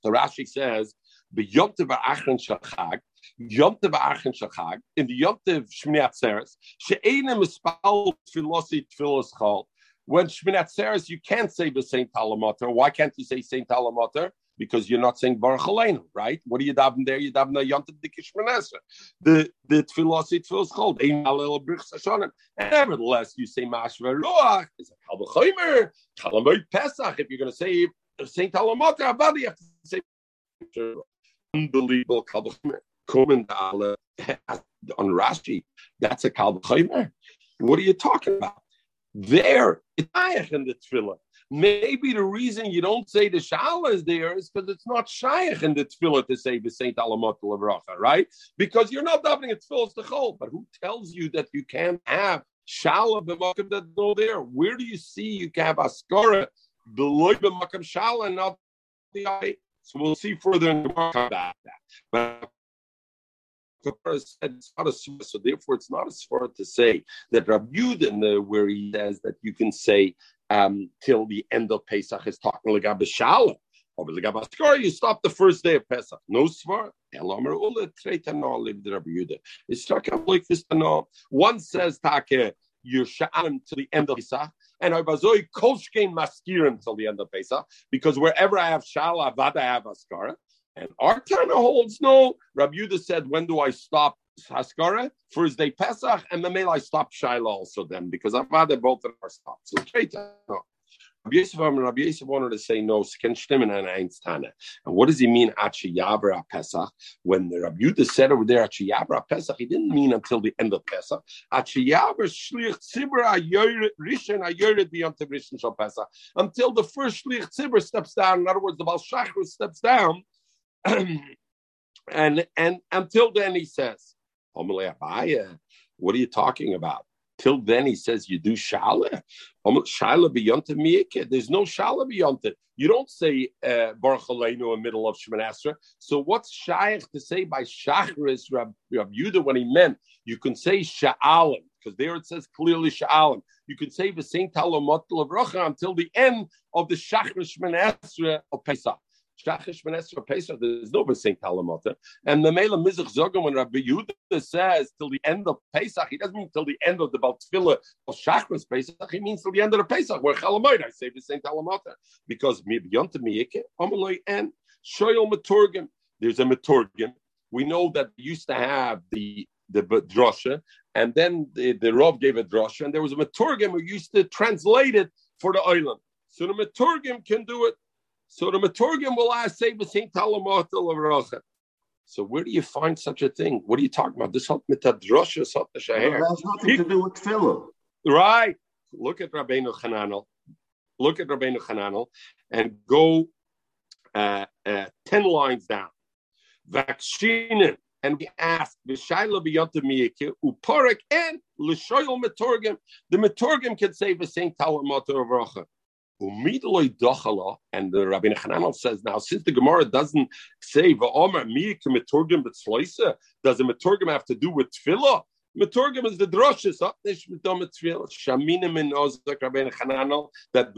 The 0.03 0.11
Rashi 0.11 0.49
says, 0.49 0.95
"B'yomtev 1.35 1.89
achron 1.89 2.39
shachag." 2.39 3.01
Shachag, 3.41 4.81
in 4.97 5.07
the 5.07 5.15
Yom 5.15 5.39
Tov 5.47 5.67
Shmini 5.71 6.01
Atzeres, 6.01 6.57
she'enim 6.79 7.39
ispal 7.39 8.13
tfilosi 8.29 8.87
tfilos 8.87 9.33
chol, 9.33 9.65
when 10.07 10.27
Shmini 10.27 10.57
Atzeres, 10.57 11.09
you 11.09 11.19
can't 11.21 11.53
say 11.53 11.71
the 11.71 11.83
Saint 11.83 12.13
Talamater. 12.13 12.73
Why 12.73 12.91
can't 12.91 13.13
you 13.17 13.25
say 13.25 13.41
Saint 13.41 13.69
Talamater? 13.69 14.31
Because 14.57 14.89
you're 14.89 15.01
not 15.01 15.19
saying 15.19 15.39
Baruch 15.39 15.63
Aleinu, 15.63 16.05
right? 16.15 16.41
What 16.47 16.61
are 16.61 16.65
you 16.65 16.75
dabbing 16.75 17.05
there? 17.05 17.19
You 17.19 17.33
dabbing 17.33 17.57
a 17.57 17.61
Yontav 17.61 17.97
Dikishmanesra. 18.01 18.79
The 19.21 19.51
the 19.69 19.83
tfilosi 19.83 20.47
tfilos 20.47 20.71
hashonim. 21.93 22.31
Nevertheless, 22.59 23.35
you 23.37 23.47
say 23.47 23.65
Mashva 23.65 24.21
Ruach. 24.23 24.67
It's 24.79 24.93
a 24.93 25.17
Kalvachomer, 25.17 25.91
Kalamoid 26.21 26.65
Pesach. 26.71 27.19
If 27.19 27.31
you're 27.31 27.39
going 27.39 27.51
to 27.51 27.57
say 27.57 27.89
Saint 28.27 28.53
Talamater, 28.53 29.13
Abadi, 29.13 29.41
you 29.41 29.47
have 29.47 29.57
to 29.57 29.65
say 29.85 30.01
unbelievable 31.55 32.25
Kalvachomer. 32.25 32.79
Komendale 33.09 33.97
on 34.99 35.09
Rashi. 35.09 35.65
That's 35.99 36.25
a 36.25 36.31
Kalvachomer. 36.31 37.11
What 37.59 37.79
are 37.79 37.83
you 37.83 37.95
talking 37.95 38.37
about? 38.37 38.64
There, 39.15 39.81
it's 39.97 40.51
in 40.51 40.65
the 40.65 40.75
tefillah. 40.75 41.17
Maybe 41.51 42.13
the 42.13 42.25
reason 42.25 42.67
you 42.67 42.81
don't 42.81 43.09
say 43.09 43.29
the 43.29 43.39
shala 43.39 43.93
is 43.93 44.03
there 44.03 44.37
is 44.37 44.51
because 44.51 44.69
it's 44.69 44.87
not 44.87 45.09
shaykh 45.09 45.63
in 45.63 45.75
the 45.75 45.85
tefillah 45.85 46.27
to 46.27 46.37
say 46.37 46.59
the 46.59 46.71
Saint 46.71 46.97
Alamot 46.97 47.37
Lavracha, 47.45 47.97
right? 47.99 48.27
Because 48.59 48.91
you're 48.91 49.03
not 49.03 49.23
davening 49.23 49.53
a 49.53 49.57
tefillah 49.57 49.95
chol. 49.95 50.37
But 50.39 50.49
who 50.49 50.67
tells 50.83 51.13
you 51.13 51.29
that 51.31 51.49
you 51.53 51.65
can't 51.65 52.01
have 52.07 52.43
shala 52.67 53.25
b'makam 53.25 53.71
that's 53.71 53.87
no 53.97 54.15
there? 54.15 54.41
Where 54.41 54.77
do 54.77 54.85
you 54.85 54.97
see 54.97 55.29
you 55.29 55.51
can 55.51 55.67
have 55.67 55.77
askara 55.77 56.49
below 56.95 57.35
b'makam 57.35 57.83
shala 57.83 58.27
and 58.27 58.37
not 58.37 58.57
the 59.13 59.29
eye? 59.29 59.57
So 59.83 60.01
we'll 60.01 60.15
see 60.17 60.35
further 60.35 60.71
in 60.71 60.83
the 60.83 60.89
book 60.89 61.15
about 61.15 61.31
that. 61.31 61.55
But 62.11 62.51
Kapara 63.85 64.21
said 64.21 64.55
it's 64.57 64.73
not 64.77 64.89
a 64.89 64.91
svara, 64.91 65.25
so 65.25 65.39
therefore 65.43 65.75
it's 65.77 65.91
not 65.91 66.07
a 66.07 66.11
svara 66.11 66.55
to 66.55 66.65
say 66.65 67.05
that 67.31 67.47
Rabbi 67.49 67.79
Yudin, 67.79 68.47
where 68.47 68.69
he 68.69 68.93
says 68.95 69.21
that 69.23 69.35
you 69.43 69.53
can 69.53 69.73
say 69.73 70.15
um, 70.51 70.91
till 71.03 71.27
the 71.27 71.45
end 71.51 71.73
of 71.73 71.87
Pesach 71.87 72.27
is 72.27 72.39
talking 72.39 72.85
a 72.85 73.05
Shalom. 73.05 73.57
You 73.97 74.91
stop 74.91 75.23
the 75.23 75.31
first 75.31 75.63
day 75.63 75.77
of 75.77 75.89
Pesach. 75.89 76.21
No 76.29 76.45
svar. 76.45 76.91
It's 79.69 79.91
like 79.91 80.47
this. 80.49 80.65
One 81.31 81.61
says 81.61 82.01
take 82.01 82.55
you're 82.85 83.07
sha'anim 83.07 83.65
to 83.67 83.75
the 83.77 83.89
end 83.93 84.11
of 84.11 84.17
Pesach, 84.17 84.51
and 84.81 84.95
I 84.95 85.03
Arbazoi 85.03 85.49
kolshkein 85.57 86.13
maskirim 86.13 86.83
till 86.83 86.97
the 86.97 87.07
end 87.07 87.21
of 87.21 87.31
Pesach, 87.33 87.67
because 87.91 88.19
wherever 88.19 88.59
I 88.59 88.69
have 88.69 88.85
shal 88.85 89.21
I 89.21 89.33
have 89.57 89.85
askara. 89.85 90.35
And 90.77 90.89
our 90.99 91.21
Tana 91.21 91.55
holds 91.55 92.01
no. 92.01 92.35
Rabbi 92.55 92.77
Yudah 92.77 93.01
said, 93.01 93.29
when 93.29 93.47
do 93.47 93.61
I 93.61 93.71
stop 93.71 94.17
Haskara? 94.49 95.11
First 95.31 95.59
day 95.59 95.71
Pesach, 95.71 96.25
and 96.31 96.43
mail 96.43 96.71
I 96.71 96.79
stop 96.79 97.13
Shaila 97.13 97.47
also 97.47 97.85
then, 97.85 98.11
because 98.11 98.35
Avada 98.35 98.81
both 98.81 99.05
of 99.05 99.13
are 99.23 99.31
stopped. 99.31 99.69
So 99.69 99.85
no. 100.49 100.61
Rabbi 101.25 101.39
Yosef, 101.39 101.59
Rabbi 101.59 102.03
Yosef 102.03 102.29
wanted 102.29 102.51
to 102.51 102.59
say 102.59 102.83
no, 102.83 103.03
can 103.19 103.35
stimmen 103.35 103.71
an 103.71 103.87
einstane. 103.87 104.51
And 104.85 104.95
what 104.95 105.07
does 105.07 105.19
he 105.19 105.27
mean 105.27 105.55
Achi 105.57 105.95
Yabra 105.95 106.43
Pesach? 106.51 106.91
When 107.23 107.49
the 107.49 107.61
Rabbi 107.61 107.79
Yudah 107.79 108.05
said 108.05 108.31
over 108.31 108.45
there 108.45 108.63
Achi 108.63 108.91
Yabra 108.91 109.27
Pesach, 109.27 109.57
he 109.59 109.65
didn't 109.65 109.89
mean 109.89 110.13
until 110.13 110.43
the 110.43 110.55
end 110.59 110.75
of 110.75 110.85
Pesach. 110.85 111.23
Achi 111.51 111.89
Yabra 111.89 112.25
Shlich 112.25 112.77
Tzibur 112.79 113.25
Rishon 113.99 114.41
Ayored 114.45 114.91
Rishon 114.91 115.59
Shal 115.59 115.73
Pesach. 115.73 116.07
Until 116.37 116.73
the 116.73 116.85
first 116.85 117.25
Shlich 117.25 117.49
Tzibur 117.59 117.83
steps 117.83 118.13
down. 118.13 118.41
In 118.41 118.49
other 118.49 118.61
words, 118.61 118.77
the 118.77 118.85
Baal 118.85 118.99
Shachar 118.99 119.45
steps 119.45 119.81
down. 119.81 120.23
and 122.13 122.47
and 122.57 122.79
until 122.93 123.33
then 123.33 123.55
he 123.55 123.65
says, 123.65 124.15
what 124.55 126.15
are 126.15 126.19
you 126.19 126.27
talking 126.27 126.75
about? 126.75 127.07
Till 127.39 127.61
then, 127.61 127.87
he 127.87 127.97
says 127.97 128.29
you 128.29 128.39
do 128.39 128.53
shala. 128.53 129.23
Shala 129.67 130.29
beyonta 130.29 130.71
miyike. 130.71 131.29
There's 131.29 131.51
no 131.51 131.63
shala 131.63 132.09
beyond 132.09 132.39
it. 132.45 132.57
You 132.77 132.89
don't 132.89 133.11
say 133.11 133.51
uh, 133.65 133.93
Baruch 133.95 134.23
Aleinu 134.29 134.75
in 134.75 134.83
middle 134.83 135.09
of 135.09 135.17
Shemoneh 135.17 135.51
Esrei. 135.51 135.75
So 135.99 136.23
what's 136.23 136.53
shaykh 136.53 137.11
to 137.13 137.21
say 137.21 137.45
by 137.45 137.63
Shachris 137.63 138.53
Rab, 138.53 138.73
Rab 138.93 139.13
Yudah 139.13 139.45
when 139.45 139.57
he 139.57 139.65
meant? 139.65 139.99
You 140.25 140.39
can 140.39 140.57
say 140.57 140.81
sha'alim 140.81 141.63
because 141.79 141.97
there 141.97 142.17
it 142.17 142.27
says 142.27 142.49
clearly 142.49 142.91
sha'alim. 142.91 143.43
You 143.67 143.77
can 143.77 143.91
say 143.91 144.11
the 144.11 144.23
same 144.23 144.51
talamotel 144.51 145.23
of 145.23 145.55
until 145.55 145.95
the 145.95 146.11
end 146.15 146.49
of 146.73 146.89
the 146.89 146.97
Shachris 146.97 147.57
Shemoneh 147.59 148.41
of 148.53 148.65
Pesach. 148.65 148.99
Shachish 149.43 149.83
Benesra 149.85 150.27
Pesach, 150.27 150.59
there's 150.61 150.93
no 150.93 151.07
Saint 151.13 151.41
Talamota. 151.41 151.95
And 152.27 152.45
the 152.45 152.53
Mela 152.53 152.79
Mizach 152.79 153.13
Zogan, 153.13 153.43
when 153.43 153.55
Rabbi 153.55 153.81
Yehuda 153.81 154.43
says 154.43 154.93
till 154.99 155.11
the 155.11 155.21
end 155.25 155.49
of 155.49 155.57
Pesach, 155.73 156.09
he 156.11 156.19
doesn't 156.19 156.35
mean 156.35 156.51
till 156.53 156.65
the 156.65 156.79
end 156.85 157.01
of 157.01 157.13
the 157.13 157.19
Baltfila 157.19 157.77
of 158.09 158.17
Shachris 158.17 158.69
Pesach, 158.69 159.11
he 159.11 159.21
means 159.21 159.43
till 159.43 159.53
the 159.53 159.61
end 159.61 159.75
of 159.75 159.79
the 159.79 159.85
Pesach, 159.85 160.23
where 160.23 160.35
Chalamoid, 160.35 160.85
I 160.85 160.91
say 160.91 161.11
the 161.15 161.21
Saint 161.21 161.43
Talamota. 161.43 161.95
Because 162.29 162.63
Mibiyonta 162.63 163.17
Miyike, 163.17 163.63
Amaloi, 163.81 164.19
and 164.27 164.53
Shoyal 164.85 165.31
Maturgim, 165.31 165.89
there's 166.21 166.41
a 166.41 166.45
Maturgim. 166.45 167.13
We 167.51 167.65
know 167.65 167.91
that 167.95 168.09
they 168.17 168.25
used 168.25 168.49
to 168.49 168.55
have 168.55 169.03
the 169.11 169.49
the 169.71 169.83
drosha, 169.83 170.61
and 170.95 171.15
then 171.15 171.49
the, 171.55 171.73
the 171.73 171.93
Rav 171.93 172.21
gave 172.21 172.37
a 172.37 172.45
drosha, 172.45 172.85
and 172.85 172.93
there 172.93 173.03
was 173.03 173.13
a 173.13 173.17
Maturgim 173.17 173.71
who 173.71 173.81
used 173.81 174.13
to 174.15 174.25
translate 174.25 174.95
it 174.95 175.11
for 175.41 175.53
the 175.53 175.61
island. 175.63 176.01
So 176.29 176.47
the 176.47 176.53
Maturgim 176.53 177.25
can 177.25 177.45
do 177.45 177.67
it 177.67 177.75
so 178.35 178.51
the 178.51 178.59
Maturgim 178.59 179.17
will 179.17 179.33
ask, 179.33 179.59
say, 179.59 179.75
with 179.75 179.91
Saint 179.91 180.13
Talamotel 180.13 180.91
of 180.91 180.97
rochet. 180.97 181.39
So 182.05 182.25
where 182.25 182.43
do 182.43 182.51
you 182.51 182.63
find 182.63 182.99
such 182.99 183.23
a 183.23 183.29
thing? 183.29 183.63
What 183.65 183.79
are 183.79 183.83
you 183.83 183.89
talking 183.89 184.17
about? 184.17 184.33
This 184.33 184.51
mit 184.51 184.81
drosha 184.81 185.47
sot 185.47 185.69
the 185.73 185.79
shaher. 185.79 186.19
It 186.19 186.25
has 186.25 186.43
nothing 186.45 186.79
to 186.79 186.85
do 186.85 187.05
with 187.05 187.15
tefillah. 187.15 187.67
Right. 188.05 188.57
Look 188.93 189.21
at 189.21 189.31
Rabbeinu 189.31 189.73
Hananel. 189.73 190.25
Look 190.99 191.21
at 191.21 191.29
Rabbeinu 191.29 191.59
Hananel 191.59 192.07
and 192.51 192.75
go 192.89 193.29
uh, 194.17 194.47
uh, 194.67 194.87
ten 195.07 195.23
lines 195.23 195.67
down. 195.67 195.91
Vakshinin 196.69 197.77
and 198.03 198.19
we 198.19 198.29
ask 198.37 198.77
V'shayla 198.89 199.47
b'yonta 199.47 199.81
miyike 199.81 200.33
uparek 200.45 200.99
and 201.09 201.39
l'shoyel 201.57 202.21
metorgim. 202.21 202.79
The 203.11 203.17
metorgim 203.17 203.79
can 203.79 203.95
say 203.95 204.15
the 204.15 204.27
same 204.27 204.51
Talamotel 204.61 205.25
Rocha. 205.25 205.67
And 206.21 207.93
the 207.93 208.07
Rabbi 208.07 208.29
Hananel 208.29 208.75
says 208.75 209.03
now, 209.05 209.19
since 209.19 209.43
the 209.43 209.53
Gemara 209.53 209.85
doesn't 209.85 210.29
say 210.61 210.95
va'omer 210.95 211.47
mi 211.47 211.75
k'meturgim 211.75 212.45
b'tzloisa, 212.45 213.15
does 213.43 213.59
the 213.59 213.65
meturgim 213.65 214.11
have 214.11 214.25
to 214.27 214.35
do 214.35 214.51
with 214.51 214.69
tefillah? 214.71 215.23
Meturgim 215.61 216.05
is 216.07 216.19
the 216.19 216.27
droshes 216.27 216.83
up 216.83 216.97
Shaminim 217.07 218.79
in 218.79 218.91
Ozak 218.91 219.41
Rabbi 219.41 219.69
Hananel 219.71 220.29
that 220.53 220.75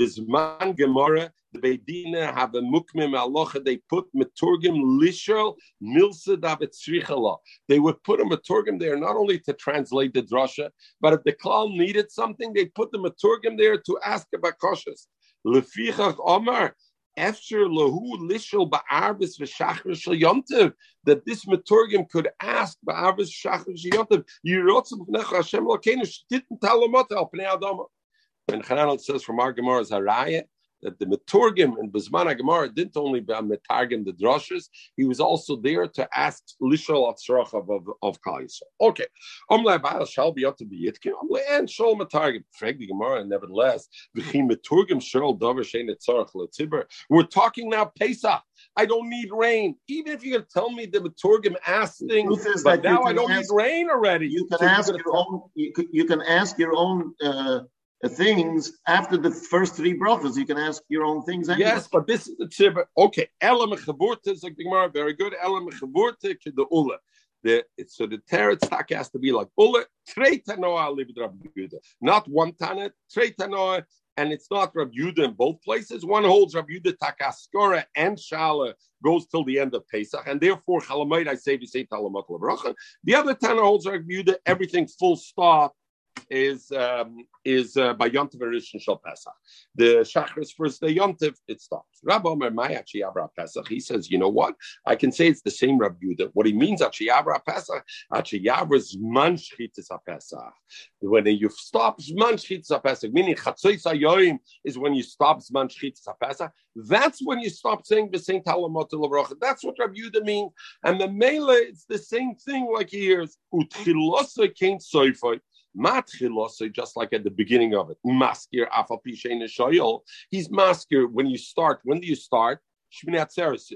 Gemara 0.77 1.33
the 1.53 1.59
Beidina 1.61 2.35
have 2.35 2.55
a 2.55 2.61
mukmim 2.61 3.15
alocha. 3.17 3.65
They 3.65 3.79
put 3.89 4.07
meturgim 4.15 5.01
lishal 5.01 5.57
milsa 5.83 6.37
davitzrichala. 6.37 7.39
They 7.69 7.79
would 7.79 8.03
put 8.05 8.21
a 8.21 8.25
meturgim 8.25 8.79
there 8.79 8.99
not 8.99 9.17
only 9.17 9.39
to 9.41 9.55
translate 9.55 10.13
the 10.13 10.23
drosha, 10.23 10.71
but 11.01 11.15
if 11.15 11.25
the 11.25 11.33
klal 11.33 11.75
needed 11.75 12.13
something, 12.13 12.53
they 12.53 12.67
put 12.67 12.93
the 12.93 12.99
meturgim 12.99 13.57
there 13.57 13.79
to 13.79 13.99
ask 14.05 14.27
about 14.35 14.59
koshes. 14.63 15.07
Lefichach 15.47 16.17
Omar, 16.19 16.75
after 17.17 17.67
lahu 17.67 18.19
lishel 18.29 18.69
ba'arbis 18.69 19.39
v'shachar 19.41 19.97
shel 19.97 20.73
that 21.05 21.25
this 21.25 21.45
maturgim 21.47 22.09
could 22.09 22.29
ask 22.43 22.77
ba'arbis 22.87 23.31
v'shachar 23.31 23.79
shel 23.79 24.05
yontiv, 24.05 24.25
yirotzim 24.47 25.07
v'necha 25.07 25.37
Hashem 25.37 25.65
lokeinu, 25.65 26.13
didn't 26.29 26.61
tell 26.61 26.83
him 26.85 26.93
what 26.93 27.09
to 27.09 27.15
help 27.15 27.33
Adama. 27.33 27.87
And 28.49 28.65
Hanan 28.65 28.99
says 28.99 29.23
from 29.23 29.41
our 29.41 29.53
Gemara's 29.53 29.91
Harayah, 29.91 30.45
that 30.83 30.99
the 30.99 31.07
Meturgim 31.07 31.79
in 31.79 31.91
Bizmana 31.91 32.37
Gemara 32.37 32.69
didn't 32.69 32.97
only 32.97 33.21
be 33.21 33.33
Metargim 33.33 34.05
the 34.05 34.13
drushes, 34.13 34.69
he 34.97 35.05
was 35.05 35.21
also 35.21 35.57
there 35.57 35.87
to 35.87 36.09
ask 36.17 36.43
Lishol 36.63 37.13
Atzrach 37.13 37.55
of, 37.55 37.71
of, 37.71 37.87
of 38.03 38.23
Kal 38.23 38.41
Okay. 38.81 39.07
Omle 39.51 39.83
Baal 39.83 40.05
shall 40.05 40.33
be 40.33 40.45
up 40.45 40.57
to 40.59 40.65
be 40.65 40.87
Yitkin, 40.87 41.13
Omle 41.13 41.41
and 41.51 41.69
Shol 41.69 41.99
Metargim. 41.99 42.45
Frag 42.59 42.79
the 42.79 42.87
Gemara, 42.87 43.25
nevertheless, 43.25 43.89
V'chi 44.17 44.49
Meturgim 44.49 45.01
Shol 45.01 45.39
Dover 45.39 45.63
Shein 45.63 45.89
Etzarach 45.91 46.33
Letziber. 46.35 46.85
We're 47.09 47.25
talking 47.25 47.71
now 47.71 47.91
Pesach. 47.99 48.43
I 48.77 48.87
don't 48.87 49.09
need 49.09 49.31
rain. 49.33 49.77
Even 49.89 50.13
if 50.13 50.25
you 50.25 50.33
can 50.33 50.47
tell 50.53 50.71
me 50.71 50.87
the 50.87 51.01
Meturgim 51.01 51.57
asked 51.67 52.05
things, 52.07 52.63
but 52.63 52.83
now 52.83 53.03
I 53.03 53.13
don't 53.13 53.31
ask, 53.31 53.51
need 53.51 53.57
rain 53.57 53.91
already. 53.91 54.29
You 54.29 54.47
can 54.47 54.59
so 54.59 54.67
ask 54.67 54.93
your 54.93 55.17
own. 55.17 55.43
You, 55.55 55.73
you 55.91 56.05
can 56.05 56.23
ask 56.23 56.59
your 56.59 56.75
own 56.77 57.15
uh, 57.23 57.61
things 58.09 58.73
after 58.87 59.17
the 59.17 59.31
first 59.31 59.75
three 59.75 59.99
brachas. 59.99 60.37
You 60.37 60.47
can 60.47 60.59
ask 60.59 60.83
your 60.89 61.05
own 61.05 61.23
things. 61.23 61.49
Anyway. 61.49 61.69
Yes, 61.69 61.89
but 61.91 62.07
this 62.07 62.29
is 62.29 62.37
the 62.37 62.47
tzibur. 62.47 62.85
Okay, 62.97 63.29
elam 63.41 63.71
the 63.71 64.55
Gemara. 64.57 64.89
Very 64.89 65.15
good. 65.15 65.35
Elam 65.43 65.69
mechaburta 65.69 66.39
to 66.41 66.53
the 66.53 66.67
ula. 66.71 66.99
The, 67.43 67.65
so 67.87 68.07
the 68.07 68.19
teretz 68.19 68.69
tak 68.69 68.91
has 68.91 69.09
to 69.11 69.19
be 69.19 69.31
like 69.31 69.49
ula 69.59 69.85
trei 70.09 70.39
tanoa 70.39 71.79
not 72.01 72.29
one 72.29 72.53
tana 72.53 72.91
trei 73.13 73.31
tanoa, 73.31 73.85
and 74.17 74.33
it's 74.33 74.51
not 74.51 74.75
Rabbi 74.75 74.97
Yudah 74.99 75.25
in 75.27 75.33
both 75.33 75.63
places. 75.63 76.05
One 76.05 76.25
holds 76.25 76.55
Rabbi 76.55 76.75
Yudah 76.75 76.97
takaskora 76.97 77.85
and 77.95 78.17
shala 78.17 78.75
goes 79.05 79.27
till 79.27 79.45
the 79.45 79.61
end 79.61 79.75
of 79.75 79.87
Pesach, 79.89 80.27
and 80.27 80.41
therefore 80.41 80.81
chalamayit 80.81 81.29
I 81.29 81.37
say 81.37 81.57
we 81.57 81.67
say 81.67 81.85
talamat 81.85 82.75
The 83.05 83.15
other 83.15 83.35
tana 83.35 83.63
holds 83.63 83.87
Rabbi 83.87 84.11
Yudah 84.11 84.37
everything 84.45 84.89
full 84.89 85.17
stop 85.17 85.75
is 86.31 86.71
um, 86.73 87.25
is 87.45 87.77
uh, 87.77 87.95
by 87.95 88.11
Yontiv 88.11 88.41
Rishon 88.41 88.81
Shal 88.81 89.01
Pesach. 89.05 89.33
The 89.75 90.05
Shachris 90.05 90.51
first 90.57 90.81
day 90.81 90.95
Yontiv, 90.95 91.37
it 91.47 91.61
stops. 91.61 92.01
Rabbi 92.03 92.29
Omer 92.29 92.51
Mayachi 92.51 93.07
Abra 93.07 93.29
Pesach. 93.37 93.69
He 93.69 93.81
says, 93.81 94.11
you 94.11 94.19
know 94.19 94.29
what? 94.29 94.55
I 94.85 94.97
can 94.97 95.13
say 95.13 95.29
it's 95.29 95.43
the 95.43 95.51
same 95.51 95.79
Rabbi 95.79 95.97
Yudah. 96.05 96.31
What 96.33 96.47
he 96.47 96.53
means 96.53 96.81
Achiyabra 96.81 97.45
Pesach, 97.45 97.85
Achiyabra 98.13 98.77
is 98.77 98.97
Man 98.99 99.37
Shchitis 99.37 99.89
Pesach. 100.07 100.53
When 101.01 101.27
you 101.27 101.49
stop 101.51 102.01
Man 102.11 102.35
Shchitis 102.35 102.83
Pesach, 102.83 103.13
meaning 103.13 103.37
Chatzois 103.37 103.85
Ayoim 103.85 104.39
is 104.65 104.79
when 104.79 104.95
you 104.95 105.03
stop 105.03 105.41
Man 105.51 105.69
Shchitis 105.69 106.07
Pesach. 106.21 106.51
That's 106.75 107.21
when 107.25 107.41
you 107.41 107.51
stop 107.51 107.87
saying 107.87 108.11
the 108.13 108.19
same 108.19 108.43
Talamot 108.43 108.89
That's 109.41 109.65
what 109.65 109.77
Rabbi 109.79 109.95
Yudah 109.95 110.25
means. 110.25 110.53
And 110.83 111.01
the 111.01 111.09
Mele, 111.09 111.51
it's 111.51 111.85
the 111.85 111.99
same 111.99 112.35
thing 112.35 112.71
like 112.73 112.91
he 112.91 113.01
hears. 113.01 113.39
Utchilosa 113.55 114.55
Kain 114.55 114.79
Soifoi. 114.79 115.41
Matchilosay, 115.79 116.73
just 116.73 116.97
like 116.97 117.13
at 117.13 117.25
the 117.25 117.31
beginning 117.31 117.75
of 117.75 117.91
it. 117.91 117.99
Maskir 118.07 118.69
afal 118.71 120.01
He's 120.31 120.49
maskir 120.49 121.11
when 121.11 121.27
you 121.27 121.39
start. 121.39 121.81
When 121.85 122.01
do 122.01 122.07
you 122.07 122.17
start? 122.17 122.61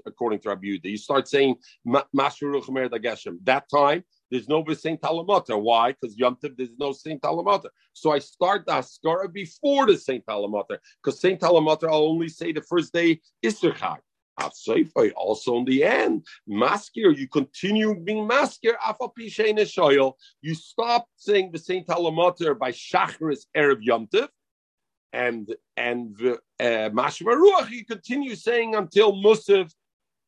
according 0.06 0.40
to 0.40 0.48
Rabbi 0.48 0.66
Yehuda. 0.66 0.84
You 0.84 0.96
start 0.96 1.28
saying. 1.28 1.56
That 1.84 3.64
time, 3.70 4.04
there's 4.30 4.48
no 4.48 4.64
Saint 4.72 5.00
Talamata. 5.00 5.60
Why? 5.60 5.92
Because 5.92 6.16
Yom 6.16 6.36
Tov, 6.36 6.56
there's 6.56 6.70
no 6.78 6.92
Saint 6.92 7.20
Talamata. 7.20 7.68
So 7.92 8.12
I 8.12 8.18
start 8.20 8.64
the 8.66 8.72
Haskara 8.72 9.32
before 9.32 9.86
the 9.86 9.96
Saint 9.96 10.24
Talamata. 10.24 10.78
Because 11.02 11.20
Saint 11.20 11.40
Talamata, 11.40 11.84
I'll 11.84 12.06
only 12.06 12.28
say 12.28 12.52
the 12.52 12.62
first 12.62 12.92
day 12.92 13.20
Isser 13.44 13.74
Asayfai, 14.40 15.12
also 15.16 15.58
in 15.58 15.64
the 15.64 15.84
end, 15.84 16.26
maskir, 16.48 17.16
you 17.16 17.28
continue 17.28 17.94
being 17.94 18.28
maskir, 18.28 18.74
afal 18.78 20.14
You 20.42 20.54
stop 20.54 21.06
saying 21.16 21.50
the 21.52 21.58
Saint 21.58 21.86
Talamater 21.86 22.58
by 22.58 22.72
Shachris 22.72 23.46
Erev 23.56 23.80
Yomtiv, 23.86 24.28
and 25.12 25.54
and 25.76 26.16
uh, 26.60 27.64
you 27.70 27.84
continue 27.84 28.34
saying 28.34 28.74
until 28.74 29.12
Musaf 29.12 29.72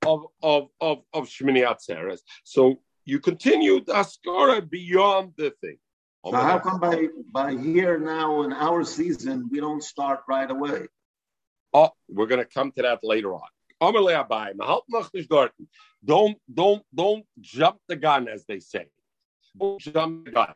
of 0.05 0.27
of 0.43 0.69
of 0.81 1.03
of 1.13 1.29
Shmini 1.29 1.63
Atzeres. 1.65 2.21
So 2.45 2.81
you 3.05 3.19
continue 3.19 3.85
the 3.85 3.93
Askara 3.93 4.69
beyond 4.69 5.33
the 5.37 5.51
thing. 5.61 5.79
So 6.25 6.37
how 6.37 6.59
come 6.61 6.79
by 6.79 7.09
by 7.33 7.57
here 7.57 7.99
now 7.99 8.43
in 8.43 8.53
our 8.53 8.85
season 8.85 9.49
we 9.51 9.59
don't 9.61 9.83
start 9.83 10.21
right 10.29 10.51
away? 10.51 10.87
Oh, 11.75 11.91
we're 12.09 12.27
going 12.27 12.41
to 12.41 12.45
come 12.45 12.71
to 12.73 12.83
that 12.83 13.01
later 13.03 13.35
on. 13.35 13.49
Don't 16.05 16.39
don't 16.53 16.83
don't 16.95 17.25
jump 17.41 17.79
the 17.89 17.97
gun, 17.97 18.29
as 18.29 18.45
they 18.45 18.61
say. 18.61 18.87
Don't 19.59 19.81
jump 19.81 20.25
the 20.25 20.31
gun. 20.31 20.55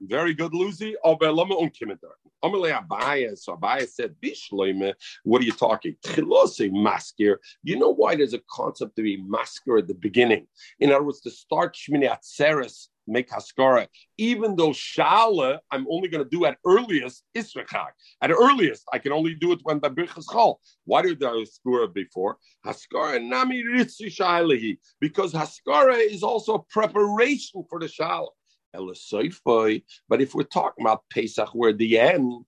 Very 0.00 0.34
good, 0.34 0.52
Lucy. 0.52 0.96
Aber 1.04 1.30
lass 1.32 1.48
mal 1.48 1.58
umkommen 1.58 2.00
dort. 2.00 2.18
Amalei 2.44 2.72
Abaya, 2.72 3.36
so 3.38 3.56
Abaya 3.56 3.88
said, 3.88 4.14
Bishloime, 4.20 4.92
what 5.22 5.40
are 5.40 5.44
you 5.44 5.52
talking? 5.52 5.96
Chilose 6.04 6.70
maskir. 6.70 7.36
You 7.62 7.78
know 7.78 7.90
why 7.90 8.16
there's 8.16 8.34
a 8.34 8.40
concept 8.50 8.96
to 8.96 9.02
be 9.02 9.22
maskir 9.22 9.78
at 9.78 9.86
the 9.86 9.94
beginning? 9.94 10.46
In 10.80 10.90
other 10.92 11.04
words, 11.04 11.20
to 11.20 11.30
start 11.30 11.74
Shmini 11.74 12.10
Atzeres 12.10 12.88
make 13.06 13.30
haskara, 13.30 13.86
even 14.18 14.56
though 14.56 14.70
shala 14.70 15.58
I'm 15.70 15.86
only 15.90 16.08
going 16.08 16.24
to 16.24 16.30
do 16.30 16.44
at 16.44 16.58
earliest 16.66 17.24
israchak. 17.36 17.90
At 18.20 18.30
earliest, 18.30 18.84
I 18.92 18.98
can 18.98 19.12
only 19.12 19.34
do 19.34 19.52
it 19.52 19.60
when 19.62 19.80
the 19.80 19.90
birchas 19.90 20.26
chol. 20.26 20.56
Why 20.84 21.02
did 21.02 21.22
I 21.22 21.28
haskara 21.28 21.92
before? 21.92 22.38
Haskara 22.64 23.22
nami 23.22 23.62
ritzi 23.62 24.06
shalihi 24.06 24.78
because 25.00 25.32
haskara 25.32 25.98
is 25.98 26.22
also 26.22 26.54
a 26.54 26.62
preparation 26.64 27.64
for 27.68 27.78
the 27.78 27.86
shala. 27.86 28.28
But 30.08 30.20
if 30.20 30.34
we're 30.34 30.42
talking 30.42 30.84
about 30.84 31.04
Pesach, 31.08 31.54
where 31.54 31.72
the 31.72 31.98
end, 31.98 32.44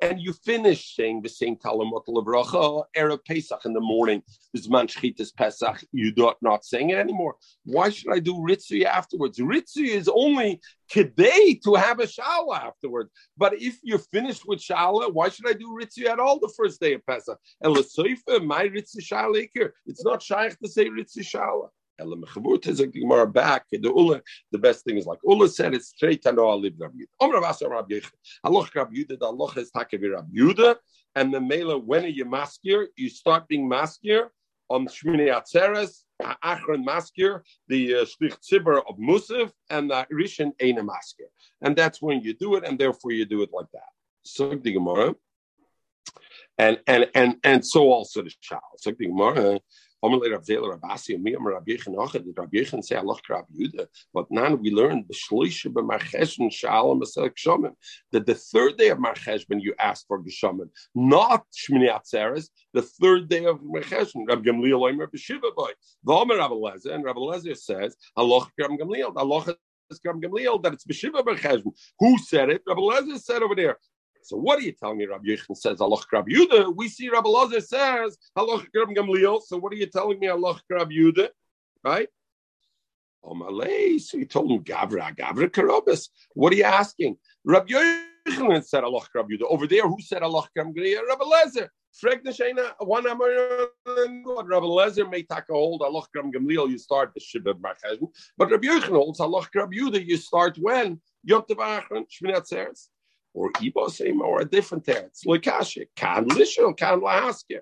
and 0.00 0.20
you 0.20 0.32
finish 0.32 0.94
saying 0.94 1.22
the 1.22 1.28
same 1.28 1.56
Talamot 1.56 2.06
Levracha, 2.06 2.84
Erev 2.96 3.24
Pesach 3.24 3.64
in 3.64 3.72
the 3.72 3.80
morning, 3.80 4.22
this 4.54 4.68
man 4.68 4.86
Shchitas 4.86 5.34
Pesach, 5.34 5.82
you 5.92 6.12
do 6.12 6.32
not 6.40 6.64
saying 6.64 6.90
it 6.90 6.98
anymore. 6.98 7.36
Why 7.64 7.90
should 7.90 8.12
I 8.12 8.20
do 8.20 8.34
Ritzi 8.34 8.84
afterwards? 8.84 9.38
Ritzi 9.38 9.88
is 9.88 10.08
only 10.08 10.60
today 10.88 11.58
to 11.64 11.74
have 11.74 12.00
a 12.00 12.04
Shala 12.06 12.60
afterwards. 12.60 13.10
But 13.36 13.60
if 13.60 13.78
you're 13.82 13.98
finished 13.98 14.46
with 14.46 14.60
Shala, 14.60 15.12
why 15.12 15.28
should 15.28 15.48
I 15.48 15.52
do 15.52 15.78
Ritzi 15.80 16.06
at 16.06 16.20
all 16.20 16.38
the 16.38 16.52
first 16.56 16.80
day 16.80 16.94
of 16.94 17.04
Pesach? 17.06 17.38
And 17.60 17.74
my 17.74 18.68
Ritzi 18.68 19.00
Shala 19.00 19.48
It's 19.86 20.04
not 20.04 20.22
Shaykh 20.22 20.58
to 20.60 20.68
say 20.68 20.88
Ritzi 20.88 21.20
Shala. 21.20 21.68
Elam 21.98 22.24
Chavut 22.24 22.66
is 22.66 22.80
a 22.80 22.86
Gemara 22.86 23.26
back. 23.26 23.64
The 23.70 23.78
Ula, 23.78 24.22
the 24.52 24.58
best 24.58 24.84
thing 24.84 24.96
is 24.96 25.06
like 25.06 25.18
Ula 25.24 25.48
said, 25.48 25.74
it's 25.74 25.88
straight 25.88 26.22
to 26.22 26.32
know 26.32 26.48
I 26.48 26.54
live 26.54 26.74
Rabbi 26.78 26.98
Yudah. 26.98 27.06
Om 27.20 27.32
Rav 27.32 27.60
Rabbi 27.60 27.94
Yechon. 27.94 28.12
Allah 28.44 28.68
Rabbi 28.74 28.94
Yudah, 28.94 29.18
the 29.18 29.26
Allah 29.26 29.52
is 29.56 29.70
Takavi 29.70 30.12
Rabbi 30.12 30.32
Yudah. 30.34 30.76
And 31.14 31.34
the 31.34 31.40
Mela, 31.40 31.78
when 31.78 32.04
are 32.04 32.08
you 32.08 32.24
maskir? 32.24 32.86
You 32.96 33.08
start 33.08 33.48
being 33.48 33.68
maskir 33.68 34.28
on 34.68 34.86
Shmini 34.86 35.28
Atzeres, 35.34 36.02
Achron 36.22 36.84
maskir, 36.84 37.40
the 37.68 37.96
uh, 37.96 38.04
Shlich 38.04 38.36
Tzibur 38.40 38.82
of 38.88 38.96
Musaf, 38.98 39.50
and 39.70 39.90
the 39.90 40.06
Rishon 40.12 40.52
Eina 40.58 40.80
maskir. 40.80 41.28
And 41.62 41.74
that's 41.74 42.02
when 42.02 42.20
you 42.20 42.34
do 42.34 42.56
it, 42.56 42.64
and 42.64 42.78
therefore 42.78 43.12
you 43.12 43.24
do 43.24 43.42
it 43.42 43.50
like 43.52 43.70
that. 43.72 43.90
So 44.24 44.50
the 44.50 44.72
Gemara. 44.72 45.14
And 46.58 46.80
and 46.86 47.08
and 47.14 47.36
and 47.44 47.64
so 47.64 47.92
also 47.92 48.22
the 48.22 48.32
child. 48.40 48.62
So 48.78 48.90
the 48.90 49.06
Gemara. 49.06 49.60
But 50.00 50.10
now 54.30 54.54
we 54.54 54.70
learned 54.70 55.06
that 58.12 58.26
the 58.26 58.34
third 58.34 58.76
day 58.76 58.88
of 58.90 58.98
Marcheshbon 58.98 59.60
you 59.60 59.74
ask 59.80 60.06
for 60.06 60.22
Geshaman, 60.22 60.70
not 60.94 61.46
Shmini 61.52 61.90
Atzeres, 61.90 62.48
the 62.72 62.82
third 62.82 63.28
day 63.28 63.44
of 63.44 63.58
Marcheshbon. 63.58 64.28
Rabbi 64.28 64.42
Gamliel 64.48 64.88
Omer 64.88 65.08
B'Shiva 65.08 65.52
Boy. 65.56 65.72
V'Omer 66.06 66.38
Rabbi 66.38 66.54
Lezer, 66.54 66.94
and 66.94 67.04
Rabbi 67.04 67.18
Lezer 67.18 67.56
says, 67.56 67.96
Allah 68.16 68.46
Rabbi 68.56 68.76
Gamliel, 68.76 69.12
Allah 69.16 69.56
that 70.62 70.74
it's 70.74 70.84
B'Shiva 70.84 71.24
Marcheshbon. 71.24 71.72
Who 71.98 72.18
said 72.18 72.50
it? 72.50 72.62
Rabbi 72.68 72.80
Lezer 72.80 73.18
said 73.18 73.42
over 73.42 73.56
there. 73.56 73.78
So 74.28 74.36
what 74.36 74.58
are 74.58 74.62
you 74.62 74.72
telling 74.72 74.98
me? 74.98 75.06
Rabbi 75.06 75.24
Yechon 75.24 75.56
says 75.56 75.80
Allah 75.80 76.02
Rabbi 76.12 76.30
Yuda. 76.30 76.76
We 76.76 76.88
see 76.88 77.08
Rabbi 77.08 77.30
Lazar 77.30 77.62
says 77.62 78.18
Allah 78.36 78.62
Rabbi 78.74 78.92
Gamliel. 78.92 79.40
So 79.40 79.56
what 79.56 79.72
are 79.72 79.76
you 79.76 79.86
telling 79.86 80.18
me? 80.18 80.28
Allah 80.28 80.60
Rabbi 80.68 80.92
Yuda, 80.92 81.28
right? 81.82 82.08
Oh 83.24 83.34
Malay. 83.34 83.96
So 83.96 84.18
he 84.18 84.26
told 84.26 84.50
him 84.50 84.62
Gavra 84.62 85.16
Gavra 85.16 85.48
Karabas. 85.48 86.10
What 86.34 86.52
are 86.52 86.56
you 86.56 86.64
asking? 86.64 87.16
Rabbi 87.42 87.72
Yechon 88.28 88.62
said 88.62 88.84
Allah 88.84 89.00
Rabbi 89.14 89.36
Yuda. 89.36 89.44
Over 89.48 89.66
there, 89.66 89.88
who 89.88 89.96
said 90.02 90.22
Allah 90.22 90.46
Rabbi 90.54 91.24
Lazar. 91.24 91.72
Frag 91.98 92.22
Neshena, 92.22 92.74
one 92.80 93.06
Amar 93.06 93.30
Rabbi 93.86 94.66
Lezer 94.66 95.10
may 95.10 95.22
take 95.22 95.48
a 95.48 95.54
hold, 95.54 95.80
Allah 95.80 96.02
Rabbi 96.14 96.28
Gamliel, 96.28 96.68
you 96.68 96.76
start 96.76 97.12
the 97.14 97.20
Shibab 97.20 97.62
Machazim. 97.62 98.08
But 98.36 98.50
Rabbi 98.50 98.66
Yechon 98.68 98.90
holds 98.90 99.20
Allah 99.20 99.48
Rabbi 99.54 99.74
Yuda, 99.74 100.06
you 100.06 100.18
start 100.18 100.58
when? 100.60 101.00
Yom 101.24 101.42
Achron, 101.48 102.04
Shminat 102.12 102.46
Seres 102.46 102.90
or 103.34 103.52
ibosim 103.52 104.20
or 104.20 104.40
a 104.40 104.44
different 104.44 104.84
teretz. 104.84 105.26
Lekashe 105.26 105.86
kan 105.96 106.28
lishon 106.28 106.76
kan 106.76 107.00
lahaskir. 107.00 107.60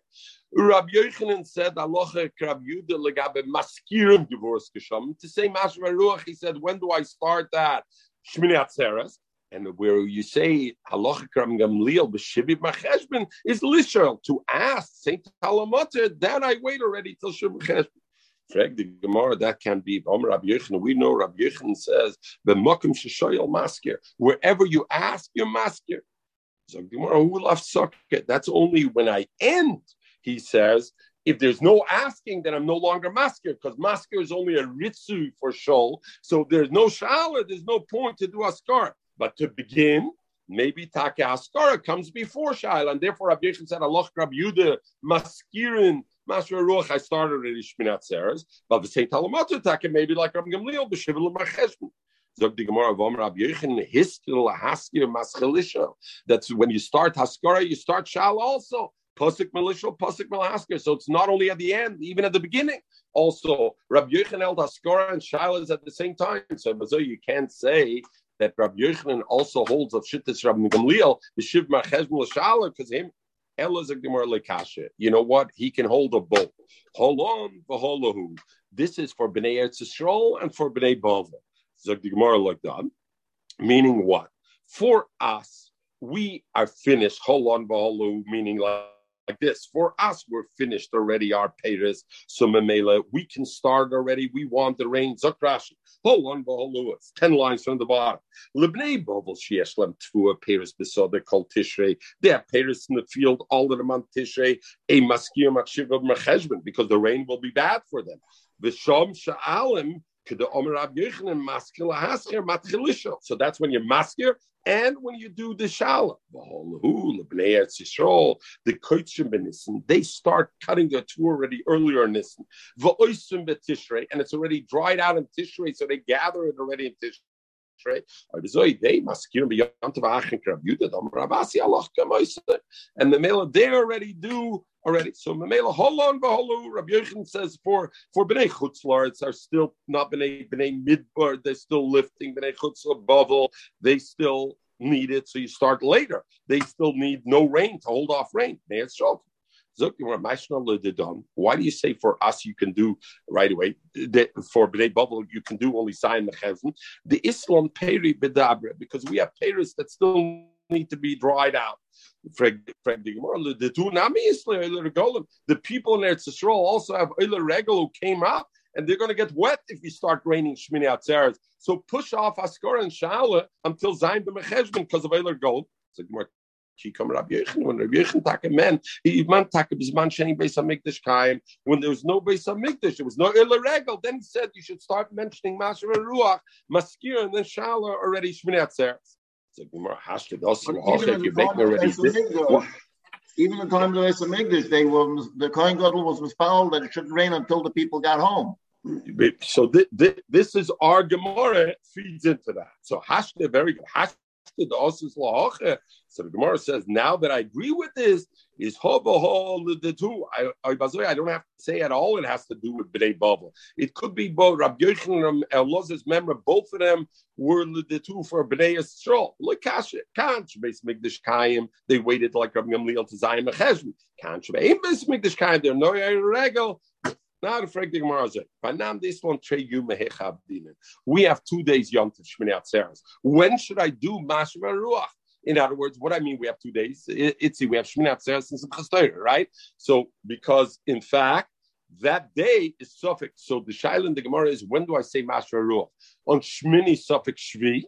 Rabbi 0.54 0.92
Yochanan 0.94 1.46
said 1.46 1.74
aloha 1.76 2.28
Rabbi 2.40 2.64
Yuda 2.64 2.92
legabe 2.92 3.42
maskirim 3.44 4.28
divorce 4.28 4.70
kisham. 4.74 5.18
To 5.18 5.28
say 5.28 5.48
mashma 5.48 5.92
ruach, 5.92 6.24
he 6.24 6.34
said, 6.34 6.56
when 6.58 6.78
do 6.78 6.90
I 6.90 7.02
start 7.02 7.48
that? 7.52 7.84
Shmini 8.32 8.54
atzeres. 8.56 9.18
And 9.52 9.68
where 9.76 10.00
you 10.00 10.22
say 10.22 10.74
halacha 10.90 11.26
Rabbi 11.34 11.52
Gamliel 11.52 12.10
b'shivit 12.10 12.56
macheshbin 12.56 13.26
is 13.44 13.60
lishon 13.60 14.22
to 14.24 14.42
ask 14.48 14.90
Saint 14.94 15.28
Talamater. 15.42 16.18
Then 16.18 16.42
I 16.42 16.56
wait 16.62 16.80
already 16.80 17.16
till 17.20 17.32
shivit. 17.32 17.86
Frag 18.50 18.76
the 18.76 18.84
Gemara, 18.84 19.36
that 19.36 19.60
can 19.60 19.80
be. 19.80 20.02
We 20.06 20.94
know 20.94 21.12
Rabbi 21.12 21.38
Yechon 21.38 21.76
says, 21.76 22.16
the 22.44 22.54
Mokim 22.54 22.94
Sheshoyel 22.94 23.48
Maskir. 23.48 23.96
Wherever 24.18 24.64
you 24.66 24.86
ask, 24.90 25.30
you're 25.34 25.46
Maskir. 25.46 26.00
So 26.68 26.82
Gemara, 26.82 27.22
who 27.22 27.48
have 27.48 27.60
socket? 27.60 28.26
That's 28.26 28.48
only 28.48 28.84
when 28.84 29.08
I 29.08 29.26
end, 29.40 29.82
he 30.22 30.38
says. 30.38 30.92
If 31.24 31.40
there's 31.40 31.60
no 31.60 31.84
asking, 31.90 32.42
then 32.44 32.54
I'm 32.54 32.66
no 32.66 32.76
longer 32.76 33.10
maskir 33.10 33.56
because 33.60 33.76
maskir 33.76 34.22
is 34.22 34.30
only 34.30 34.54
a 34.56 34.64
ritzu 34.64 35.32
for 35.40 35.50
shol. 35.50 35.98
So 36.22 36.46
there's 36.48 36.70
no 36.70 36.86
shala, 36.86 37.44
there's 37.48 37.64
no 37.64 37.80
point 37.80 38.18
to 38.18 38.28
do 38.28 38.38
askar. 38.38 38.92
But 39.18 39.36
to 39.38 39.48
begin, 39.48 40.12
maybe 40.48 40.86
taka 40.86 41.22
askara 41.22 41.82
comes 41.82 42.12
before 42.12 42.52
shala, 42.52 42.92
and 42.92 43.00
therefore 43.00 43.28
Rabbi 43.28 43.48
Yechon 43.48 43.66
said, 43.66 43.82
Allah 43.82 44.08
Rabbi 44.14 44.36
Yuda 44.36 44.76
maskirin 45.04 46.02
Master 46.26 46.56
Ruach, 46.56 46.90
I 46.90 46.98
started 46.98 47.34
already 47.34 47.62
Shminat 47.62 48.02
Seres, 48.02 48.44
but 48.68 48.82
the 48.82 48.88
same 48.88 49.06
Talamata 49.06 49.62
Taka, 49.62 49.88
maybe 49.88 50.14
like 50.14 50.34
Rabbi 50.34 50.50
Gamliel, 50.50 50.90
B'Shivil 50.90 51.32
Macheshbon. 51.34 51.90
Zog 52.38 52.56
the 52.56 52.64
Gemara 52.64 52.92
of 52.92 53.00
Omer 53.00 53.18
Rabbi 53.18 53.38
Yechon, 53.38 53.90
Histil 53.90 54.54
Haskir 54.54 55.06
Maschelisha. 55.06 55.92
That's 56.26 56.52
when 56.52 56.70
you 56.70 56.78
start 56.78 57.14
Haskara, 57.14 57.66
you 57.66 57.74
start 57.74 58.06
Shal 58.06 58.38
also. 58.38 58.92
Pasuk 59.18 59.50
Melishal, 59.52 59.96
Pasuk 59.96 60.28
Melahaskir. 60.28 60.78
So 60.78 60.92
it's 60.92 61.08
not 61.08 61.30
only 61.30 61.50
at 61.50 61.56
the 61.56 61.72
end, 61.72 62.02
even 62.02 62.26
at 62.26 62.34
the 62.34 62.40
beginning. 62.40 62.80
Also, 63.14 63.74
Rabbi 63.88 64.10
Yechon 64.10 64.40
held 64.40 64.58
Haskara 64.58 65.12
and 65.12 65.22
Shal 65.22 65.56
is 65.56 65.70
at 65.70 65.82
the 65.84 65.90
same 65.90 66.14
time. 66.14 66.42
So, 66.56 66.78
so 66.84 66.98
you 66.98 67.16
can't 67.26 67.50
say 67.50 68.02
that 68.38 68.54
Rabbi 68.56 68.78
Yochanan 68.78 69.22
also 69.28 69.64
holds 69.64 69.94
of 69.94 70.04
Shittis 70.04 70.44
Rabbi 70.44 70.68
Gamliel, 70.68 71.18
the 71.36 71.42
Shiv 71.42 71.66
Machezm 71.68 72.10
L'Shala, 72.10 72.70
because 72.70 72.92
him 72.92 73.10
you 73.58 75.10
know 75.10 75.22
what? 75.22 75.50
He 75.54 75.70
can 75.70 75.86
hold 75.86 76.14
a 76.14 76.20
both. 76.20 76.50
Holon 76.96 77.62
v'holahu. 77.68 78.38
This 78.72 78.98
is 78.98 79.12
for 79.12 79.32
Bnei 79.32 79.56
Eretz 79.56 79.82
Yisrael 79.82 80.42
and 80.42 80.54
for 80.54 80.70
Bnei 80.70 81.00
Bavel. 81.00 81.30
Zog 81.80 82.04
like 82.04 82.60
that. 82.62 82.90
Meaning 83.58 84.04
what? 84.04 84.28
For 84.66 85.06
us, 85.20 85.70
we 86.00 86.44
are 86.54 86.66
finished. 86.66 87.20
Holon 87.26 87.66
v'holahu, 87.66 88.24
meaning 88.26 88.58
like 88.58 88.84
like 89.28 89.38
this. 89.40 89.68
For 89.72 89.94
us, 89.98 90.24
we're 90.28 90.44
finished 90.56 90.90
already, 90.94 91.32
our 91.32 91.52
Paris. 91.62 92.04
So 92.26 92.46
Memela, 92.46 93.02
we 93.12 93.26
can 93.26 93.44
start 93.44 93.92
already. 93.92 94.30
We 94.32 94.44
want 94.46 94.78
the 94.78 94.88
rain. 94.88 95.16
Zakrash. 95.16 95.72
Hold 96.04 96.46
on, 96.48 96.72
Lewis. 96.72 97.12
Ten 97.16 97.32
lines 97.32 97.64
from 97.64 97.78
the 97.78 97.86
bottom. 97.86 98.20
Libnei 98.56 99.04
Bovel 99.04 99.34
Shieshlem 99.34 99.94
Tvua 99.98 100.34
Paris 100.40 100.72
Besoda 100.80 101.24
called 101.24 101.50
Tishrei. 101.50 101.96
They 102.20 102.30
have 102.30 102.46
Paris 102.48 102.86
in 102.88 102.96
the 102.96 103.06
field 103.10 103.44
all 103.50 103.72
of 103.72 103.78
them 103.78 103.90
on 103.90 104.04
Tishrei. 104.16 104.58
A 104.88 105.00
Maskir 105.00 105.50
Makshiv 105.50 105.90
of 105.90 106.64
because 106.64 106.88
the 106.88 106.98
rain 106.98 107.24
will 107.28 107.40
be 107.40 107.50
bad 107.50 107.82
for 107.90 108.02
them. 108.02 108.18
Vishom 108.62 109.16
Sha'alim 109.16 110.02
So 110.28 110.34
that's 113.36 113.60
when 113.60 113.70
you're 113.70 113.82
maskir 113.82 114.34
and 114.66 114.96
when 115.00 115.14
you 115.14 115.28
do 115.28 115.54
the 115.54 115.64
shala. 115.64 116.16
The 118.64 118.72
koitzim 118.72 119.86
they 119.86 120.02
start 120.02 120.50
cutting 120.60 120.88
the 120.88 121.02
two 121.02 121.24
already 121.24 121.62
earlier 121.68 122.04
in 122.04 122.12
Nissen. 122.12 122.44
And 122.82 124.20
it's 124.20 124.34
already 124.34 124.60
dried 124.62 124.98
out 124.98 125.16
in 125.16 125.28
Tishrei, 125.38 125.76
so 125.76 125.86
they 125.86 125.98
gather 125.98 126.46
it 126.46 126.56
already 126.58 126.86
in 126.86 126.94
Tishrei. 127.02 127.22
And 132.98 133.12
the 133.12 133.20
male 133.20 133.46
they 133.46 133.68
already 133.68 134.12
do 134.12 134.64
already. 134.86 135.12
So 135.14 135.34
Mamela 135.34 135.74
Holon 135.74 136.20
Baholu, 136.20 136.72
Rabbi 136.72 136.92
Yechon 136.92 137.26
says 137.28 137.58
for 137.64 137.90
for 138.14 138.26
Bnei 138.26 138.48
Chutzlar, 138.48 139.08
it's 139.08 139.22
are 139.22 139.32
still 139.32 139.74
not 139.88 140.12
Bnei 140.12 140.48
Bnei 140.48 140.82
Midbar, 140.84 141.42
they're 141.42 141.54
still 141.54 141.90
lifting 141.90 142.34
Bnei 142.34 142.54
Chutzlar 142.54 143.04
Bavel, 143.04 143.48
they 143.80 143.98
still 143.98 144.56
need 144.78 145.10
it, 145.10 145.28
so 145.28 145.38
you 145.38 145.48
start 145.48 145.82
later. 145.82 146.24
They 146.46 146.60
still 146.60 146.92
need 146.92 147.22
no 147.24 147.46
rain 147.46 147.80
to 147.80 147.88
hold 147.88 148.10
off 148.10 148.30
rain. 148.32 148.58
Why 151.34 151.56
do 151.56 151.62
you 151.62 151.70
say 151.70 151.94
for 151.94 152.24
us 152.24 152.44
you 152.44 152.54
can 152.54 152.72
do 152.72 152.98
right 153.28 153.52
away? 153.52 153.74
For 154.52 154.70
Bnei 154.70 154.92
Bavel 154.92 155.26
you 155.32 155.42
can 155.42 155.56
do 155.56 155.76
only 155.76 155.92
sign 155.92 156.26
the 156.26 156.32
chesed. 156.32 156.72
The 157.04 157.18
Islam 157.26 157.70
peri 157.70 158.14
bedabra 158.14 158.78
because 158.78 159.04
we 159.04 159.16
have 159.18 159.32
peris 159.42 159.74
that 159.74 159.90
still 159.90 160.46
need 160.70 160.90
to 160.90 160.96
be 160.96 161.16
dried 161.16 161.54
out. 161.54 161.78
The 162.24 162.60
people 165.62 165.94
in 165.94 166.00
Eretz 166.00 166.28
Yisrael 166.28 166.54
also 166.54 166.96
have 166.96 167.10
Olei 167.20 167.40
Regel 167.40 167.78
who 167.78 167.90
came 168.00 168.22
up, 168.22 168.48
and 168.74 168.86
they're 168.86 168.98
going 168.98 169.08
to 169.08 169.14
get 169.14 169.32
wet 169.34 169.60
if 169.68 169.80
we 169.82 169.90
start 169.90 170.22
raining 170.24 170.56
Shmini 170.56 170.86
Atzeres. 170.86 171.36
So 171.58 171.84
push 171.88 172.12
off 172.12 172.36
Askor 172.36 172.80
and 172.82 172.90
Shala 172.90 173.46
until 173.64 173.96
Zayin 173.96 174.24
B'Mecheshbin 174.24 174.88
because 174.88 175.04
of 175.04 175.12
Euler 175.12 175.34
Gold. 175.34 175.66
So 175.92 176.04
when 176.10 176.26
Rabbi 177.08 177.36
Yechon 177.36 178.22
take 178.24 178.52
men, 178.52 178.80
he 179.02 179.24
man 179.24 179.48
take 179.48 179.70
bisman 179.70 180.10
sheni 180.10 180.36
beis 180.36 180.56
hamikdash 180.58 181.00
kaim. 181.02 181.40
When 181.64 181.80
there 181.80 181.88
was 181.88 182.04
no 182.04 182.20
base 182.20 182.44
beis 182.44 182.54
hamikdash, 182.54 182.96
there 182.98 183.06
was 183.06 183.16
no 183.16 183.32
illa 183.34 183.58
regal. 183.60 183.98
Then 184.02 184.16
he 184.16 184.22
said 184.22 184.50
you 184.54 184.60
should 184.60 184.82
start 184.82 185.10
mentioning 185.10 185.56
Masher 185.56 185.90
and 185.92 186.06
Ruach, 186.06 186.40
Maskir, 186.70 187.22
and 187.22 187.32
then 187.32 187.44
Shala 187.44 187.94
already 187.94 188.30
Shmini 188.34 188.60
Atzeres. 188.60 189.15
Even 193.38 193.58
the 193.58 193.66
time 193.68 193.88
of 193.88 193.94
the 193.94 194.08
Esamigdash, 194.08 194.70
they 194.70 194.84
were 194.84 195.22
the 195.36 195.50
Kohen 195.50 195.76
Gadol 195.76 196.04
was 196.04 196.20
misfouled 196.20 196.72
that 196.72 196.82
it 196.82 196.92
shouldn't 196.92 197.12
rain 197.12 197.32
until 197.34 197.62
the 197.62 197.70
people 197.70 198.00
got 198.00 198.18
home. 198.20 198.56
So 199.42 199.66
th- 199.66 199.88
th- 199.98 200.22
this 200.28 200.54
is 200.54 200.70
our 200.80 201.02
Gemara 201.02 201.74
feeds 201.94 202.24
into 202.24 202.52
that. 202.52 202.72
So 202.82 203.02
Hashte, 203.06 203.50
very 203.50 203.74
good. 203.74 203.84
Hashte 204.58 205.14
the 205.14 205.78
So 206.08 206.22
the 206.22 206.30
Gemara 206.30 206.58
says, 206.58 206.84
now 206.86 207.16
that 207.18 207.30
I 207.30 207.40
agree 207.40 207.72
with 207.72 207.90
this, 207.94 208.26
is 208.58 208.76
the 208.76 209.96
two. 209.98 210.24
I, 210.32 210.50
I 210.64 210.74
don't 211.14 211.28
have 211.28 211.42
to 211.42 211.46
say 211.58 211.80
at 211.80 211.92
all. 211.92 212.18
It 212.18 212.24
has 212.26 212.46
to 212.46 212.54
do 212.54 212.72
with 212.72 212.90
Bnei 212.92 213.18
Bavel. 213.18 213.52
It 213.76 213.94
could 213.94 214.14
be 214.14 214.28
both 214.28 214.58
Rabbi 214.58 214.84
Yochanan 214.84 215.28
and 215.28 215.44
Eloz's 215.52 216.06
member. 216.06 216.34
Both 216.34 216.72
of 216.72 216.80
them 216.80 217.06
were 217.36 217.64
the 217.64 217.98
two 217.98 218.22
for 218.28 218.46
Bnei 218.48 218.76
Yisrael. 218.76 219.34
Look, 219.40 219.62
Kayim. 221.26 221.68
They 221.88 221.98
waited 221.98 222.34
like 222.34 222.54
Rabbi 222.54 222.68
Gamliel 222.72 223.08
to 223.08 223.16
Zayim 223.16 223.48
Mecheshmi. 223.48 223.92
Can't 224.20 224.46
base 224.52 225.04
Mikdash 225.04 225.36
Kayim. 225.36 225.62
They're 225.62 225.74
no 225.74 225.92
regal. 225.92 226.80
Now 227.46 227.60
the 227.60 227.68
you 229.70 229.82
mehechab 229.84 230.38
We 231.06 231.22
have 231.22 231.44
two 231.44 231.62
days 231.62 231.92
Yom 231.92 232.10
Tov 232.10 232.26
Shmini 232.26 232.52
Atzeres. 232.60 233.02
When 233.22 233.56
should 233.56 233.78
I 233.78 233.90
do 233.90 234.18
Mashma 234.18 234.72
Ruach? 234.74 235.06
In 235.44 235.56
other 235.56 235.76
words, 235.76 235.96
what 236.00 236.12
I 236.12 236.18
mean, 236.18 236.38
we 236.40 236.48
have 236.48 236.58
two 236.58 236.72
days. 236.72 237.04
It's 237.06 237.60
we 237.60 237.76
have 237.76 237.86
Shmini 237.86 238.10
Atzeres 238.16 238.50
and 238.50 238.60
Simchas 238.60 239.12
right? 239.14 239.48
So 239.76 240.06
because 240.26 240.80
in 240.88 241.00
fact 241.00 241.50
that 242.00 242.34
day 242.34 242.74
is 242.80 242.98
suffix. 242.98 243.46
So 243.46 243.62
the 243.64 243.72
shaila 243.72 244.06
in 244.06 244.14
the 244.14 244.22
Gemara 244.22 244.48
is 244.48 244.64
when 244.66 244.84
do 244.84 244.96
I 244.96 245.02
say 245.02 245.22
Mashma 245.22 245.62
Ruach 245.70 245.90
on 246.26 246.40
Shmini 246.40 246.98
suffix 246.98 247.40
Shvi? 247.40 247.84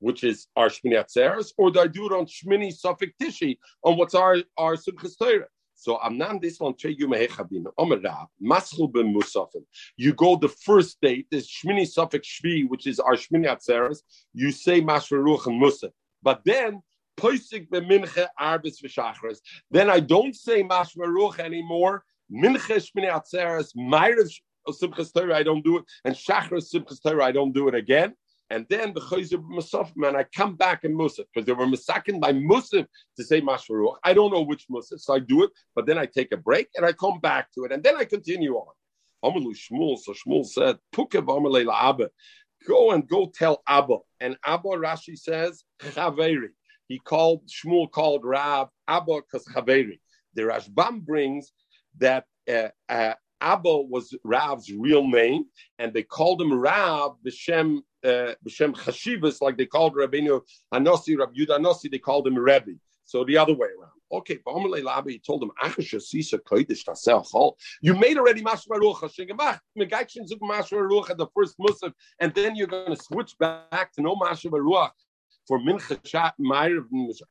Which 0.00 0.22
is 0.22 0.48
our 0.54 0.68
Shmini 0.68 1.02
Atzeres, 1.02 1.52
or 1.56 1.70
do 1.70 1.80
I 1.80 1.86
do 1.86 2.04
it 2.06 2.12
on 2.12 2.26
Shmini 2.26 2.70
Suffolk 2.74 3.10
Tishi 3.18 3.56
on 3.84 3.96
what's 3.96 4.14
our 4.14 4.36
our 4.58 4.74
Simchas 4.74 5.16
Torah? 5.16 5.46
So 5.82 5.98
Amnam 5.98 6.40
this 6.40 6.60
one 6.60 6.74
you 6.84 7.08
Maschul 7.08 8.92
ben 8.92 9.12
Musafim. 9.12 9.64
You 9.96 10.14
go 10.14 10.36
the 10.36 10.48
first 10.48 11.00
day, 11.00 11.26
this 11.28 11.50
Shmini 11.50 11.82
Safik 11.82 12.22
Shvi, 12.22 12.68
which 12.68 12.86
is 12.86 13.00
our 13.00 13.14
Shmini 13.14 13.48
Atzeres, 13.48 14.02
you 14.32 14.52
say 14.52 14.80
Mashvaruch 14.80 15.46
and 15.48 15.60
Musaf. 15.60 15.90
But 16.22 16.42
then 16.44 16.82
Poisik 17.16 17.68
ben 17.68 17.86
Minche 17.86 18.28
Arbis 18.40 18.80
v'Shachres. 18.80 19.38
Then 19.72 19.90
I 19.90 19.98
don't 19.98 20.36
say 20.36 20.62
Mashvaruch 20.62 21.40
anymore. 21.40 22.04
Minche 22.32 22.76
Shmini 22.86 23.10
Atzeres, 23.10 23.74
Myrav 23.76 24.30
Simchas 24.68 25.12
Torah, 25.12 25.36
I 25.36 25.42
don't 25.42 25.64
do 25.64 25.78
it, 25.78 25.84
and 26.04 26.14
Shachres 26.14 26.72
Simchas 26.72 27.02
Torah, 27.02 27.24
I 27.24 27.32
don't 27.32 27.50
do 27.50 27.66
it 27.66 27.74
again. 27.74 28.14
And 28.52 28.66
then 28.68 28.92
the 28.92 29.00
Chayzer 29.00 29.42
Musaf, 29.42 29.96
man, 29.96 30.14
I 30.14 30.24
come 30.24 30.56
back 30.56 30.84
in 30.84 30.94
Musaf 30.94 31.24
because 31.32 31.46
they 31.46 31.54
were 31.54 31.64
misakin 31.64 32.20
by 32.20 32.34
Musaf 32.34 32.86
to 33.16 33.24
say 33.24 33.40
Mashvaruch. 33.40 33.96
I 34.04 34.12
don't 34.12 34.30
know 34.30 34.42
which 34.42 34.66
Musaf, 34.68 35.00
so 35.00 35.14
I 35.14 35.20
do 35.20 35.44
it, 35.44 35.50
but 35.74 35.86
then 35.86 35.96
I 35.96 36.04
take 36.04 36.32
a 36.32 36.36
break 36.36 36.68
and 36.76 36.84
I 36.84 36.92
come 36.92 37.18
back 37.18 37.50
to 37.54 37.64
it, 37.64 37.72
and 37.72 37.82
then 37.82 37.96
I 37.96 38.04
continue 38.04 38.56
on. 38.56 38.74
Amalu 39.24 39.56
Shmuel, 39.56 39.96
so 39.98 40.12
Shmuel 40.12 40.44
said, 40.44 40.76
Pukev 40.94 41.26
Abba, 41.72 42.10
go 42.68 42.90
and 42.90 43.08
go 43.08 43.32
tell 43.34 43.62
Abba. 43.66 43.96
And 44.20 44.36
Abba, 44.44 44.68
Rashi 44.68 45.16
says, 45.16 45.64
Chaveri. 45.80 46.48
He 46.88 46.98
called, 46.98 47.48
Shmuel 47.48 47.90
called 47.90 48.22
Rab 48.22 48.68
Abba 48.86 49.22
because 49.22 49.46
Chaveri. 49.46 49.98
The 50.34 50.42
Rashbam 50.42 51.06
brings 51.06 51.52
that 51.96 52.26
uh, 52.46 52.68
uh, 52.90 53.14
Abba 53.40 53.78
was 53.78 54.14
Rav's 54.24 54.70
real 54.70 55.08
name, 55.08 55.46
and 55.78 55.94
they 55.94 56.02
called 56.02 56.42
him 56.42 56.52
Rav 56.52 57.16
B'Shem 57.26 57.80
uh, 58.04 58.34
B'Shem 58.46 58.74
Chashivas, 58.74 59.40
like 59.40 59.56
they 59.56 59.66
called 59.66 59.94
Rabbeinu 59.94 60.40
Hanossi, 60.72 61.18
Rabbi 61.18 61.38
Yudah 61.38 61.58
Hanossi, 61.58 61.90
they 61.90 61.98
called 61.98 62.26
him 62.26 62.36
Rebbe. 62.36 62.72
So 63.04 63.24
the 63.24 63.36
other 63.36 63.54
way 63.54 63.68
around. 63.78 63.90
Okay, 64.10 64.38
he 65.06 65.18
told 65.18 65.42
him, 65.42 65.50
You 67.80 67.94
made 67.94 68.18
already 68.18 68.42
the 68.42 68.50
first 71.34 71.54
Muslim, 71.58 71.94
and 72.20 72.34
then 72.34 72.54
you're 72.54 72.66
going 72.66 72.94
to 72.94 73.02
switch 73.02 73.38
back 73.38 73.92
to 73.94 74.02
no 74.02 74.14
Mashmaruch 74.16 74.90
for 75.46 75.58
mincha 75.58 75.98
shat 76.06 76.34
meir 76.38 76.84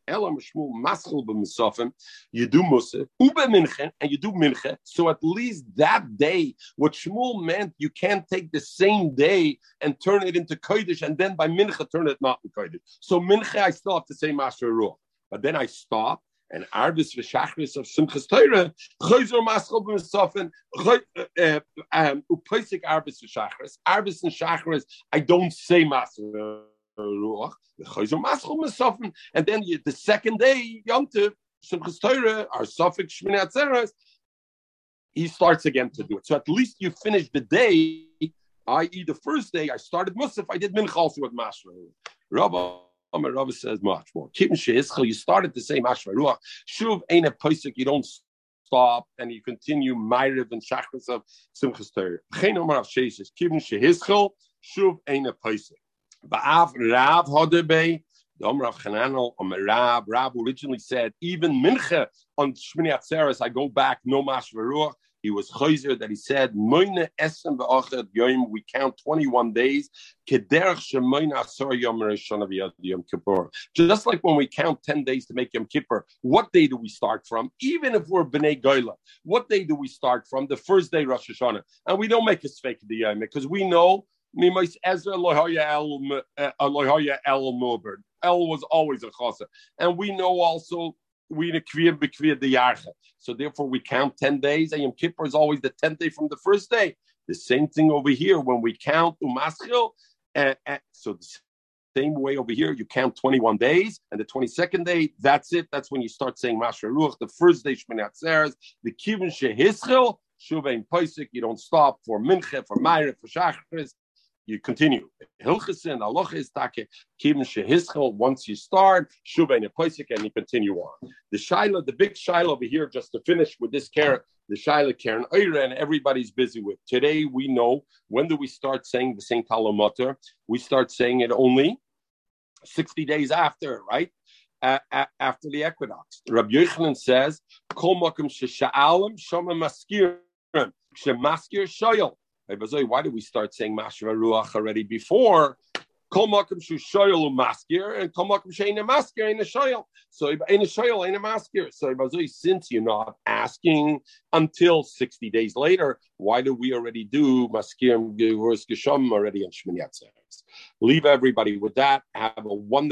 elam 0.07 0.37
shmul 0.37 0.73
maschel 0.83 1.25
b'misofim, 1.25 1.91
you 2.31 2.47
do 2.47 2.61
musaf 2.61 3.07
ube 3.19 3.35
mincha 3.35 3.91
and 3.99 4.11
you 4.11 4.17
do 4.17 4.31
mincha. 4.31 4.77
So 4.83 5.09
at 5.09 5.17
least 5.21 5.65
that 5.75 6.17
day, 6.17 6.55
what 6.75 6.93
Shmuel 6.93 7.43
meant, 7.43 7.73
you 7.77 7.89
can't 7.89 8.27
take 8.27 8.51
the 8.51 8.59
same 8.59 9.15
day 9.15 9.59
and 9.81 9.95
turn 10.03 10.23
it 10.23 10.35
into 10.35 10.55
kodesh, 10.55 11.01
and 11.01 11.17
then 11.17 11.35
by 11.35 11.47
mincha 11.47 11.89
turn 11.91 12.07
it 12.07 12.17
not 12.21 12.39
in 12.43 12.51
kodesh. 12.51 12.79
So 12.99 13.19
mincha, 13.19 13.61
I 13.61 13.71
still 13.71 13.93
have 13.95 14.05
to 14.07 14.15
say 14.15 14.31
master 14.31 14.71
ruach, 14.71 14.97
but 15.29 15.41
then 15.41 15.55
I 15.55 15.65
stop. 15.65 16.21
And 16.53 16.65
Arbis 16.73 17.15
v'shachris 17.15 17.77
of 17.77 17.85
Simchas 17.85 18.27
Torah, 18.27 18.73
Chayzor 19.01 19.47
Maschel 19.47 19.85
b'Misofin, 19.85 20.51
uh, 21.39 21.59
um, 21.93 22.23
Upaisik 22.29 22.81
Arbis 22.81 23.23
v'shachris, 23.23 23.77
Arbis 23.87 24.23
and 24.23 24.33
Shachris, 24.33 24.83
I 25.13 25.21
don't 25.21 25.53
say 25.53 25.85
Master 25.85 26.23
ruach, 27.03 27.53
and 29.33 29.45
then 29.45 29.63
the 29.85 29.91
second 29.91 30.37
day, 30.39 30.83
Yom 30.85 31.07
Tov, 31.07 31.33
Simchas 31.63 31.99
Torah, 31.99 32.47
our 32.53 32.65
suffix 32.65 33.21
Shmini 33.21 33.39
Atzeres, 33.39 33.91
he 35.13 35.27
starts 35.27 35.65
again 35.65 35.89
to 35.91 36.03
do 36.03 36.17
it. 36.17 36.25
So 36.25 36.35
at 36.35 36.47
least 36.47 36.77
you 36.79 36.91
finish 37.03 37.29
the 37.33 37.41
day, 37.41 38.05
i.e., 38.67 39.03
the 39.05 39.15
first 39.15 39.51
day 39.51 39.69
I 39.69 39.77
started 39.77 40.15
Musaf, 40.15 40.45
I 40.49 40.57
did 40.57 40.73
Mincha 40.73 40.95
also 40.95 41.21
with 41.21 41.35
Mashra. 41.35 41.73
Rabbi 42.29 42.77
Rabbi 43.13 43.51
says 43.51 43.81
much 43.81 44.09
more. 44.15 44.29
Keep 44.33 44.51
you 44.51 45.13
started 45.13 45.53
to 45.53 45.61
say 45.61 45.81
Mashra 45.81 46.13
Ruach. 46.13 46.37
Shuv 46.67 47.01
ain't 47.09 47.27
a 47.27 47.31
posik, 47.31 47.73
you 47.75 47.83
don't 47.83 48.05
stop 48.63 49.05
and 49.19 49.31
you 49.31 49.41
continue 49.41 49.95
Myriv 49.95 50.51
and 50.51 50.61
Shachris 50.63 51.09
of 51.09 51.23
Simchas 51.53 51.93
Torah. 51.93 52.19
Chen 52.39 52.57
Omar 52.57 52.77
of 52.77 52.87
Sheshes, 52.87 53.29
Kivin 53.39 53.59
Shehischel, 53.59 54.29
Shuv 54.63 54.99
ain't 55.07 55.27
a 55.27 55.33
posik. 55.33 55.73
Ba'af 56.27 56.73
Rav 56.91 57.25
Hodebe, 57.27 58.03
the 58.39 58.47
Omer 58.47 58.65
of 58.65 58.77
Chananel, 58.77 59.33
Omer 59.39 59.57
um, 59.57 59.65
Rav, 59.65 60.03
Rav 60.07 60.33
originally 60.35 60.79
said, 60.79 61.13
even 61.21 61.51
Mincha 61.53 62.07
on 62.37 62.53
Shmini 62.53 62.97
Atzeres, 62.97 63.37
I 63.41 63.49
go 63.49 63.69
back, 63.69 63.99
no 64.05 64.23
Mash 64.23 64.51
Veruach. 64.51 64.93
He 65.21 65.29
was 65.29 65.51
chayzer 65.51 65.99
that 65.99 66.09
he 66.09 66.15
said, 66.15 66.55
Moine 66.55 67.07
Esem 67.19 67.57
Ba'achet 67.57 68.07
Yoim, 68.17 68.49
we 68.49 68.63
count 68.73 68.99
21 69.03 69.53
days, 69.53 69.89
Kederch 70.27 70.91
Shemoine 70.91 71.31
Asor 71.31 71.79
Yom 71.79 71.99
Rishon 71.99 72.41
of 72.41 72.51
Yom 72.51 73.03
Kippur. 73.09 73.51
Just 73.75 74.07
like 74.07 74.19
when 74.21 74.35
we 74.35 74.47
count 74.47 74.81
10 74.83 75.03
days 75.03 75.27
to 75.27 75.35
make 75.35 75.53
Yom 75.53 75.65
Kippur, 75.65 76.05
what 76.21 76.51
day 76.51 76.65
do 76.65 76.75
we 76.75 76.89
start 76.89 77.27
from? 77.27 77.51
Even 77.61 77.93
if 77.93 78.07
we're 78.07 78.25
B'nai 78.25 78.59
Goyla, 78.59 78.93
what 79.23 79.47
day 79.47 79.63
do 79.63 79.75
we 79.75 79.87
start 79.87 80.25
from? 80.27 80.47
The 80.47 80.57
first 80.57 80.91
day 80.91 81.05
Rosh 81.05 81.29
Hashanah. 81.29 81.61
And 81.85 81.99
we 81.99 82.07
don't 82.07 82.25
make 82.25 82.43
a 82.43 82.49
fake 82.49 82.79
the 82.87 82.95
Yom 82.95 83.19
because 83.19 83.45
we 83.45 83.67
know 83.67 84.05
Mimais 84.37 84.75
Ezra 84.83 85.13
Lohoya 85.13 85.65
El 87.25 87.53
Milburn. 87.53 88.03
El 88.23 88.47
was 88.47 88.63
always 88.63 89.03
a 89.03 89.09
chasa, 89.09 89.45
and 89.79 89.97
we 89.97 90.15
know 90.15 90.39
also 90.41 90.95
we 91.29 91.51
kviyah 91.51 91.97
bekviyah 91.97 92.39
the 92.39 92.53
yarcha. 92.53 92.87
So 93.19 93.33
therefore, 93.33 93.67
we 93.67 93.79
count 93.79 94.17
ten 94.17 94.39
days. 94.39 94.73
And 94.73 94.95
Kippur 94.97 95.25
is 95.25 95.35
always 95.35 95.61
the 95.61 95.69
tenth 95.69 95.99
day 95.99 96.09
from 96.09 96.27
the 96.29 96.37
first 96.37 96.69
day. 96.69 96.95
The 97.27 97.35
same 97.35 97.67
thing 97.67 97.91
over 97.91 98.09
here 98.09 98.39
when 98.39 98.61
we 98.61 98.75
count 98.77 99.17
umaschil. 99.23 99.91
Uh, 100.35 100.55
uh, 100.65 100.77
so 100.91 101.13
the 101.13 101.27
same 101.95 102.13
way 102.13 102.37
over 102.37 102.53
here, 102.53 102.71
you 102.71 102.85
count 102.85 103.15
21 103.17 103.57
days, 103.57 103.99
and 104.11 104.19
the 104.19 104.25
22nd 104.25 104.85
day, 104.85 105.13
that's 105.19 105.53
it. 105.53 105.67
That's 105.71 105.91
when 105.91 106.01
you 106.01 106.07
start 106.07 106.39
saying 106.39 106.59
Mashra 106.59 106.89
Ruach. 106.89 107.17
The 107.19 107.27
first 107.27 107.65
day, 107.65 107.73
Shmini 107.73 108.07
Atzeres, 108.07 108.53
the 108.83 108.93
Kivin 108.93 109.27
Shehischil, 109.29 110.17
Shuvein 110.39 110.85
Poisik, 110.91 111.27
you 111.31 111.41
don't 111.41 111.59
stop 111.59 111.99
for 112.05 112.19
Minche, 112.19 112.65
for 112.65 112.77
Meire, 112.77 113.13
for 113.19 113.27
Shachris, 113.27 113.91
you 114.45 114.59
continue. 114.59 115.09
Hilchis 115.43 115.91
and 115.91 116.01
Allah 116.01 116.27
is 116.33 116.49
take 116.49 116.87
kivin 117.23 117.41
shehischel. 117.41 118.13
Once 118.13 118.47
you 118.47 118.55
start, 118.55 119.11
shuvein 119.25 119.67
poisik, 119.77 120.07
and 120.09 120.23
you 120.23 120.31
continue 120.31 120.75
on. 120.75 121.11
The 121.31 121.37
shaila, 121.37 121.85
the 121.85 121.93
big 121.93 122.13
shaila 122.13 122.47
over 122.47 122.65
here, 122.65 122.87
just 122.87 123.11
to 123.13 123.21
finish 123.25 123.57
with 123.59 123.71
this 123.71 123.89
Karen, 123.89 124.19
the 124.49 124.57
shaila 124.57 124.97
Karen 124.97 125.25
Eira, 125.33 125.63
and 125.63 125.73
everybody's 125.73 126.31
busy 126.31 126.61
with. 126.61 126.77
Today 126.87 127.25
we 127.25 127.47
know 127.47 127.83
when 128.07 128.27
do 128.27 128.35
we 128.35 128.47
start 128.47 128.85
saying 128.85 129.15
the 129.15 129.21
same 129.21 129.43
Talamotter? 129.43 130.15
We 130.47 130.57
start 130.57 130.91
saying 130.91 131.21
it 131.21 131.31
only 131.31 131.77
sixty 132.65 133.05
days 133.05 133.31
after, 133.31 133.81
right? 133.89 134.09
Uh, 134.61 134.77
after 135.19 135.49
the 135.49 135.65
equinox. 135.65 136.21
Rabbi 136.29 136.51
Yochanan 136.51 136.95
says, 136.95 137.41
"Kol 137.73 137.99
makom 137.99 138.29
shesha'alim 138.29 139.17
shoma 139.17 139.53
maskirim 139.55 140.71
shemaskir 140.95 141.65
shoyel." 141.65 142.13
Why 142.47 143.01
did 143.01 143.13
we 143.13 143.21
start 143.21 143.53
saying 143.53 143.77
Mashra 143.77 144.15
Ruach 144.15 144.55
already 144.55 144.83
before? 144.83 145.57
Kol 146.11 146.27
makom 146.27 146.61
shu 146.61 146.75
shoyel 146.75 147.33
maskir 147.33 148.01
and 148.01 148.13
kol 148.13 148.27
makom 148.27 148.51
shein 148.51 148.77
maskir 148.79 149.29
ain't 149.29 149.39
a 149.39 149.45
shoyel. 149.45 149.85
So 150.09 150.31
ain't 150.49 150.63
a 150.63 150.65
shoyel 150.65 151.07
ain't 151.07 151.15
a 151.15 151.19
maskir. 151.19 151.73
So 151.73 151.95
since 152.27 152.69
you're 152.69 152.81
not 152.81 153.15
asking 153.25 154.01
until 154.33 154.83
sixty 154.83 155.29
days 155.29 155.55
later, 155.55 155.99
why 156.17 156.41
do 156.41 156.53
we 156.53 156.73
already 156.73 157.05
do 157.05 157.47
maskir 157.47 157.97
gesham 158.19 159.11
already 159.13 159.45
in 159.45 159.51
Shmini 159.51 159.81
Leave 160.81 161.05
everybody 161.05 161.57
with 161.57 161.75
that. 161.75 162.03
Have 162.13 162.45
a 162.45 162.53
wonderful. 162.53 162.89